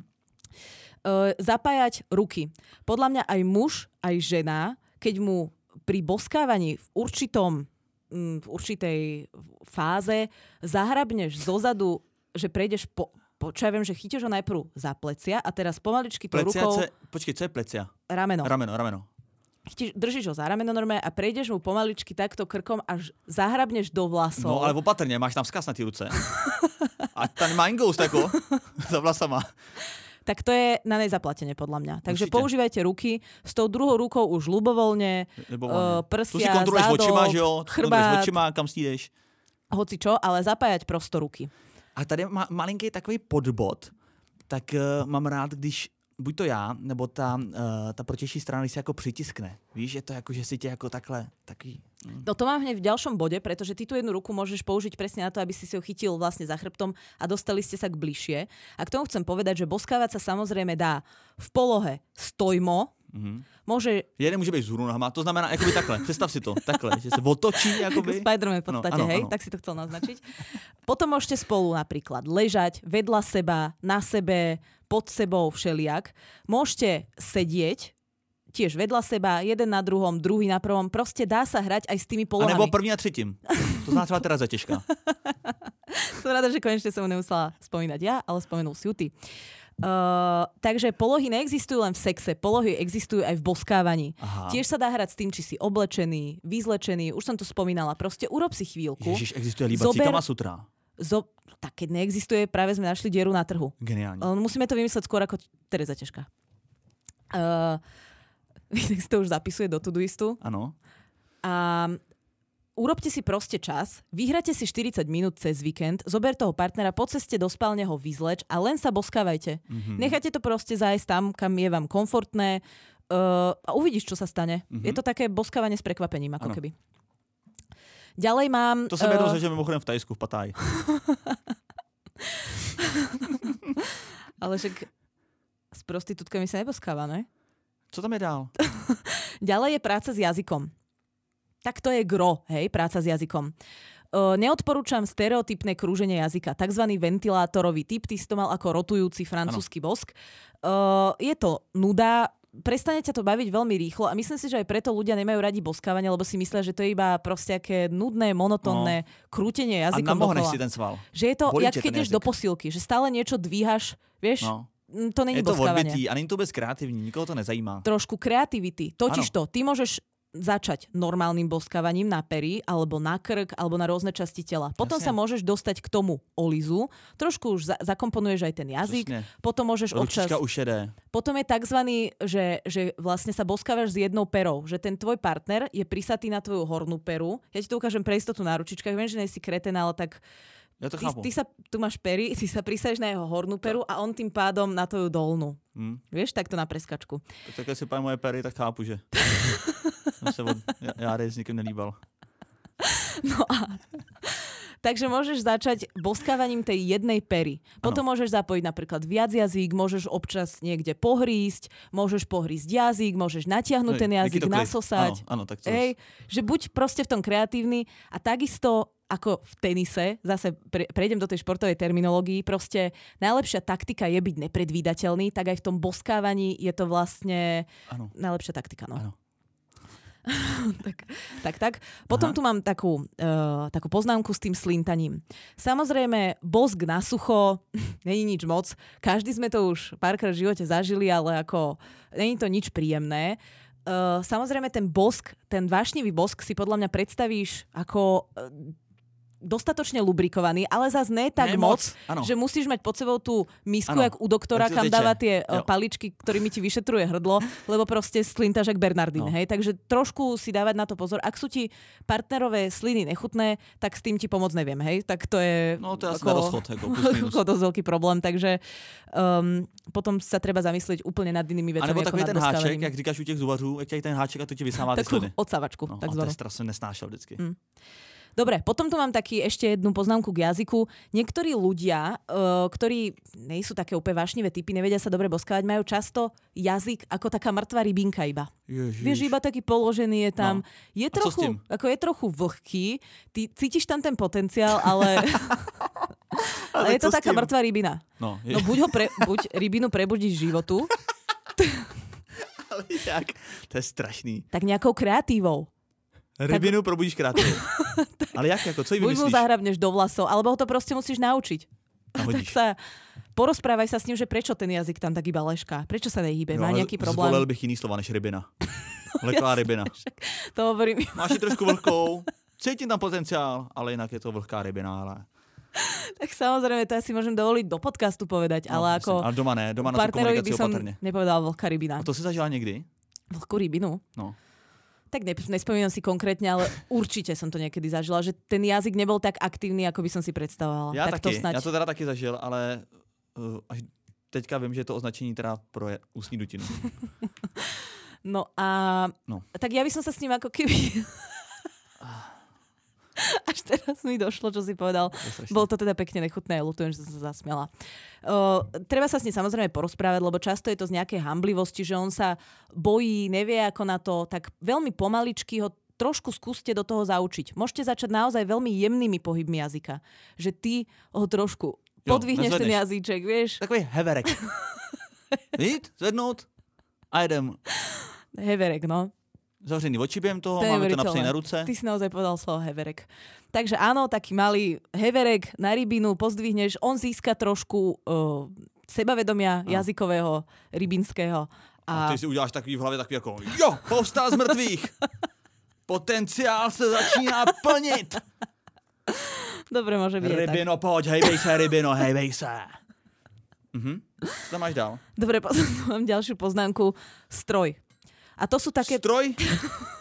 [1.06, 2.50] Uh, zapájať ruky.
[2.82, 5.54] Podľa mňa aj muž, aj žena, keď mu
[5.86, 7.68] pri boskávaní v určitom
[8.10, 9.00] mm, v určitej
[9.66, 10.26] fáze
[10.64, 12.00] zahrabneš zozadu,
[12.34, 15.76] že prejdeš po, po čo ja viem, že chytíš ho najprv za plecia a teraz
[15.76, 17.82] pomaličky tou Plecia, rukou co je, počkej, co je plecia?
[18.08, 18.42] rameno.
[18.48, 19.00] Rameno, rameno.
[19.66, 24.06] Chytíš, držíš ho za rameno normálne a prejdeš mu pomaličky takto krkom až zahrabneš do
[24.06, 24.46] vlasov.
[24.46, 26.08] No ale opatrně, máš tam vzkaz na ty ruce.
[27.14, 28.30] A ten mind ghost jako
[28.90, 29.42] za vlasama.
[30.26, 31.94] tak to je na nezaplatenie podľa mňa.
[32.02, 32.34] Takže Určite.
[32.34, 36.86] používajte ruky, s tou druhou rukou už ľubovoľne, Nebo uh, uh, tu si prsia, kontroluješ
[36.86, 37.50] zadok, očima, že jo?
[37.70, 39.14] Chrbát, očima, kam stídeš.
[39.70, 41.46] hoci čo, ale zapájať prosto ruky.
[41.96, 43.90] A tady má malinký takový podbod,
[44.48, 45.88] tak uh, mám rád, když
[46.18, 49.58] buď to já, nebo ta, uh, ta protější strana, když se jako přitiskne.
[49.74, 51.80] Víš, je to jako, že si tě jako takhle, takový...
[52.06, 52.22] mm.
[52.26, 55.28] No to mám hneď v ďalšom bode, pretože ty tú jednu ruku môžeš použiť presne
[55.28, 58.00] na to, aby si si ho chytil vlastne za chrbtom a dostali ste sa k
[58.00, 58.48] bližšie.
[58.80, 61.04] A k tomu chcem povedať, že boskávať sa samozrejme dá
[61.36, 63.42] v polohe stojmo, Mhm.
[63.66, 67.10] môže Jeden může být vzhůru nohama, to znamená jakoby takhle, představ si to, takhle, že
[67.10, 68.12] se otočí ako jakoby.
[68.20, 69.20] Spider-Man v Áno, podstate, áno, hej?
[69.24, 69.30] áno.
[69.32, 70.16] Tak si to chcel naznačiť.
[70.84, 76.12] Potom môžete spolu napríklad ležať vedľa seba, na sebe, pod sebou, všeliak.
[76.46, 77.96] Môžete sedieť,
[78.54, 80.86] tiež vedľa seba, jeden na druhom, druhý na prvom.
[80.88, 82.54] Proste dá sa hrať aj s tými A polohami.
[82.54, 83.36] nebo první a třetím.
[83.84, 84.82] To znamená třeba teraz zatěžká.
[86.20, 89.06] Som rada, že konečne som mu nemusela spomínať ja, ale spomenul si ju ty.
[89.76, 94.08] Uh, takže polohy neexistujú len v sexe, polohy existujú aj v boskávaní.
[94.16, 94.48] Aha.
[94.48, 97.92] Tiež sa dá hrať s tým, či si oblečený, vyzlečený, už som to spomínala.
[97.92, 99.04] Proste urob si chvíľku.
[99.12, 100.64] Ježíš, existuje líbací Zober- Sutra.
[100.96, 101.28] Zo...
[101.60, 103.68] Tak keď neexistuje, práve sme našli dieru na trhu.
[103.84, 104.24] Geniální.
[104.24, 105.36] Uh, musíme to vymysleť skôr ako
[105.68, 106.24] Tereza Ťažká.
[107.26, 107.82] Uh,
[108.70, 110.38] si to už zapisuje do Todoistu.
[110.38, 110.78] Ano.
[111.42, 111.90] A
[112.76, 117.40] urobte si proste čas, vyhrate si 40 minút cez víkend, zober toho partnera, po ceste
[117.40, 119.58] do spálne ho vyzleč a len sa boskávajte.
[119.66, 119.96] Mhm.
[119.96, 124.68] Nechajte to proste zájsť tam, kam je vám komfortné uh, a uvidíš, čo sa stane.
[124.68, 124.84] Mhm.
[124.84, 126.56] Je to také boskávanie s prekvapením, ako Áno.
[126.60, 126.70] keby.
[128.16, 128.88] Ďalej mám...
[128.88, 130.52] To jsem jednou eh, zažil mimochodem v Tajsku, v Patáji.
[134.40, 134.88] Ale však
[135.76, 137.28] s prostitútkami sa neboskáva, ne?
[137.92, 138.48] Co tam je dál?
[139.44, 140.72] Ďalej je práca s jazykom.
[141.66, 143.50] Tak to je gro, hej, práca s jazykom.
[144.14, 146.78] Uh, neodporúčam stereotypné krúženie jazyka, tzv.
[146.94, 150.14] ventilátorový typ, ty si to mal ako rotujúci francúzsky bosk.
[150.62, 152.30] Uh, je to nuda,
[152.62, 155.58] prestane ťa to baviť veľmi rýchlo a myslím si, že aj preto ľudia nemajú radi
[155.58, 160.16] boskávanie, lebo si myslia, že to je iba proste aké nudné, monotónne krútenie A jazykom
[160.16, 160.54] namohneš dokola.
[160.54, 160.94] si ten sval.
[161.10, 164.70] Že je to, Bolí jak keď ideš do posilky, že stále niečo dvíhaš, vieš, No.
[164.88, 167.82] mm, to není Je to odbitý a není to vůbec kreativní, nikoho to nezajímá.
[167.82, 168.94] trošku kreativity.
[168.96, 169.98] Totiž to, ty môžeš
[170.40, 174.72] začať normálnym boskávaním na pery, alebo na krk, alebo na rôzne časti tela.
[174.76, 175.10] Potom Jasne.
[175.10, 179.24] sa môžeš dostať k tomu olizu, trošku už za- zakomponuješ aj ten jazyk, Přesně.
[179.40, 180.26] potom môžeš občas...
[180.56, 180.92] Jede.
[181.10, 185.68] Potom je takzvaný, že, že vlastne sa boskávaš s jednou perou, že ten tvoj partner
[185.72, 187.40] je prisatý na tvoju hornú peru.
[187.52, 190.20] Ja ti to ukážem pre istotu na ručičkách, viem, že nie si kreten, ale tak
[190.80, 191.20] Já to ty, chápu.
[191.22, 194.28] ty sa, tu máš pery, ty sa prisaješ na jeho hornú peru a on tým
[194.28, 195.56] pádom na tvoju dolnú.
[195.76, 196.00] Hm.
[196.08, 197.20] Vieš, takto na preskačku.
[197.56, 198.98] Tak si pají moje pery, tak chápu, že
[200.12, 200.56] jsem se od
[200.96, 201.94] Járy s nikým nelíbal.
[203.24, 203.66] No a
[204.86, 207.58] Takže môžeš začať boskávaním tej jednej pery.
[207.82, 213.94] Potom môžeš zapojiť napríklad viac jazyk, môžeš občas niekde pohrísť, môžeš pohrísť jazyk, môžeš natiahnuť
[213.98, 215.26] ten jazyk, nasosať.
[215.26, 215.98] Áno, áno, tak to Hej,
[216.30, 221.30] že buď proste v tom kreatívny a takisto ako v tenise, zase pre, prejdem do
[221.30, 222.90] tej športovej terminológii, proste
[223.22, 228.10] najlepšia taktika je byť nepredvídateľný, tak aj v tom boskávaní je to vlastne Áno.
[228.18, 228.90] najlepšia taktika.
[228.90, 229.14] No.
[230.82, 231.06] Tak,
[231.42, 231.74] tak, tak.
[232.10, 232.36] Potom Aha.
[232.36, 235.22] tu mám takú, uh, takú poznámku s tým slintaním.
[235.54, 237.62] Samozrejme, bosk na sucho,
[238.08, 238.74] není nič moc.
[238.98, 241.78] Každý sme to už párkrát v živote zažili, ale ako
[242.10, 243.38] není to nič príjemné.
[243.86, 248.74] uh, samozrejme ten bosk, ten vášnivý bosk si podľa mňa predstavíš ako uh,
[249.46, 253.46] dostatočne lubrikovaný, ale zase ne tak Ne moc, moc, že musíš mať pod sebou tú
[253.62, 254.92] misku, Áno, jak u doktora, kam teče.
[254.92, 255.64] dáva tie uh, Jo.
[255.64, 257.38] paličky, ktorými ti vyšetruje hrdlo,
[257.70, 259.30] lebo proste slintaš jak Bernardín, No.
[259.30, 259.46] hej?
[259.46, 261.22] Takže trošku si dávať na to pozor.
[261.22, 261.70] Ak sú ti
[262.02, 265.06] partnerové sliny nechutné, tak s tým ti pomôcť neviem, hej?
[265.06, 265.78] Tak to je...
[265.78, 266.84] No to je na rozchod, ako
[267.30, 268.58] ako dosť veľký problém, takže
[269.12, 269.62] um,
[269.94, 271.88] potom sa treba zamyslieť úplne nad inými A vecami.
[271.88, 274.54] nebo ako takový ten háček, jak říkáš u těch zubařů, jak ten háček a to
[274.54, 275.30] ti vysává ty sliny.
[275.36, 277.36] odsavačku, No, a to je strašne nesnášel vždycky.
[277.38, 277.54] Mm.
[278.36, 280.84] Dobre, potom tu mám taký ešte jednu poznámku k jazyku.
[281.16, 285.80] Niektorí ľudia, uh, ktorí nie sú také úplne vášnivé typy, nevedia sa dobre boskávať, majú
[285.88, 288.52] často jazyk ako taká mŕtva rybinka iba.
[288.68, 289.00] Ježiš.
[289.00, 290.60] Vieš, iba taký položený je tam.
[290.60, 290.68] No.
[290.92, 292.86] Je trochu, ako je trochu vlhký,
[293.32, 295.16] ty cítiš tam ten potenciál, ale,
[296.76, 298.04] ale je to taká mŕtva rybina.
[298.20, 300.84] No, je, No buď, ho pre, buď rybinu prebudíš životu,
[302.68, 303.32] ale jak?
[303.72, 304.34] To je strašný.
[304.52, 305.72] tak nejakou kreatívou.
[306.36, 307.40] Rybinu probudíš krátko.
[308.36, 311.18] ale jak jako, co jí Buď mu zahrabneš do vlasov, alebo ho to proste musíš
[311.18, 311.66] naučiť.
[312.16, 312.64] Tak sa
[313.36, 315.84] porozprávaj sa s ním, že prečo ten jazyk tam tak iba lešká.
[315.84, 316.56] Prečo sa nehýbe?
[316.56, 317.28] Má ale nejaký problém?
[317.28, 318.48] Zvolil bych jiný slova než rybina.
[319.24, 319.84] Vleklá rybina.
[320.56, 321.04] To hovorím.
[321.12, 322.24] Máš ji trošku vlhkou,
[322.56, 324.88] cítím tam potenciál, ale jinak je to vlhká rybina.
[325.04, 325.14] Ale...
[326.16, 329.76] Tak samozrejme, to asi môžem dovoliť do podcastu povedať, No, ale ako ale doma ne,
[329.76, 330.96] doma na partnerovi by som opatrne.
[331.04, 332.00] nepovedala vlhká rybina.
[332.00, 332.80] A to si zažila někdy?
[333.28, 334.00] Vlhkú rybinu?
[334.16, 334.32] No.
[335.16, 339.16] Tak ne, nespomínam si konkrétne, ale určite som to niekedy zažila, že ten jazyk nebol
[339.16, 340.92] tak aktívny, ako by som si predstavovala.
[340.92, 341.52] Já tak taky, to snať.
[341.56, 342.84] já to teda taky zažil, ale
[343.40, 343.80] uh, až
[344.28, 346.64] teďka vím, že je to označení teda pro ústní dutinu.
[348.26, 348.68] No a
[349.30, 349.38] No.
[349.54, 350.74] tak ja by som sa s ním ako keby...
[353.50, 355.10] Až teraz mi došlo, čo si povedal.
[355.48, 357.72] Bolo to teda pekne nechutné, ľutujem, že som sa zasmiala.
[358.22, 361.96] Uh, treba sa s ním samozrejme porozprávať, lebo často je to z nejakej hamblivosti, že
[361.96, 362.36] on sa
[362.72, 367.56] bojí, nevie ako na to, tak veľmi pomaličky ho trošku skúste do toho zaučiť.
[367.56, 370.04] Môžete začať naozaj veľmi jemnými pohybmi jazyka.
[370.36, 370.74] Že ty
[371.16, 372.78] ho trošku Jo, podvihneš ten nezvedneš.
[372.84, 373.50] jazyček, vieš.
[373.58, 374.26] Takový heverek.
[375.58, 376.46] Jít, zvednout
[377.10, 377.56] a jedem.
[378.38, 379.10] Heverek, no.
[379.66, 381.58] Zavřený oči během toho, To máme to napsané na ruce.
[381.66, 383.02] Ty si naozaj povedal slovo heverek.
[383.50, 388.46] Takže áno, taký malý heverek na rybinu pozdvihneš, on získa trošku uh,
[388.86, 389.74] sebavedomia No.
[389.74, 391.50] jazykového, rybinského.
[391.86, 394.86] A A, ty si uděláš takový v hlavě takový jako, jo, povstal z mrtvých.
[395.86, 398.16] Potenciál se začíná plnit.
[399.70, 400.46] dobre, môže byť aj tak.
[400.50, 402.50] Rybino, pojď, hejbej se, rybino, hejbej se.
[403.74, 404.02] Mhm.
[404.26, 404.98] Co tam máš dál?
[405.18, 405.38] Dobre,
[405.90, 406.94] mám ďalšiu poznámku.
[407.30, 407.74] Stroj.
[408.36, 409.32] A to sú také, Stroj?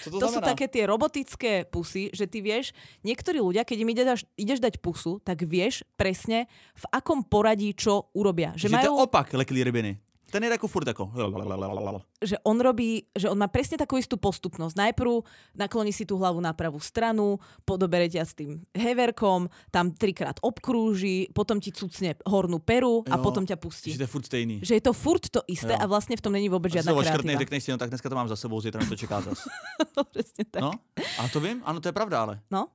[0.00, 2.72] Co to, to sú také tie robotické pusy, že ty vieš,
[3.04, 8.10] niektorí ľudia, keď im ideš, ideš dať pusu, tak vieš presne, v akom poradí čo
[8.16, 8.56] urobia.
[8.56, 10.00] Že, Že, že to majú, opak leklý rybiny.
[10.30, 11.12] Ten je jako furt jako...
[12.24, 14.76] že on robí, že on má presne takú istú postupnosť.
[14.76, 15.24] Najprv
[15.56, 21.32] nakloní si tú hlavu na pravú stranu, podobere ťa s tým heverkom, tam trikrát obkrúži,
[21.32, 23.90] potom ti cucne hornú peru a Jo, potom ťa pustí.
[23.96, 24.56] Že to je furt stejný.
[24.62, 25.80] Že je to furt to isté Jo.
[25.80, 27.40] a vlastne v tom není vôbec žiadna kreatíva.
[27.40, 29.42] řekneš si, no tak dneska to mám za sebou, zítra mě to čeká zas.
[30.12, 30.62] Presne tak.
[30.62, 30.70] No,
[31.18, 32.40] a to vím, ano, to je pravda, ale.
[32.50, 32.68] No.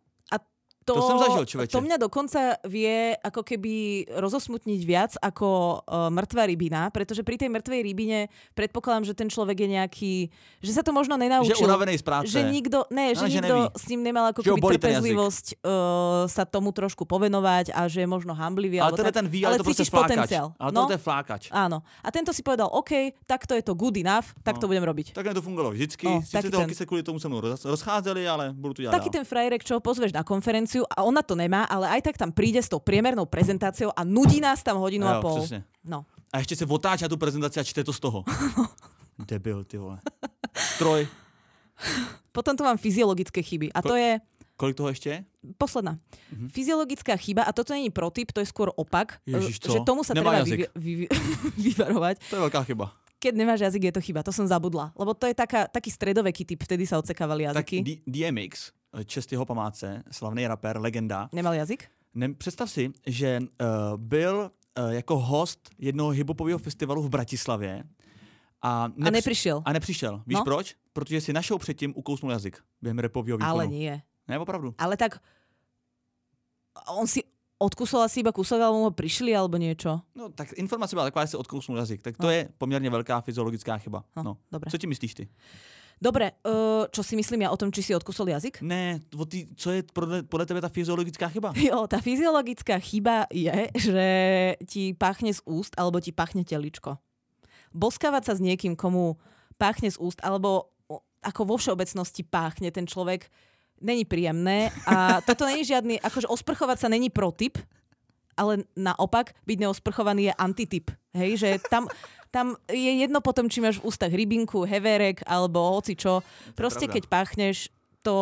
[0.85, 1.73] To, To som zažil, človeče.
[1.73, 3.73] To mňa dokonca vie ako keby
[4.21, 5.47] rozosmutniť viac ako
[5.81, 8.19] uh, mŕtva rybina, pretože pri tej mŕtvej rybine
[8.53, 10.13] predpokladám, že ten človek je nejaký,
[10.61, 11.57] že sa to možno nenaučil.
[11.57, 12.29] Že unavený z práce.
[12.29, 13.73] Že nikto, ne, že No, že nikto neví.
[13.73, 15.69] s ním nemal ako Že keby trpezlivosť uh,
[16.29, 18.77] sa tomu trošku povenovať a že je možno hamblivý.
[18.77, 20.11] ale tak, ten ví, ale, to prostě cítiš flákač.
[20.13, 20.53] potenciál.
[20.61, 21.49] Ale no, to je flákač.
[21.49, 21.81] áno.
[22.05, 24.61] A tento si povedal, OK, takto je to good enough, tak No.
[24.61, 25.17] to budem robiť.
[25.17, 26.05] Takhle to fungovalo vždycky.
[26.05, 29.09] No, Sice ty ten- kvůli tomu se mnou roz- rozcházeli, ale budu to dělat Taký
[29.09, 32.35] ten frajerek, čo ho pozveš na konferenciu a ona to nemá, ale aj tak tam
[32.35, 35.39] príde s tou priemernou prezentáciou a nudí nás tam hodinu Jo, a pol.
[35.39, 35.63] přesně.
[35.87, 36.05] No.
[36.33, 38.23] A ještě se otáčí na tu prezentaci a čte to z toho.
[39.27, 39.99] Debil, ty vole.
[40.57, 41.07] Stroj.
[42.31, 44.19] Potom tu mám fyziologické chyby a to je
[44.57, 45.25] Kolik toho ještě je?
[45.57, 45.99] posledná.
[46.51, 50.31] Fyziologická chyba a toto není protip, to je skôr opak, Ježiš, že tomu sa Nemá
[50.31, 50.59] treba jazyk.
[50.75, 51.05] vy, vy,
[51.71, 52.15] vyvarovať.
[52.31, 52.85] To je velká chyba.
[53.19, 54.95] Keď nemáš jazyk, je to chyba, to som zabudla.
[54.95, 57.77] Lebo to je taká, taký stredoveký typ, vtedy sa odsekávali Tak jazyky.
[57.83, 58.71] D- DMX,
[59.05, 61.29] čest jeho památce, slavný rapper, legenda.
[61.33, 61.83] Nemal jazyk?
[62.13, 63.47] Ne, představ si, že uh,
[63.97, 67.83] byl uh, jako host jednoho hiphopového festivalu v Bratislavě
[68.61, 69.61] a, A nepři- neprišiel.
[69.65, 70.23] a nepřišel.
[70.27, 70.43] Víš No.
[70.43, 70.75] proč?
[70.93, 73.51] Protože si našel předtím ukousnul jazyk během repového výkonu.
[73.51, 74.01] Ale nie.
[74.27, 74.75] Ne, opravdu.
[74.77, 75.19] Ale tak
[76.87, 77.23] on si
[77.59, 80.03] odkusol asi iba kúsok, alebo mu prišli, alebo niečo.
[80.15, 82.01] No, tak informace byla taková, že si odkousnul jazyk.
[82.01, 82.29] Tak to No.
[82.31, 84.03] je poměrně velká fyziologická chyba.
[84.15, 84.37] No, No.
[84.51, 84.71] dobre.
[84.71, 85.27] Co ti myslíš ty?
[85.95, 88.59] Dobre, uh, čo si myslím ja o tom, či si odkusol jazyk?
[88.59, 89.79] Ne, o tý, co je
[90.27, 91.55] podle tebe ta fyziologická chyba?
[91.67, 94.07] Jo, tá fyziologická chyba je, že
[94.67, 96.99] ti pachne z úst alebo ti pachne teličko.
[97.71, 99.15] boskávať sa s niekým, komu
[99.55, 100.75] páchne z úst, alebo
[101.23, 103.31] ako vo všeobecnosti páchne ten človek,
[103.81, 107.57] není príjemné a toto není žiadny, akože osprchovať sa není protyp,
[108.35, 110.85] ale naopak byť neosprchovaný je antityp.
[111.15, 111.87] Hej, že tam,
[112.35, 116.19] tam je jedno potom, či máš v ústach rybinku, heverek alebo hoci čo.
[116.51, 117.71] Proste keď páchneš,
[118.03, 118.15] to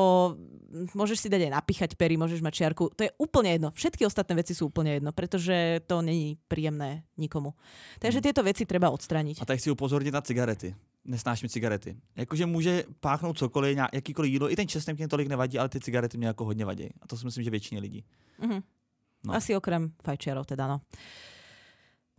[0.93, 2.93] môžeš si dať aj napíchať pery, môžeš mať čiarku.
[2.93, 3.74] To je úplne jedno.
[3.74, 7.57] Všetky ostatné veci sú úplne jedno, pretože to není príjemné nikomu.
[7.97, 9.41] Takže tieto veci treba odstraniť.
[9.41, 10.70] A tak chci upozorniť na cigarety
[11.05, 11.95] nesnáším cigarety.
[12.16, 16.18] Jakože může páchnout cokoliv, jakýkoliv jídlo, i ten česnek mě tolik nevadí, ale ty cigarety
[16.18, 16.89] mě jako hodně vadí.
[17.01, 18.05] A to si myslím, že většině lidí.
[18.39, 18.64] Mm-hmm.
[19.26, 19.34] No.
[19.34, 20.82] Asi okrem fajčiarov teda, no.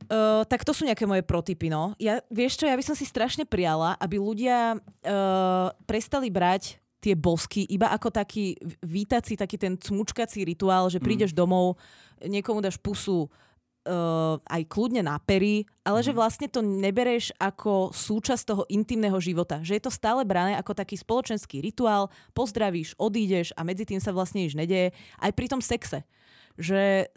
[0.05, 1.97] Uh, tak to sú nejaké moje protypy, no.
[1.97, 7.17] Ja, vieš čo, ja by som si strašne priala, aby ľudia uh, prestali brať tie
[7.17, 11.39] bosky iba ako taký vítací, taký ten cmučkací rituál, že prídeš mm.
[11.41, 11.77] domov,
[12.21, 16.05] niekomu dáš pusu, uh, aj kľudne na pery, ale mm.
[16.05, 16.17] že mhm.
[16.17, 19.61] vlastne to nebereš ako súčasť toho intimného života.
[19.61, 24.13] Že je to stále brané ako taký spoločenský rituál, pozdravíš, odídeš a medzi tým sa
[24.13, 24.97] vlastne nič nedeje.
[25.21, 26.05] Aj pri tom sexe.
[26.57, 27.13] Že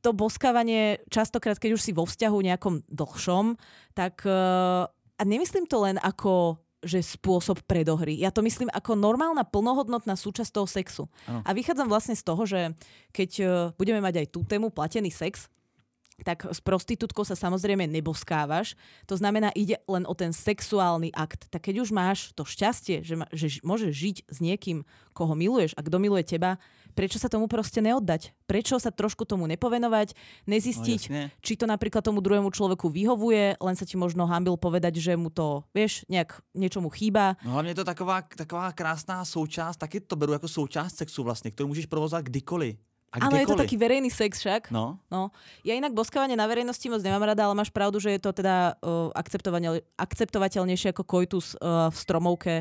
[0.00, 3.58] to boskávanie častokrát, keď už si vo vzťahu nejakom dlhšom,
[3.94, 4.86] tak uh,
[5.18, 8.14] a nemyslím to len ako že spôsob predohry.
[8.22, 11.04] Ja to myslím ako normálna plnohodnotná súčasť toho sexu.
[11.26, 11.42] Ano.
[11.42, 12.70] A vychádzam vlastne z toho, že
[13.10, 15.50] keď uh, budeme mať aj tú tému platený sex,
[16.26, 18.74] tak s prostitútkou sa samozrejme neboskávaš.
[19.06, 21.46] To znamená, ide len o ten sexuálny akt.
[21.50, 24.82] Tak keď už máš to šťastie, že, ma, že môžeš žiť s niekým,
[25.14, 26.58] koho miluješ a kto miluje teba,
[26.94, 28.34] prečo sa tomu proste neoddať?
[28.50, 30.14] Prečo sa trošku tomu nepovenovať,
[30.46, 34.98] nezistiť, no, či to napríklad tomu druhému človeku vyhovuje, len sa ti možno hambil povedať,
[34.98, 37.38] že mu to, vieš, nejak niečo mu chýba.
[37.46, 41.70] No hlavne to taková, taková krásná součást, taky to beru jako součást sexu vlastne, ktorú
[41.70, 42.78] môžeš provozovať kdykoliv.
[43.08, 44.68] A ale je to taký verejný sex však.
[44.68, 45.00] No.
[45.08, 45.32] no.
[45.64, 48.76] Ja inak boskávanie na verejnosti moc nemám rada, ale máš pravdu, že je to teda
[48.84, 49.08] uh,
[49.96, 52.54] akceptovateľnejšie ako koitus uh, v stromovke.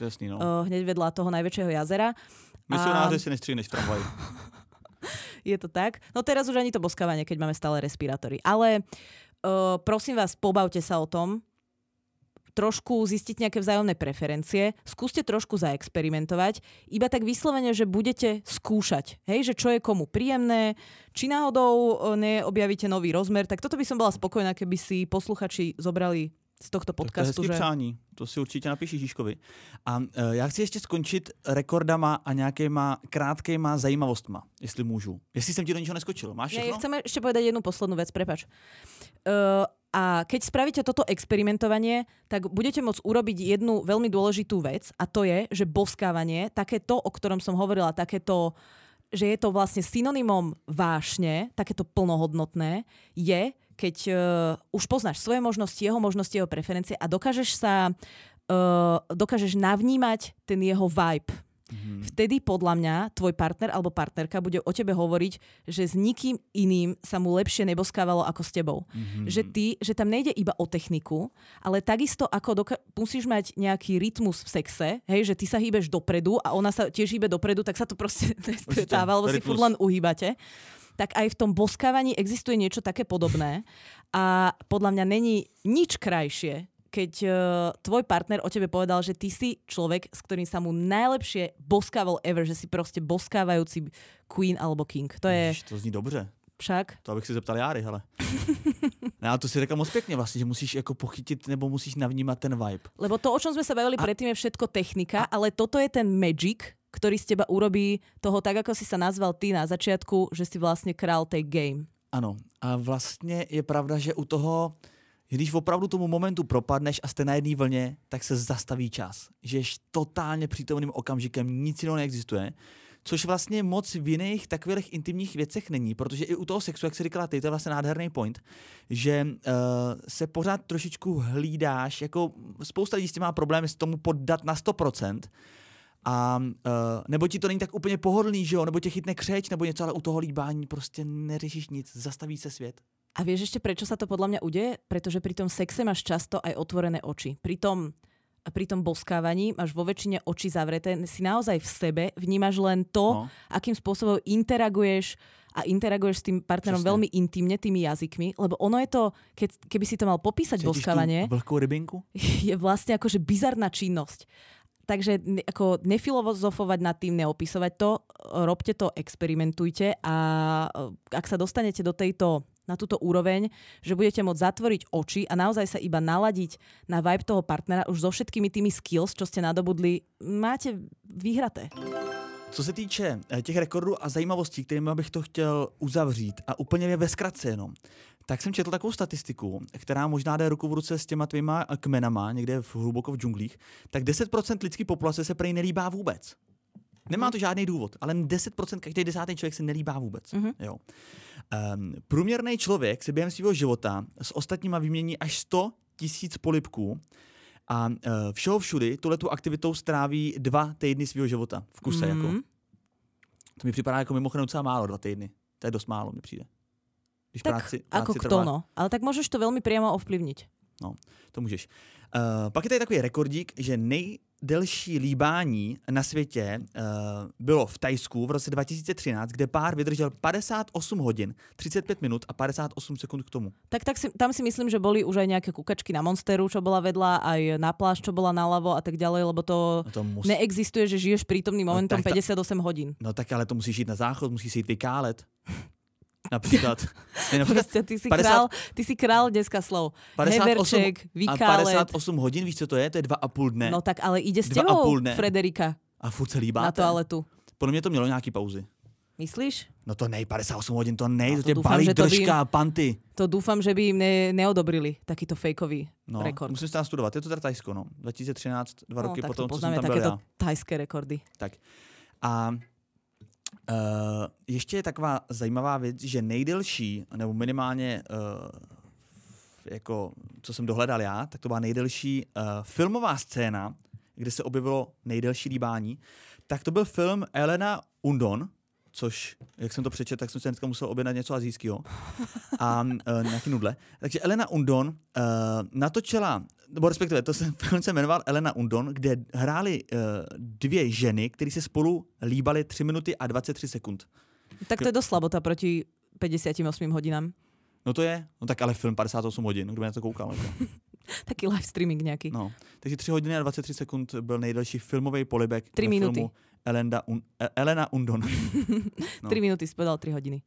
[0.00, 0.40] Jasný, no.
[0.40, 2.16] Uh, hneď vedľa toho najväčšieho jazera.
[2.64, 3.12] Myslím, a...
[3.12, 4.00] že si nestříhneš tramvaj.
[5.52, 6.00] je to tak.
[6.16, 8.40] No teraz už ani to boskávanie, keď máme stále respirátory.
[8.40, 11.44] Ale uh, prosím vás, pobavte sa o tom,
[12.54, 19.52] trošku zistiť nejaké vzájomné preferencie, skúste trošku zaexperimentovať, iba tak vyslovene, že budete skúšať, hej,
[19.52, 20.78] že čo je komu príjemné,
[21.10, 25.74] či náhodou e, neobjavíte nový rozmer, tak toto by som bola spokojná, keby si posluchači
[25.76, 26.30] zobrali
[26.62, 27.34] z tohto podcastu.
[27.34, 27.52] to je že...
[27.52, 29.36] přání, to si určitě napíš Žižkovi.
[29.86, 35.20] A uh, já chci ještě skončit rekordama a nějakýma krátkýma zajímavostma, jestli můžu.
[35.34, 36.34] Jestli jsem ti do ničoho neskočil.
[36.34, 36.70] Máš všechno?
[36.70, 38.46] Ja chcem ešte povedať jednu poslednú vec, prepač.
[39.26, 45.06] Uh, a keď spravíte toto experimentovanie, tak budete môcť urobiť jednu veľmi dôležitú vec a
[45.06, 48.58] to je, že boskávanie, takéto, o ktorom som hovorila, takéto,
[49.14, 52.82] že je to vlastne synonymom vášne, takéto plnohodnotné,
[53.14, 54.18] je, keď uh,
[54.74, 60.58] už poznáš svoje možnosti, jeho možnosti, jeho preferencie a dokážeš sa, uh, dokážeš navnímať ten
[60.58, 61.30] jeho vibe,
[61.74, 61.98] Mm-hmm.
[62.14, 66.94] Vtedy podľa mňa tvoj partner alebo partnerka bude o tebe hovoriť, že s nikým iným
[67.02, 68.78] sa mu lepšie neboskávalo ako s tebou.
[68.94, 69.26] Mm-hmm.
[69.26, 73.98] Že ty, že tam nejde iba o techniku, ale takisto ako doka- musíš mať nejaký
[73.98, 77.66] rytmus v sexe, hej, že ty sa hýbeš dopredu a ona sa tiež hýbe dopredu,
[77.66, 80.38] tak sa to proste nestretáva, lebo si furt len uhýbate
[80.94, 83.66] tak aj v tom boskávaní existuje niečo také podobné
[84.14, 87.34] a podľa mňa není nič krajšie, keď uh,
[87.82, 92.22] tvoj partner o tebe povedal, že ty si človek, s ktorým sa mu najlepšie boskával
[92.22, 93.90] ever, že si proste boskávajúci
[94.30, 95.10] queen alebo king.
[95.18, 95.58] To je...
[95.58, 96.30] Jež, to zní dobře.
[96.54, 97.02] Však?
[97.02, 97.98] To abych si zeptal Járy, hele.
[99.22, 102.38] no, a to si řekl moc pěkně vlastně, že musíš jako pochytit nebo musíš navnímat
[102.38, 102.86] ten vibe.
[102.98, 104.02] Lebo to, o čom sme sa bavili a...
[104.02, 105.34] predtým, je všetko technika, a...
[105.34, 109.34] ale toto je ten magic, ktorý z teba urobí toho tak, ako si sa nazval
[109.34, 111.80] ty na začiatku, že si vlastne král tej game.
[112.14, 114.78] Ano, a vlastně je pravda, že u toho
[115.34, 119.28] když opravdu tomu momentu propadneš a jste na jedné vlně, tak se zastaví čas.
[119.42, 122.52] Že jsi totálně přítomným okamžikem, nic jiného neexistuje.
[123.04, 126.94] Což vlastně moc v jiných takových intimních věcech není, protože i u toho sexu, jak
[126.94, 128.40] se říkala ty, to je vlastně nádherný point,
[128.90, 129.52] že uh,
[130.08, 132.32] se pořád trošičku hlídáš, jako
[132.62, 135.20] spousta lidí s tím má problémy s tomu poddat na 100%,
[136.04, 139.50] a uh, nebo ti to není tak úplně pohodlný, že jo, nebo tě chytne křeč,
[139.50, 142.80] nebo něco, ale u toho líbání prostě neřešíš nic, zastaví se svět.
[143.14, 144.74] A vieš ešte, prečo sa to podľa mňa udeje?
[144.90, 147.38] Pretože pri tom sexe máš často aj otvorené oči.
[147.38, 147.94] Pri tom,
[148.42, 150.98] pri tom boskávaní máš vo väčšine oči zavreté.
[151.06, 153.30] Si naozaj v sebe vnímaš len to, no.
[153.54, 155.14] akým spôsobom interaguješ
[155.54, 156.90] a interaguješ s tým partnerom Přesne.
[156.90, 159.02] veľmi intimne tými jazykmi, lebo ono je to,
[159.38, 162.02] keď, keby si to mal popísať Cítiš boskávanie, rybinku?
[162.50, 164.26] je vlastne akože bizarná činnosť.
[164.84, 167.90] Takže ako nefilozofovať nad tým, neopisovať to,
[168.44, 170.14] robte to, experimentujte a
[171.08, 173.52] ak sa dostanete do tejto na túto úroveň,
[173.84, 176.56] že budete môcť zatvoriť oči a naozaj sa iba naladiť
[176.88, 181.68] na vibe toho partnera už so všetkými tými skills, čo ste nadobudli, máte vyhraté.
[182.54, 186.96] Co se týče eh, těch rekordů a zajímavostí, kterými bych to chtěl uzavřít a úplně
[186.96, 187.74] ve zkratce jenom,
[188.26, 192.32] tak jsem četl takovou statistiku, která možná jde ruku v ruce s těma tvýma kmenama,
[192.32, 193.56] někde v, hluboko v džunglích,
[193.90, 196.36] tak 10% lidské populace se prej nelíbá vůbec.
[197.10, 200.32] Nemá to žádný důvod, ale 10%, každý desátý člověk se nelíbá vůbec.
[200.32, 200.50] Mhm.
[200.58, 200.76] Jo.
[201.76, 207.00] Um, průměrný člověk si během svého života s ostatníma vymění až 100 tisíc polipků
[207.68, 207.94] a uh,
[208.32, 212.06] všeho všudy tuhle tu aktivitou stráví dva týdny svého života v kuse.
[212.06, 212.26] Mhm.
[212.26, 212.40] Jako.
[213.60, 215.30] To mi připadá jako mimochodem docela málo, dva týdny.
[215.58, 216.44] To je dost málo, mi přijde.
[217.34, 218.56] Když Tak práci, ako práci kto, trvá, no.
[218.78, 220.38] Ale tak môžeš to veľmi priamo ovplyvniť.
[221.34, 221.66] to můžeš.
[222.14, 226.82] Uh, pak je tady takový rekordík, že nejdelší líbání na světě uh,
[227.38, 232.96] bylo v Tajsku v roce 2013, kde pár vydržel 58 hodin, 35 minut a 58
[232.96, 233.52] sekund k tomu.
[233.68, 236.62] Tak, tak si, tam si myslím, že boli už aj nejaké kukačky na Monsteru, čo
[236.62, 240.02] bola vedľa, aj na pláž, čo bola naľavo a tak ďalej, lebo to No, to
[240.06, 240.22] mus...
[240.30, 242.94] neexistuje, že žiješ prítomným momentom tak to- 58 hodín.
[243.02, 245.26] no tak ale to musíš jít na záchod, musíš si jít vykálet.
[246.32, 246.86] Například
[247.46, 249.92] Proste, ty si 50 král, ty si král dneska slov.
[250.16, 251.64] 58 Heverček, a vykálet.
[251.64, 252.90] 58 hodin, víš, co to je?
[252.90, 253.70] To je dva a půl dne.
[253.70, 255.00] No tak ale ide s a tebou.
[255.16, 256.82] Frederika, A furt se na líbáte.
[256.82, 257.24] toaletu.
[257.58, 258.64] Podle mě to mělo nějaký pauzy.
[259.18, 259.66] Myslíš?
[259.86, 262.96] No to nej, 58 hodin, to nej, No to, to doufám, balí držka, panty.
[263.14, 266.50] To dúfam, že by im ne, neodobrili takýto fejkový No, rekord.
[266.50, 267.14] musím se nastudovat.
[267.14, 267.84] Je to teda Tajsko, no.
[267.98, 270.18] 2013, dva no, roky potom, to co poznáme tam byl takéto já.
[270.36, 271.20] tajské rekordy.
[271.38, 271.52] Tak.
[272.22, 272.50] A
[273.70, 273.76] uh,
[274.46, 278.48] ještě je taková zajímavá věc, že nejdelší, nebo minimálně uh,
[279.64, 280.12] jako,
[280.42, 283.74] co jsem dohledal já, tak to byla nejdelší uh, filmová scéna,
[284.16, 285.98] kde se objevilo nejdelší líbání,
[286.46, 288.48] tak to byl film Elena Undon,
[288.94, 291.80] což, jak jsem to přečetl, tak jsem se dneska musel objednat něco azijského
[292.58, 293.76] a uh, nějaký nudle.
[294.00, 295.22] Takže Elena Undon uh,
[295.72, 299.98] natočila, nebo respektive to se, film se jmenoval Elena Undon, kde hrály uh,
[300.38, 304.06] dvě ženy, které se spolu líbaly 3 minuty a 23 sekund.
[304.66, 305.84] Tak to je dosť slabota proti
[306.18, 307.32] 58 hodinám.
[307.86, 310.34] No to je, no tak ale film 58 hodin, kdo by na to koukal.
[310.34, 310.64] Jako.
[311.24, 312.30] Taký live streaming nejaký.
[312.30, 312.52] No.
[312.80, 316.14] Takže 3 hodiny a 23 sekund byl nejdelší filmový polibek Tři ve minuty.
[316.14, 316.30] filmu
[316.64, 318.20] Elenda Un, E- Elena Undon.
[319.22, 319.28] no.
[319.28, 320.42] 3 minúty si povedal 3 hodiny.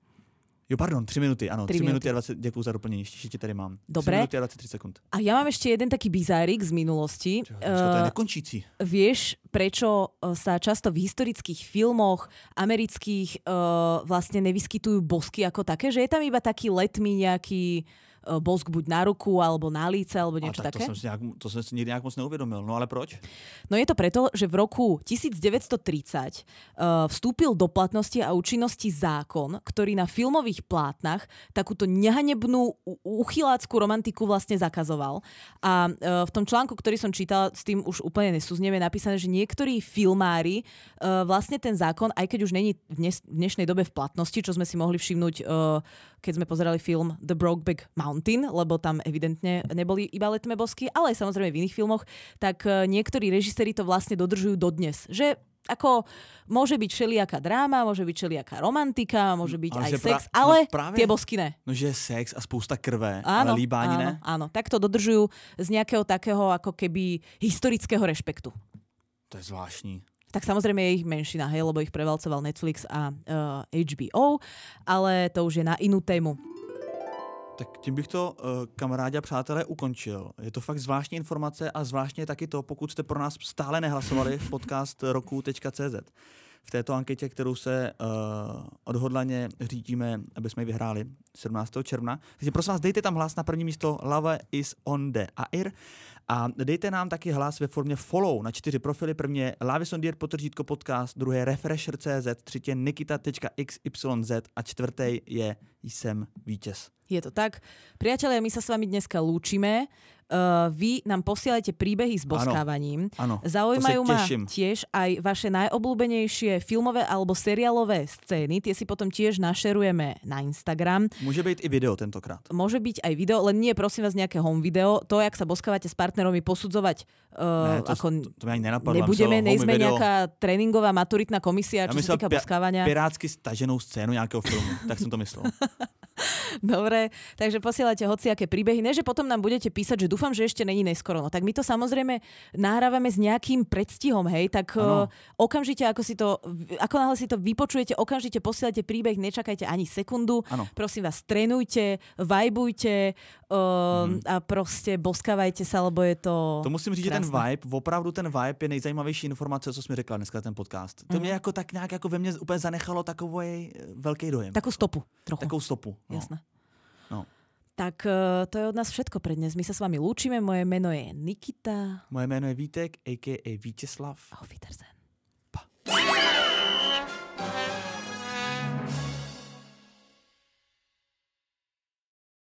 [0.69, 1.64] Jo, pardon, 3 minuty, ano.
[1.65, 1.94] 3, Tři minuty.
[1.94, 2.10] minuty.
[2.10, 3.77] a 20, děkuji za doplnění, ještě ti tady mám.
[3.77, 4.15] 3 Dobre.
[4.18, 4.99] minuty a 23 sekund.
[5.11, 7.48] A ja mám ešte jeden taký bizárik z minulosti.
[7.48, 8.57] Čo, to je Eh, nekončící.
[8.84, 12.27] Vieš, prečo eh, sa často v historických filmoch
[12.60, 15.88] amerických uh, vlastne nevyskytujú bosky ako také?
[15.88, 17.88] Že je tam iba taký letmý nejaký
[18.39, 20.85] bosk buď na ruku, alebo na líce, alebo A niečo tak to také?
[20.85, 22.61] jsem, si nějak, to si nikdy nějak moc neuvědomil.
[22.63, 23.19] No ale proč?
[23.71, 26.43] No je to preto, že v roku 1930
[26.77, 32.73] uh, vstúpil do platnosti a účinnosti zákon, ktorý na filmových plátnach takúto nehanebnú
[33.03, 35.21] uchyláckú romantiku vlastne zakazoval.
[35.63, 39.15] A uh, v tom článku, ktorý som čítala, s tým už úplne nesúznem, je napísané,
[39.19, 40.63] že niektorí filmári
[40.99, 44.39] uh, vlastne ten zákon, aj keď už není v, dnes, v dnešnej dobe v platnosti,
[44.41, 45.79] čo sme si mohli všimnúť, uh,
[46.21, 48.16] keď sme pozerali film The Brokeback Mountain,
[48.48, 52.03] lebo tam evidentne neboli iba letné bosky, ale aj samozrejme v iných filmoch,
[52.38, 55.06] tak uh, niektorí režiséri to vlastne dodržujú dodnes.
[55.11, 55.38] Že
[55.68, 56.07] ako
[56.48, 60.57] môže byť všelijaká dráma, môže byť všelijaká romantika, môže byť Ale aj sex, pra- ale
[60.64, 61.49] no práve- tie bosky ne.
[61.68, 64.11] No, že sex a spousta krve, Áno, ale líbání áno, ne?
[64.23, 64.45] áno.
[64.48, 65.27] Tak to dodržujú
[65.60, 68.49] z nejakého takého ako keby historického rešpektu.
[69.27, 69.99] To je zvláštní.
[70.31, 74.39] Tak samozrejme je ich menšina, hej, lebo ich prevalcoval Netflix a uh, HBO,
[74.84, 76.35] ale to už je na inú tému.
[77.57, 80.31] Tak tím bych to, uh, kamarádi a přátelé, ukončil.
[80.41, 84.38] Je to fakt zvláštní informace a zvláštně taky to, pokud jste pro nás stále nehlasovali
[84.38, 86.11] v podcast roku.cz.
[86.63, 88.07] V této anketě, kterou se uh,
[88.84, 91.05] odhodlaně řídíme, aby jsme ji vyhráli
[91.38, 91.71] 17.
[91.84, 92.19] června.
[92.38, 95.71] Takže prosím vás, dejte tam hlas na první místo Love is on the air
[96.27, 99.13] a dejte nám taky hlas ve formě follow na čtyři profily.
[99.13, 104.05] První je Love is on the air, potržítko podcast, druhé refresher.cz, třetí je nikita.xyz
[104.55, 106.96] a čtvrtý je Jsem vítěz.
[107.07, 107.63] Je to tak.
[107.95, 109.88] Priatelia, my sa s vami dneska lúčime.
[110.27, 113.07] Uh, vy nám posielajte príbehy s boskávaním.
[113.15, 118.59] Ano, Zaujímajú to sa ma tiež aj vaše najobľúbenejšie filmové alebo seriálové scény.
[118.59, 121.07] Tie si potom tiež našerujeme na Instagram.
[121.23, 122.43] Může být i video tentokrát.
[122.51, 124.99] Môže byť aj video, len nie prosím vás nejaké home video.
[125.07, 127.07] To, jak sa boskávate s partnerom, posudzovať
[127.39, 128.99] uh, Ne, to, ako to, to ani nenapadlo.
[128.99, 132.84] nebudeme, nejsme video, nejaká tréningová maturitná komisia, čo sa myslel týka boskávania.
[132.84, 135.47] Pirátsky staženou scénu nějakého filmu, tak jsem to myslel.
[136.64, 138.81] Dobre, takže posielate hociaké príbehy.
[138.81, 141.22] Ne, že potom nám budete písať, že dúfam, že ešte není neskoro.
[141.22, 142.19] No tak my to samozrejme
[142.57, 145.07] nahrávame s nejakým predstihom, hej, tak ano.
[145.38, 146.41] okamžite, ako si to,
[146.81, 150.41] ako náhle si to vypočujete, okamžite posielate príbeh, nečakajte ani sekundu.
[150.49, 150.65] Ano.
[150.73, 153.14] Prosím vás, trénujte, vajbujte
[153.52, 153.57] uh,
[154.10, 154.26] mm.
[154.26, 158.26] a proste boskávajte sa, lebo je to To musím říct, že ten vibe, opravdu ten
[158.26, 161.03] vibe je nejzajímavější informace, co jsme řekla dneska ten podcast.
[161.07, 161.22] To mm.
[161.22, 164.53] mě jako tak nějak jako ve mně úplně zanechalo takový velký dojem.
[164.53, 165.39] Takú stopu trochu.
[165.39, 165.95] Takovou stopu.
[166.09, 166.15] No.
[166.15, 166.38] Jasné.
[167.11, 167.25] No.
[167.75, 169.53] Tak e, to je od nás všetko pre dnes.
[169.53, 170.41] My sa s vami lúčime.
[170.41, 172.07] Moje meno je Nikita.
[172.09, 173.51] Moje meno je Vítek, a.k.a.
[173.59, 174.17] Víteslav.
[174.34, 174.95] A Wiedersehen.
[175.51, 175.67] Pa.